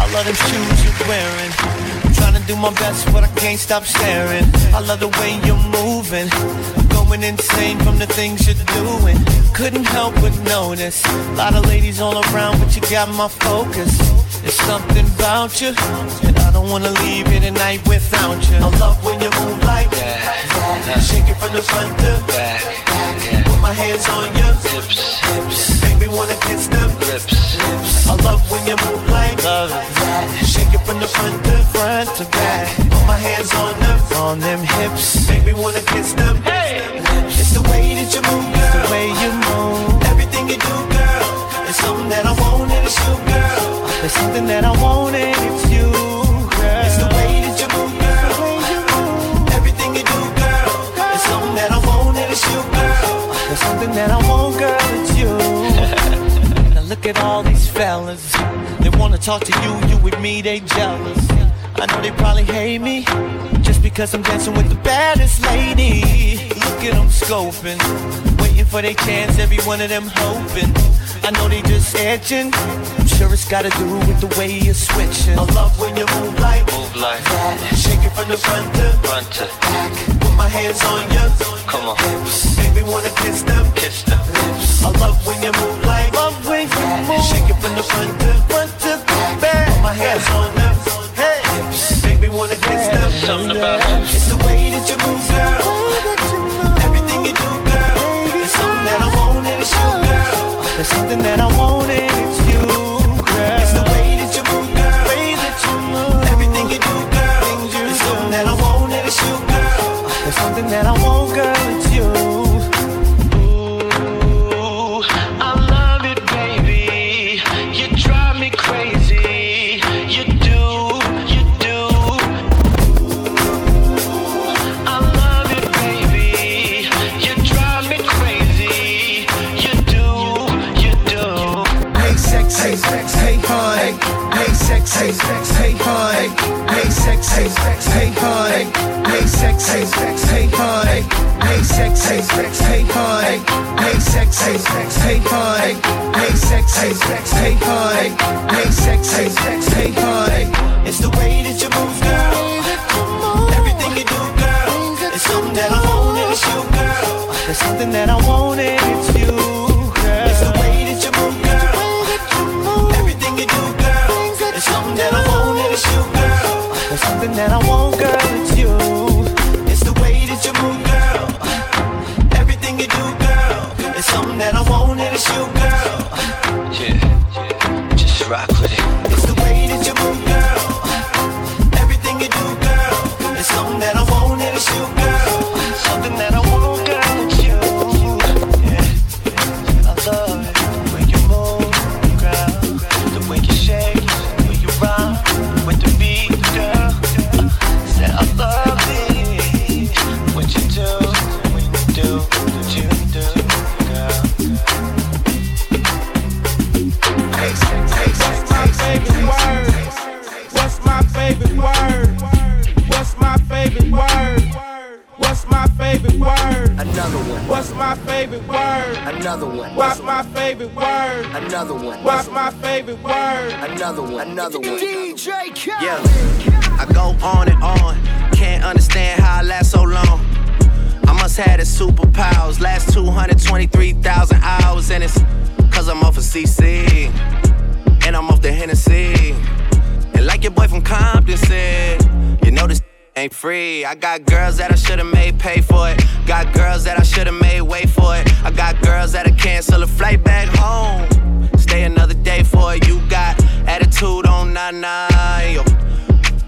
I 0.00 0.10
love 0.12 0.26
them 0.26 0.34
shoes 0.34 0.84
you're 0.84 1.08
wearing. 1.08 2.03
Trying 2.24 2.40
to 2.40 2.46
do 2.46 2.56
my 2.56 2.72
best, 2.72 3.04
but 3.12 3.22
I 3.22 3.28
can't 3.36 3.60
stop 3.60 3.84
staring. 3.84 4.46
I 4.72 4.80
love 4.80 5.00
the 5.00 5.08
way 5.20 5.38
you're 5.44 5.64
moving. 5.84 6.26
I'm 6.78 6.88
going 6.88 7.22
insane 7.22 7.78
from 7.80 7.98
the 7.98 8.06
things 8.06 8.46
you're 8.46 8.64
doing. 8.80 9.18
Couldn't 9.52 9.84
help 9.84 10.14
but 10.22 10.34
notice. 10.40 11.04
A 11.04 11.34
lot 11.34 11.54
of 11.54 11.66
ladies 11.66 12.00
all 12.00 12.16
around, 12.24 12.60
but 12.60 12.74
you 12.74 12.80
got 12.88 13.10
my 13.10 13.28
focus. 13.28 13.92
There's 14.40 14.54
something 14.54 15.04
about 15.18 15.60
you, 15.60 15.74
and 16.26 16.38
I 16.38 16.50
don't 16.50 16.70
wanna 16.70 16.92
leave 17.04 17.26
here 17.26 17.40
tonight 17.40 17.86
without 17.86 18.40
you. 18.48 18.56
I 18.56 18.70
love 18.78 19.04
when 19.04 19.20
you 19.20 19.28
move 19.40 19.62
like 19.64 19.90
that. 19.90 21.04
Shake 21.06 21.28
it 21.28 21.36
from 21.36 21.52
the 21.52 21.60
front 21.60 21.92
to 21.98 22.24
back. 22.32 23.53
My 23.64 23.72
hands 23.72 24.06
on 24.10 24.28
your 24.36 24.52
hips. 24.66 24.98
hips. 25.24 25.82
Make 25.82 25.98
me 25.98 26.08
wanna 26.08 26.36
kiss 26.46 26.66
them 26.68 26.90
lips. 27.08 27.32
lips. 27.32 28.06
I 28.06 28.14
love 28.26 28.42
when 28.50 28.62
you 28.68 28.76
move 28.84 29.02
like 29.08 29.38
that. 29.40 29.70
Shake 30.52 30.72
it 30.76 30.82
from 30.86 31.00
the 31.00 31.08
front 31.08 31.42
to 31.44 31.56
front 31.72 32.08
to 32.18 32.24
back. 32.36 32.68
Put 32.92 33.04
my 33.06 33.16
hands 33.16 33.50
on 33.54 33.72
them, 33.80 33.98
on 34.20 34.38
them 34.40 34.60
hips. 34.76 35.26
Make 35.30 35.44
me 35.46 35.54
wanna 35.54 35.80
kiss 35.80 36.12
them. 36.12 36.36
Hey, 36.42 37.00
It's 37.40 37.52
the 37.56 37.62
way 37.70 37.94
that 37.98 38.08
you 38.14 38.20
move, 38.30 38.46
girl. 38.54 38.84
the 38.84 38.90
way 38.92 39.06
you 39.22 39.30
move. 39.48 40.02
Everything 40.12 40.44
you 40.52 40.58
do, 40.70 40.76
girl. 40.98 41.28
It's 41.68 41.78
something 41.80 42.10
that 42.10 42.26
I 42.26 42.34
want 42.42 42.70
and 42.70 42.84
it's 42.86 42.98
you, 43.04 43.14
girl. 43.32 43.64
There's 44.00 44.12
something 44.12 44.46
that 44.46 44.64
I 44.64 44.72
want 44.82 45.14
and 45.16 45.36
it's 45.48 45.64
you, 45.74 45.88
There's 53.54 53.66
something 53.66 53.92
that 53.92 54.10
I 54.10 54.18
want, 54.28 54.58
girl, 54.58 54.76
it's 54.98 55.16
you. 55.16 55.30
now 56.74 56.80
look 56.88 57.06
at 57.06 57.16
all 57.20 57.44
these 57.44 57.68
fellas. 57.68 58.32
They 58.80 58.90
wanna 58.98 59.16
talk 59.16 59.44
to 59.44 59.54
you, 59.62 59.90
you 59.90 60.02
with 60.02 60.18
me, 60.18 60.42
they 60.42 60.58
jealous. 60.58 61.24
I 61.76 61.86
know 61.86 62.00
they 62.02 62.10
probably 62.10 62.42
hate 62.42 62.80
me 62.80 63.04
just 63.62 63.80
because 63.80 64.12
I'm 64.12 64.22
dancing 64.22 64.54
with 64.54 64.68
the 64.70 64.80
baddest 64.82 65.40
lady. 65.42 66.48
Look 66.66 66.82
at 66.82 66.94
them 66.94 67.06
scoping, 67.06 67.78
waiting 68.40 68.64
for 68.64 68.82
their 68.82 68.94
chance, 68.94 69.38
every 69.38 69.58
one 69.58 69.80
of 69.80 69.88
them 69.88 70.10
hoping. 70.16 70.74
I 71.22 71.30
know 71.30 71.48
they 71.48 71.62
just 71.62 71.94
edging. 71.94 72.52
I'm 72.52 73.06
sure 73.06 73.32
it's 73.32 73.48
gotta 73.48 73.70
do 73.78 73.86
with 74.08 74.18
the 74.20 74.34
way 74.36 74.50
you're 74.50 74.74
switching. 74.74 75.38
I 75.38 75.44
love 75.54 75.78
when 75.78 75.96
you 75.96 76.06
move 76.06 76.40
like, 76.40 76.66
Move 76.72 76.96
like 76.96 77.22
that. 77.22 77.72
Shake 77.76 78.02
it 78.02 78.10
from 78.18 78.28
the 78.28 78.36
front 78.36 78.74
to 78.74 78.90
front 79.06 79.32
to 79.34 79.46
back. 79.60 80.23
Put 80.34 80.38
my 80.38 80.48
hands 80.48 80.82
on 80.82 81.06
your 81.14 81.30
Come 81.70 81.86
on. 81.90 81.96
hips. 81.96 82.58
Make 82.58 82.74
me 82.74 82.82
wanna 82.82 83.10
kiss 83.22 83.42
them. 83.44 83.70
kiss 83.76 84.02
the 84.02 84.16
lips. 84.34 84.82
I 84.82 84.90
love 84.98 85.14
when 85.24 85.40
you 85.44 85.52
move 85.62 85.78
like 85.86 86.12
Love 86.12 86.34
when 86.48 86.66
you 86.66 87.06
move. 87.06 87.22
Shake 87.22 87.48
it 87.48 87.58
from 87.62 87.74
the 87.78 87.84
front 87.84 88.18
to 88.18 88.32
Front 88.50 88.70
to 88.82 88.98
back. 89.06 89.40
back. 89.40 89.68
Put 89.70 89.82
my 89.82 89.94
hands 89.94 90.26
on 90.34 90.50
them. 90.58 90.74
Hey. 91.14 91.38
hips. 91.54 92.02
Make 92.02 92.18
me 92.18 92.28
wanna 92.30 92.56
kiss 92.56 92.82
them. 92.90 93.10
Something 93.22 93.56
about 93.56 93.78
It's 94.02 94.26
the 94.26 94.36
way 94.44 94.74
that 94.74 94.84
you 94.90 94.96
move, 95.06 95.22
girl. 95.30 95.70
Everything 96.82 97.20
you 97.30 97.34
do, 97.42 97.50
girl. 97.70 98.42
It's 98.42 98.54
something 98.58 98.84
that 98.90 99.00
I 99.06 99.08
oh. 99.14 99.18
want 99.22 99.46
and 99.46 99.62
it's 99.62 99.70
you, 99.70 99.90
girl. 100.02 100.66
There's 100.74 100.88
something 100.96 101.22
that 101.22 101.38
I 101.46 101.48
want 101.56 101.90
and 101.94 102.10
it's 102.26 102.38
you, 102.42 102.43
something 110.54 110.70
that 110.70 110.86
I 110.86 110.92
want, 111.02 111.34
girl, 111.34 111.52
it's 111.74 111.90
you. 111.92 112.04
Ooh, 113.42 115.02
I 115.42 115.50
love 115.74 116.04
it, 116.04 116.20
baby. 116.30 117.42
You 117.76 117.88
drive 117.96 118.38
me 118.38 118.50
crazy. 118.50 119.82
You 120.14 120.24
do, 120.48 120.62
you 121.34 121.42
do. 121.58 121.78
I 124.86 124.96
love 125.20 125.50
it, 125.58 125.66
baby. 125.82 126.86
You 127.24 127.34
drive 127.42 127.88
me 127.90 127.98
crazy. 128.14 129.26
You 129.64 129.74
do, 129.94 130.06
you 130.82 130.92
do. 131.10 131.24
Hey 131.98 132.14
sexy, 132.16 132.76
hey 133.18 133.38
fun. 133.38 133.92
Hey 134.32 134.52
sexy, 134.54 135.06
hey 135.54 135.74
fun. 135.74 136.63
Sexy, 136.94 137.42
hey 137.90 138.10
fun. 138.12 138.66
Hey 139.04 139.26
sexy, 139.26 139.80
hey 140.30 140.46
fun. 140.48 140.86
Hey 141.42 141.62
sexy, 141.62 142.16
hey 142.64 142.84
fun. 142.84 143.40
Hey 143.82 143.98
sexy, 143.98 144.52
hey 145.02 145.20
fun. 145.20 145.74
Hey 146.14 146.34
sexy, 146.34 146.94
hey 147.34 147.56
fun. 147.56 148.16
Hey 148.48 148.70
sexy, 148.70 149.24
hey 149.74 149.90
fun. 149.92 150.86
It's 150.86 150.98
the 151.00 151.10
way 151.18 151.42
that 151.42 151.60
you 151.60 151.68
move, 151.74 151.98
girl. 152.00 152.62
Everything 153.58 153.92
you 153.98 154.04
do, 154.04 154.20
girl. 154.38 154.96
It's 155.12 155.24
something 155.24 155.54
that 155.54 155.70
I 155.72 155.80
want 155.84 156.18
and 156.18 156.30
it's 156.32 156.44
you, 156.46 156.62
girl. 156.78 157.34
There's 157.46 157.58
something 157.58 157.90
that 157.90 158.08
I 158.08 158.16
want 158.26 158.60
and 158.60 158.78
it's 158.94 159.08
you, 159.18 159.34
girl. 159.34 160.28
It's 160.30 160.40
the 160.40 160.52
way 160.60 160.84
that 160.88 160.98
you 161.02 161.10
move, 161.18 161.36
girl. 161.42 162.94
Everything 163.00 163.34
you 163.38 163.46
do, 163.46 163.62
girl. 163.82 164.36
There's 164.38 164.64
something 164.64 164.96
that 164.96 165.12
I 165.12 165.22
want 165.26 165.58
and 165.58 165.72
it's 165.74 165.84
you, 165.90 166.02
girl. 166.14 166.73
There's 166.94 167.08
something 167.08 167.32
that 167.32 167.50
I 167.50 167.58
want, 167.66 167.98
girl, 167.98 168.14
it's 168.38 168.56
you. 168.56 168.70
It's 169.66 169.82
the 169.82 169.92
way 170.00 170.14
that 170.30 170.38
you 170.46 170.52
move, 170.62 170.78
girl. 170.94 171.26
Everything 172.38 172.78
you 172.78 172.86
do, 172.86 173.04
girl. 173.18 173.74
It's 173.98 174.06
something 174.06 174.38
that 174.38 174.54
I 174.54 174.62
want 174.70 175.00
and 175.00 175.12
it's 175.12 175.26
you, 175.26 175.42
girl. 175.58 175.98
Yeah, 176.70 176.94
yeah, 177.34 177.96
just 177.96 178.30
rock 178.30 178.46
with 178.62 178.70
it. 178.70 179.10
It's 179.10 179.26
the 179.26 179.34
way 179.42 179.66
that 179.74 179.82
you 179.82 179.94
move, 180.06 180.22
girl. 180.22 180.62
Everything 181.82 182.20
you 182.22 182.30
do, 182.30 182.46
girl. 182.62 182.96
It's 183.42 183.48
something 183.48 183.80
that 183.80 183.96
I 183.96 184.04
want 184.14 184.40
and 184.40 184.54
it's 184.54 184.70
you, 184.70 184.93
Another 221.54 221.74
one. 221.74 222.02
What's 222.02 222.28
my 222.30 222.50
favorite 222.50 223.00
word? 223.00 223.52
Another 223.70 224.02
one. 224.02 224.28
Another 224.28 224.58
one. 224.58 224.76
DJ 224.76 225.54
Khaled. 225.54 225.84
Yeah, 225.84 226.76
I 226.80 226.92
go 226.92 227.16
on 227.24 227.48
and 227.48 227.62
on. 227.62 227.94
Can't 228.32 228.64
understand 228.64 229.22
how 229.22 229.38
I 229.38 229.42
last 229.42 229.70
so 229.70 229.84
long. 229.84 230.26
I 231.06 231.12
must 231.12 231.36
have 231.36 231.58
the 231.58 231.64
superpowers. 231.64 232.60
Last 232.60 232.92
223,000 232.92 234.36
hours, 234.42 234.90
and 234.90 235.04
it's 235.04 235.16
cause 235.70 235.88
I'm 235.88 236.02
off 236.02 236.16
of 236.16 236.24
CC. 236.24 237.06
And 238.04 238.16
I'm 238.16 238.30
off 238.30 238.42
the 238.42 238.52
Hennessy. 238.52 239.30
And 240.12 240.26
like 240.26 240.42
your 240.42 240.50
boy 240.50 240.66
from 240.66 240.82
Compton 240.82 241.36
said, 241.36 242.02
you 242.44 242.50
know 242.50 242.66
this 242.66 242.82
ain't 243.14 243.32
free. 243.32 243.84
I 243.84 243.94
got 243.94 244.24
girls 244.24 244.56
that 244.56 244.72
I 244.72 244.74
should've 244.74 245.06
made 245.06 245.38
pay 245.38 245.60
for 245.60 245.88
it. 245.88 246.02
Got 246.26 246.52
girls 246.52 246.82
that 246.82 246.98
I 246.98 247.04
should've 247.04 247.40
made 247.40 247.62
wait 247.62 247.90
for 247.90 248.16
it. 248.16 248.26
I 248.44 248.50
got 248.50 248.82
girls 248.82 249.12
that'll 249.12 249.36
cancel 249.36 249.84
a 249.84 249.86
flight 249.86 250.24
back 250.24 250.48
home. 250.48 251.23
Stay 251.74 251.82
another 251.82 252.14
day 252.14 252.44
for 252.44 252.72
it. 252.72 252.86
You 252.86 253.00
got 253.08 253.34
attitude 253.66 254.26
on 254.26 254.52
nine 254.52 254.80
yo. 255.52 255.64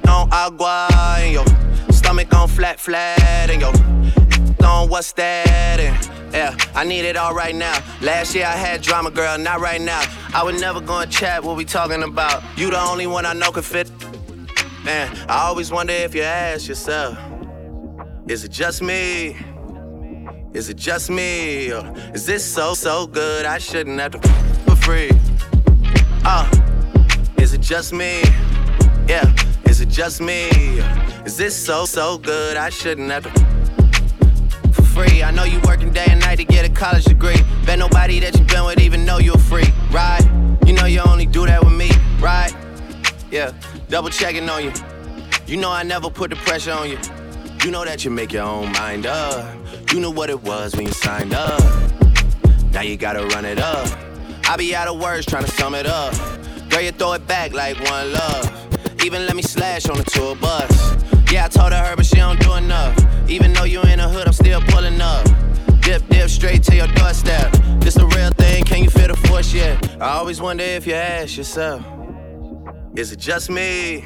On 0.08 0.28
agua, 0.30 0.86
yo. 1.28 1.44
Stomach 1.90 2.32
on 2.32 2.46
flat, 2.46 2.78
flat, 2.78 3.50
and 3.50 3.60
yo. 3.60 3.72
On 4.64 4.88
what's 4.88 5.10
that? 5.14 5.80
And 5.80 6.32
yeah, 6.32 6.56
I 6.76 6.84
need 6.84 7.04
it 7.04 7.16
all 7.16 7.34
right 7.34 7.56
now. 7.56 7.76
Last 8.00 8.36
year 8.36 8.46
I 8.46 8.54
had 8.54 8.82
drama, 8.82 9.10
girl, 9.10 9.36
not 9.36 9.58
right 9.58 9.80
now. 9.80 10.00
I 10.32 10.44
would 10.44 10.60
never 10.60 10.80
go 10.80 11.00
and 11.00 11.10
chat 11.10 11.42
what 11.42 11.56
we 11.56 11.64
talking 11.64 12.04
about. 12.04 12.44
You 12.56 12.70
the 12.70 12.80
only 12.80 13.08
one 13.08 13.26
I 13.26 13.32
know 13.32 13.50
can 13.50 13.64
fit. 13.64 13.90
Man, 14.84 15.12
I 15.28 15.38
always 15.48 15.72
wonder 15.72 15.92
if 15.92 16.14
you 16.14 16.22
ask 16.22 16.68
yourself, 16.68 17.18
is 18.28 18.44
it 18.44 18.52
just 18.52 18.80
me? 18.80 19.36
Is 20.52 20.68
it 20.68 20.76
just 20.76 21.10
me? 21.10 21.72
Or 21.72 21.92
is 22.14 22.26
this 22.26 22.44
so, 22.44 22.74
so 22.74 23.08
good 23.08 23.44
I 23.44 23.58
shouldn't 23.58 23.98
have 23.98 24.12
to 24.12 24.46
free? 24.86 25.10
Uh, 26.24 26.48
is 27.38 27.52
it 27.52 27.60
just 27.60 27.92
me? 27.92 28.22
Yeah, 29.08 29.34
is 29.64 29.80
it 29.80 29.88
just 29.88 30.20
me? 30.20 30.48
Is 31.24 31.36
this 31.36 31.56
so, 31.56 31.84
so 31.84 32.18
good 32.18 32.56
I 32.56 32.70
shouldn't 32.70 33.10
have 33.10 33.24
to 33.24 34.72
for 34.72 34.82
free? 34.82 35.24
I 35.24 35.32
know 35.32 35.42
you 35.42 35.58
working 35.64 35.90
day 35.90 36.06
and 36.08 36.20
night 36.20 36.36
to 36.36 36.44
get 36.44 36.64
a 36.64 36.68
college 36.68 37.04
degree. 37.04 37.34
Bet 37.64 37.80
nobody 37.80 38.20
that 38.20 38.38
you've 38.38 38.46
been 38.46 38.64
with 38.64 38.78
even 38.78 39.04
know 39.04 39.18
you're 39.18 39.36
free, 39.36 39.72
right? 39.90 40.24
You 40.64 40.72
know 40.72 40.86
you 40.86 41.00
only 41.00 41.26
do 41.26 41.46
that 41.46 41.64
with 41.64 41.74
me, 41.74 41.90
right? 42.20 42.54
Yeah, 43.32 43.50
double 43.88 44.10
checking 44.10 44.48
on 44.48 44.62
you. 44.62 44.72
You 45.48 45.56
know 45.56 45.72
I 45.72 45.82
never 45.82 46.10
put 46.10 46.30
the 46.30 46.36
pressure 46.36 46.70
on 46.70 46.88
you. 46.88 46.98
You 47.64 47.72
know 47.72 47.84
that 47.84 48.04
you 48.04 48.12
make 48.12 48.32
your 48.32 48.44
own 48.44 48.70
mind 48.70 49.04
up. 49.04 49.52
You 49.92 49.98
know 49.98 50.10
what 50.12 50.30
it 50.30 50.40
was 50.44 50.76
when 50.76 50.86
you 50.86 50.92
signed 50.92 51.34
up. 51.34 51.60
Now 52.70 52.82
you 52.82 52.96
gotta 52.96 53.26
run 53.26 53.44
it 53.44 53.58
up. 53.58 53.88
I 54.48 54.56
be 54.56 54.76
out 54.76 54.86
of 54.86 55.00
words 55.00 55.26
trying 55.26 55.44
to 55.44 55.50
sum 55.50 55.74
it 55.74 55.86
up. 55.86 56.14
Girl, 56.70 56.80
you 56.80 56.92
throw 56.92 57.14
it 57.14 57.26
back 57.26 57.52
like 57.52 57.76
one 57.90 58.12
love. 58.12 59.04
Even 59.04 59.26
let 59.26 59.34
me 59.34 59.42
slash 59.42 59.88
on 59.88 59.96
the 59.96 60.04
tour 60.04 60.36
bus. 60.36 60.94
Yeah, 61.32 61.46
I 61.46 61.48
told 61.48 61.72
her, 61.72 61.96
but 61.96 62.06
she 62.06 62.16
don't 62.16 62.38
do 62.40 62.54
enough. 62.54 62.96
Even 63.28 63.52
though 63.52 63.64
you 63.64 63.82
in 63.82 63.98
the 63.98 64.08
hood, 64.08 64.26
I'm 64.26 64.32
still 64.32 64.60
pulling 64.60 65.00
up. 65.00 65.26
Dip, 65.80 66.06
dip, 66.08 66.28
straight 66.28 66.62
to 66.64 66.76
your 66.76 66.86
doorstep. 66.86 67.52
This 67.80 67.94
the 67.94 68.06
real 68.06 68.30
thing, 68.30 68.64
can 68.64 68.84
you 68.84 68.90
feel 68.90 69.08
the 69.08 69.16
force 69.28 69.52
yet? 69.52 70.00
I 70.00 70.10
always 70.18 70.40
wonder 70.40 70.62
if 70.62 70.86
you 70.86 70.94
ask 70.94 71.36
yourself, 71.36 71.84
is 72.94 73.10
it 73.10 73.18
just 73.18 73.50
me? 73.50 74.04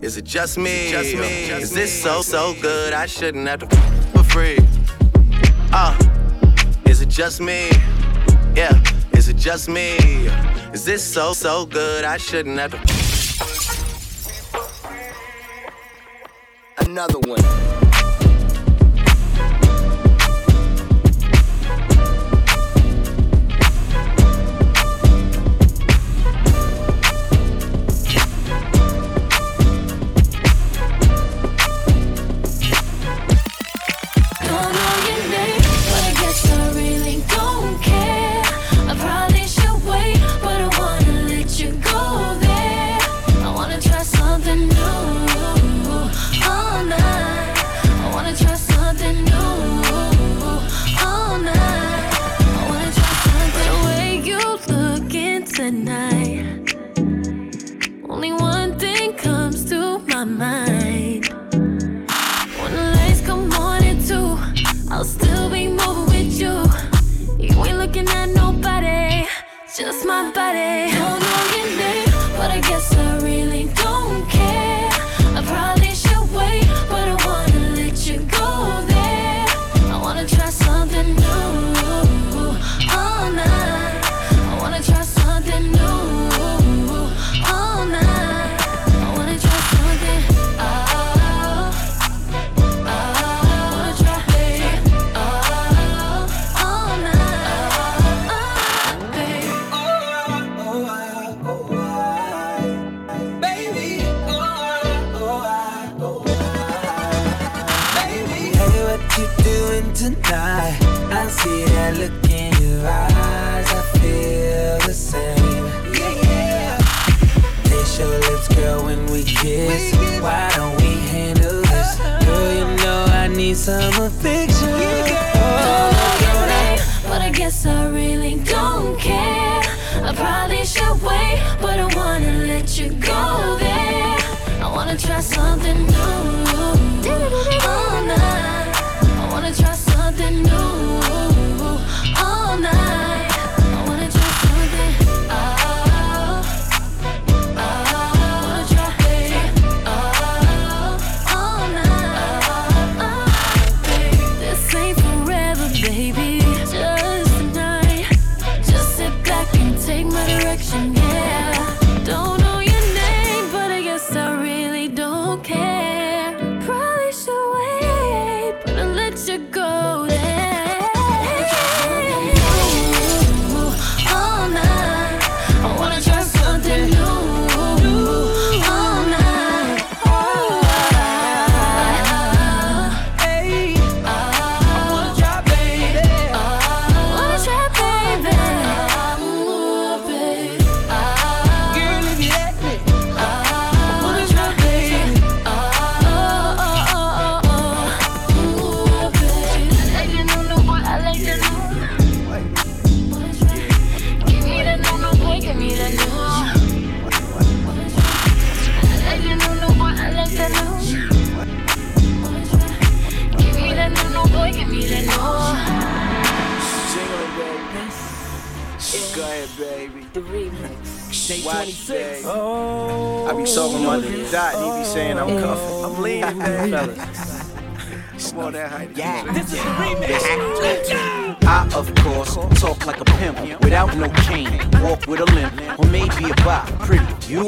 Is 0.00 0.16
it 0.16 0.24
just 0.24 0.56
me? 0.56 0.90
Just 0.92 1.14
me. 1.16 1.50
Is 1.50 1.72
this 1.72 1.92
so, 2.02 2.22
so 2.22 2.54
good 2.62 2.92
I 2.92 3.06
shouldn't 3.06 3.48
have 3.48 3.60
to 3.60 3.76
for 4.12 4.22
free? 4.22 4.58
Uh, 5.72 5.98
is 6.86 7.00
it 7.00 7.08
just 7.08 7.40
me? 7.40 7.70
Yeah, 8.54 8.80
is 9.26 9.30
it 9.30 9.38
just 9.38 9.68
me? 9.68 9.96
Is 10.72 10.84
this 10.84 11.02
so, 11.02 11.32
so 11.32 11.66
good 11.66 12.04
I 12.04 12.16
shouldn't 12.16 12.58
Another 16.78 17.18
one. 17.18 17.85
Just 69.76 70.06
my 70.06 70.30
body. 70.30 70.95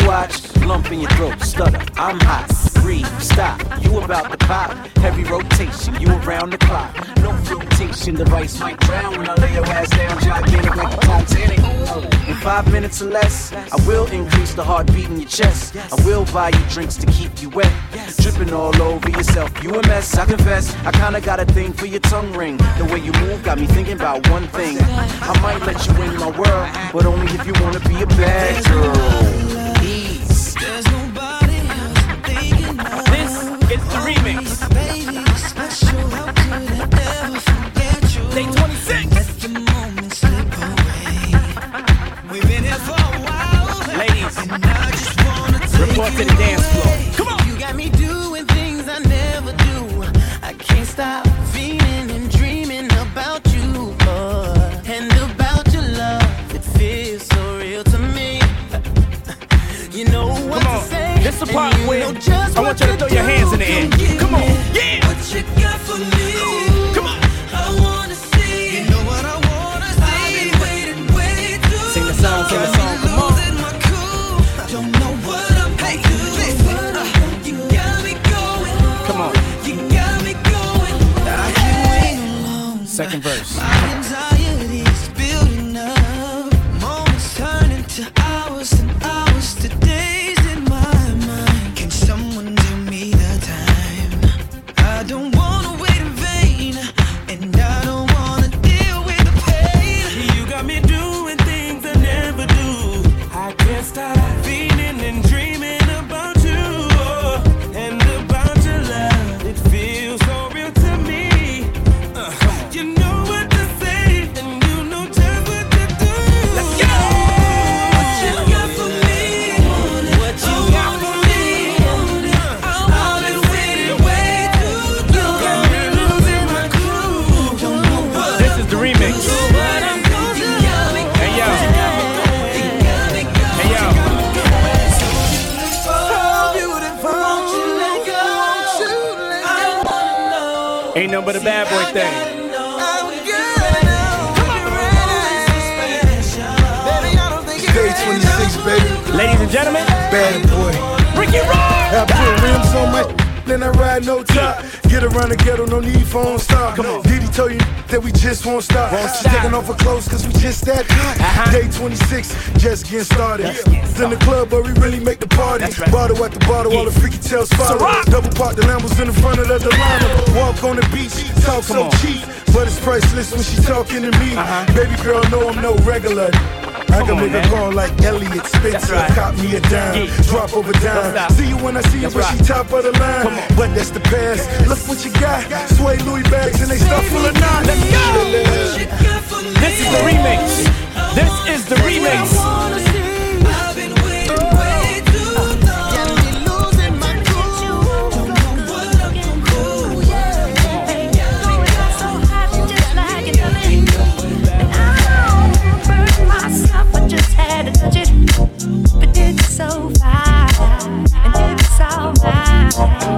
Watch, 0.09 0.57
lump 0.65 0.91
in 0.91 1.01
your 1.01 1.11
throat, 1.11 1.39
stutter. 1.43 1.85
I'm 1.97 2.19
hot, 2.21 2.49
breathe, 2.77 3.07
stop. 3.21 3.61
You 3.83 4.01
about 4.01 4.31
to 4.31 4.39
pop, 4.39 4.71
heavy 4.97 5.23
rotation, 5.25 6.01
you 6.01 6.09
around 6.09 6.51
the 6.51 6.59
clock. 6.59 6.97
No 7.19 7.33
rotation. 7.51 8.15
The 8.15 8.25
device 8.25 8.59
might 8.59 8.81
drown 8.81 9.19
when 9.19 9.29
I 9.29 9.35
lay 9.35 9.53
your 9.53 9.67
ass 9.67 9.91
down, 9.91 10.19
gigantic 10.21 10.77
like 10.77 10.91
the 10.93 11.07
Titanic. 11.07 11.59
In 12.27 12.35
five 12.37 12.73
minutes 12.73 13.03
or 13.03 13.11
less, 13.11 13.53
I 13.53 13.77
will 13.87 14.07
increase 14.07 14.55
the 14.55 14.65
heartbeat 14.65 15.11
in 15.11 15.21
your 15.21 15.29
chest. 15.29 15.77
I 15.77 16.03
will 16.07 16.25
buy 16.33 16.49
you 16.49 16.65
drinks 16.71 16.97
to 16.97 17.07
keep 17.09 17.43
you 17.43 17.51
wet, 17.51 17.73
dripping 18.19 18.55
all 18.55 18.81
over 18.81 19.11
yourself. 19.11 19.51
You 19.63 19.75
a 19.75 19.87
mess, 19.87 20.17
I 20.17 20.25
confess. 20.25 20.75
I 20.87 20.91
kinda 20.93 21.21
got 21.21 21.39
a 21.39 21.45
thing 21.45 21.75
for 21.75 21.85
your 21.85 22.01
tongue 22.01 22.33
ring. 22.33 22.57
The 22.79 22.87
way 22.91 23.01
you 23.01 23.13
move 23.25 23.43
got 23.43 23.59
me 23.59 23.67
thinking 23.67 23.97
about 24.01 24.27
one 24.31 24.49
thing. 24.49 24.79
I 24.81 25.39
might 25.43 25.61
let 25.67 25.87
you 25.87 25.93
in 26.03 26.19
my 26.19 26.31
world, 26.31 26.69
but 26.95 27.05
only 27.05 27.31
if 27.35 27.47
you 27.47 27.53
wanna 27.63 27.81
be 27.81 28.03
a 28.03 28.07
bad 28.07 28.65
girl. 28.65 29.48
Is 33.79 33.89
the 33.89 33.99
remix. 34.09 34.69
Day 38.35 38.45
26. 38.45 39.15
Let 39.15 39.27
the 39.41 39.49
moment 39.49 40.13
slip 40.13 40.59
away. 40.59 41.35
We've 42.31 42.43
been 42.43 42.65
here 42.65 42.83
for 42.87 42.93
a 42.93 43.19
while. 43.27 43.99
Ladies, 43.99 44.37
report 45.81 46.13
to 46.13 46.25
the 46.25 46.35
dance 46.39 46.67
floor. 46.73 46.98
This 61.89 62.05
the 62.05 62.07
and 62.07 62.13
part 62.13 62.13
you 62.13 62.13
where 62.13 62.13
know 62.13 62.21
just 62.21 62.57
I 62.57 62.61
want 62.61 62.81
you 62.81 62.87
to 62.87 62.97
throw 62.97 63.09
your 63.09 63.23
hands 63.23 63.53
in 63.53 63.59
the 63.61 63.67
air. 63.67 64.19
Come 64.19 64.35
on. 64.35 64.58
Then 153.49 153.63
I 153.63 153.71
ride 153.71 154.05
no 154.05 154.23
top. 154.23 154.65
Get 154.89 155.03
around 155.03 155.31
the 155.31 155.37
ghetto, 155.37 155.67
no 155.67 155.81
need 155.81 156.07
for 156.07 156.21
on 156.25 156.39
stop. 156.39 156.77
Come 156.77 156.87
on. 156.87 157.03
Diddy 157.03 157.27
told 157.29 157.53
you 157.53 157.59
that 157.89 158.01
we 158.03 158.13
just 158.13 158.45
won't 158.45 158.65
stop. 158.65 158.91
She's 158.93 159.33
taking 159.33 159.55
off 159.55 159.67
her 159.67 159.75
clothes 159.75 160.09
cause 160.09 160.27
we 160.27 160.33
just 160.35 160.65
that 160.67 160.85
hot. 160.89 161.51
Day 161.53 161.69
26, 161.71 162.59
just 162.59 162.85
getting 162.85 163.05
started. 163.05 163.47
It's 163.47 163.99
in 164.01 164.11
the 164.11 164.17
club, 164.17 164.51
but 164.51 164.65
we 164.65 164.73
really 164.81 165.01
make 165.01 165.21
the 165.21 165.29
party. 165.29 165.65
Bottle 165.91 166.23
at 166.25 166.33
the 166.33 166.41
bottle, 166.41 166.77
all 166.77 166.85
the 166.85 166.93
freaky 166.93 167.19
tails 167.19 167.49
follow. 167.51 167.79
Double 168.05 168.31
park 168.31 168.57
the 168.57 168.63
Lambos 168.63 169.01
in 169.01 169.09
the 169.09 169.17
front 169.21 169.39
of 169.41 169.49
the 169.49 169.59
Delano. 169.59 170.09
Walk 170.39 170.63
on 170.65 170.77
the 170.77 170.87
beach, 170.93 171.17
talk 171.45 171.65
so 171.65 171.89
cheap. 172.03 172.21
But 172.53 172.67
it's 172.67 172.81
priceless 172.81 173.33
when 173.33 173.43
she 173.43 173.57
talking 173.63 174.03
to 174.03 174.13
me. 174.21 174.37
Baby 174.75 174.97
girl, 175.03 175.23
know 175.31 175.49
I'm 175.49 175.61
no 175.63 175.75
regular. 175.85 176.31
I 176.91 177.03
can 177.05 177.17
make 177.17 177.33
a 177.33 177.47
call 177.49 177.73
like 177.73 177.93
Eliot 178.03 178.47
Spitzer. 178.47 178.95
Right. 178.95 179.11
Cop 179.13 179.37
me 179.37 179.57
a 179.57 179.61
dime, 179.61 180.07
yeah. 180.07 180.23
drop 180.23 180.55
over 180.55 180.73
dime. 180.73 181.31
See 181.31 181.49
you 181.49 181.57
when 181.59 181.77
I 181.77 181.83
see 181.83 182.01
you, 182.01 182.09
but 182.09 182.23
right. 182.23 182.39
she 182.39 182.45
top 182.45 182.73
of 182.73 182.85
the 182.85 182.93
line. 182.93 183.25
But 183.57 183.75
that's 183.75 183.91
the 183.91 184.01
past. 184.01 184.49
Look 184.67 184.79
what 184.89 185.05
you 185.05 185.13
got. 185.21 185.45
Sway 185.71 185.99
Louis 185.99 186.23
bags 186.25 186.61
and 186.61 186.71
they 186.71 186.79
stuff 186.79 187.05
full 187.07 187.27
of 187.27 187.35
nine. 187.35 187.67
Let's 187.67 187.85
go. 187.91 188.29
This 189.61 189.81
is 189.81 189.89
the 189.93 190.03
remix. 190.09 190.79
This 191.15 191.61
is 191.61 191.67
the 191.67 191.77
remix. 191.77 192.88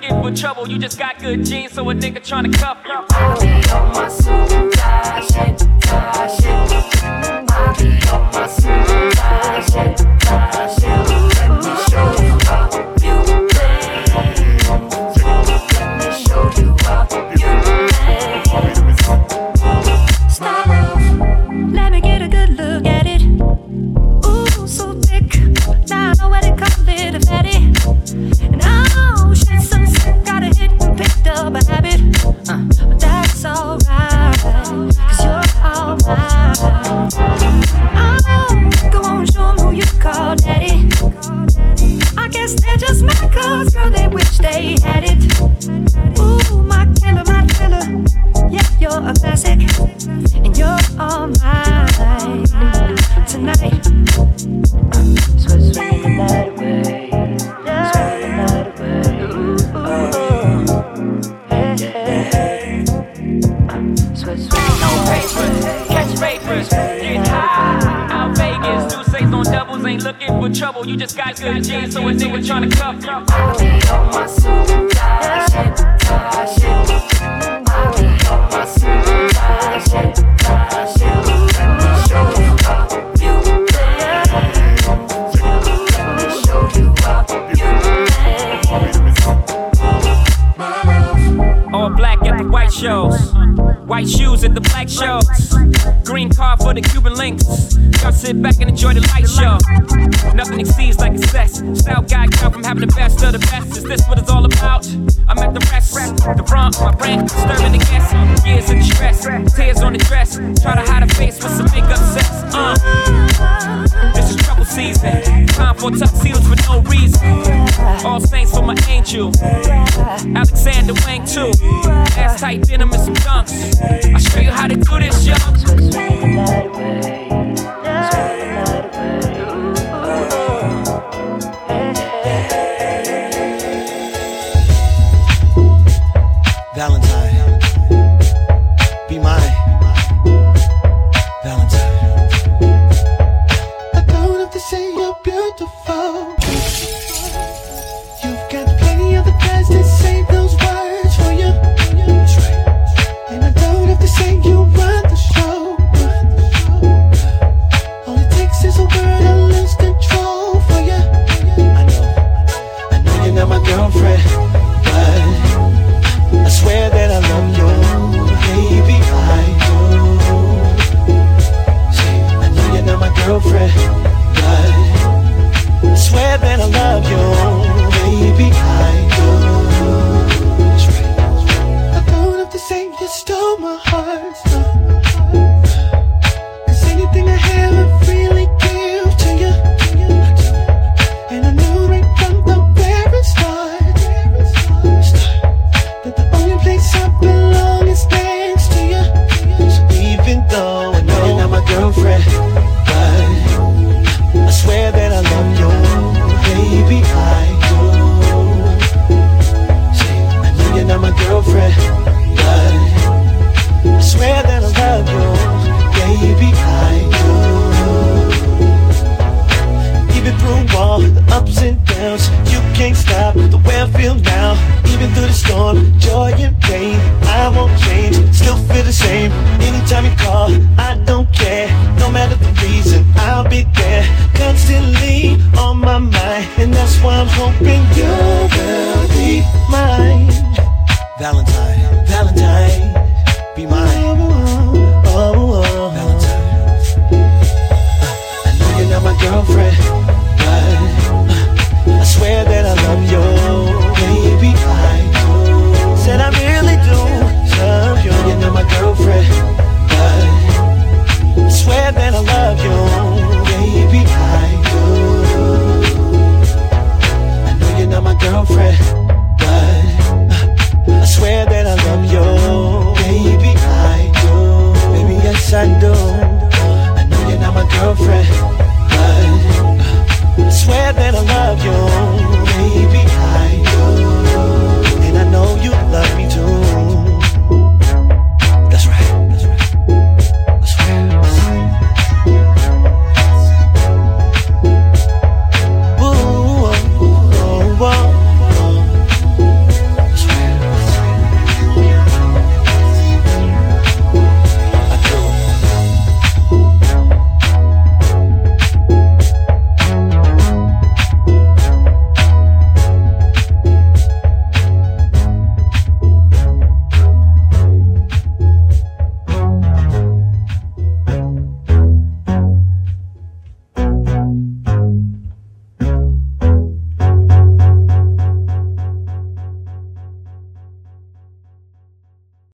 looking 0.00 0.22
for 0.22 0.30
trouble. 0.36 0.68
You 0.68 0.78
just 0.78 0.98
got 0.98 1.18
good 1.18 1.44
genes, 1.44 1.72
so 1.72 1.88
a 1.90 1.94
nigga 1.94 2.24
trying 2.24 2.50
to 2.50 2.58
cuff 2.58 2.78
you. 2.84 2.92
on 2.92 3.92
my 3.92 4.08
super 4.08 4.68
on 8.12 8.32
my 8.32 8.46
super 8.46 9.07
Cause 43.26 43.74
girl, 43.74 43.90
they 43.90 44.08
wish 44.08 44.38
they 44.38 44.76
had 44.82 45.04
it. 45.04 45.18
Ooh, 46.18 46.62
my 46.62 46.86
killer, 47.00 47.24
my 47.24 47.44
killer. 47.46 47.84
Yeah, 48.48 48.62
you're 48.80 49.10
a 49.10 49.12
classic. 49.14 49.58
And 50.34 50.56
you're 50.56 50.78
all 50.98 51.26
mine 51.26 52.46
tonight. 53.26 53.97
good 71.40 71.64
chance 71.64 71.94
so 71.94 72.00
a 72.08 72.12
nigga 72.12 72.38
tryna 72.44 72.70
cuff 72.72 73.04
you. 73.04 73.10
All 91.72 91.90
black 91.90 92.22
at 92.22 92.38
the 92.38 92.48
white 92.48 92.72
shows. 92.72 93.32
White 93.86 94.08
shoes 94.08 94.42
at 94.42 94.54
the 94.54 94.60
black 94.60 94.88
shows. 94.88 95.26
Green 96.04 96.30
car 96.30 96.56
for 96.56 96.74
the 96.74 96.80
Cuban 96.80 97.14
links. 97.14 97.76
Y'all 98.02 98.12
sit 98.12 98.40
back 98.42 98.60
and. 98.60 98.77
rent, 107.08 107.28
disturbing 107.28 107.72
the 107.72 107.78
guests. 107.78 108.08
Years 108.46 109.54
tears 109.54 109.80
on 109.80 109.92
the 109.92 109.98
dress. 109.98 110.36
Try 110.36 110.74
to 110.74 110.90
hide 110.90 111.02
a 111.02 111.14
face 111.14 111.42
with 111.42 111.52
some 111.52 111.66
makeup 111.72 111.98
sex. 111.98 112.28
Uh. 112.54 112.74
This 114.14 114.30
is 114.30 114.36
trouble 114.36 114.64
season. 114.64 115.46
Time 115.48 115.76
for 115.76 115.90
tuxedos 115.90 116.46
for 116.46 116.56
no 116.68 116.80
reason. 116.82 117.28
All 118.04 118.20
saints 118.20 118.52
for 118.52 118.62
my 118.62 118.76
angel. 118.88 119.32
Alexander 119.40 120.94
Wang 121.04 121.24
too. 121.26 121.52
Ass 122.16 122.40
tight 122.40 122.62
denim 122.62 122.92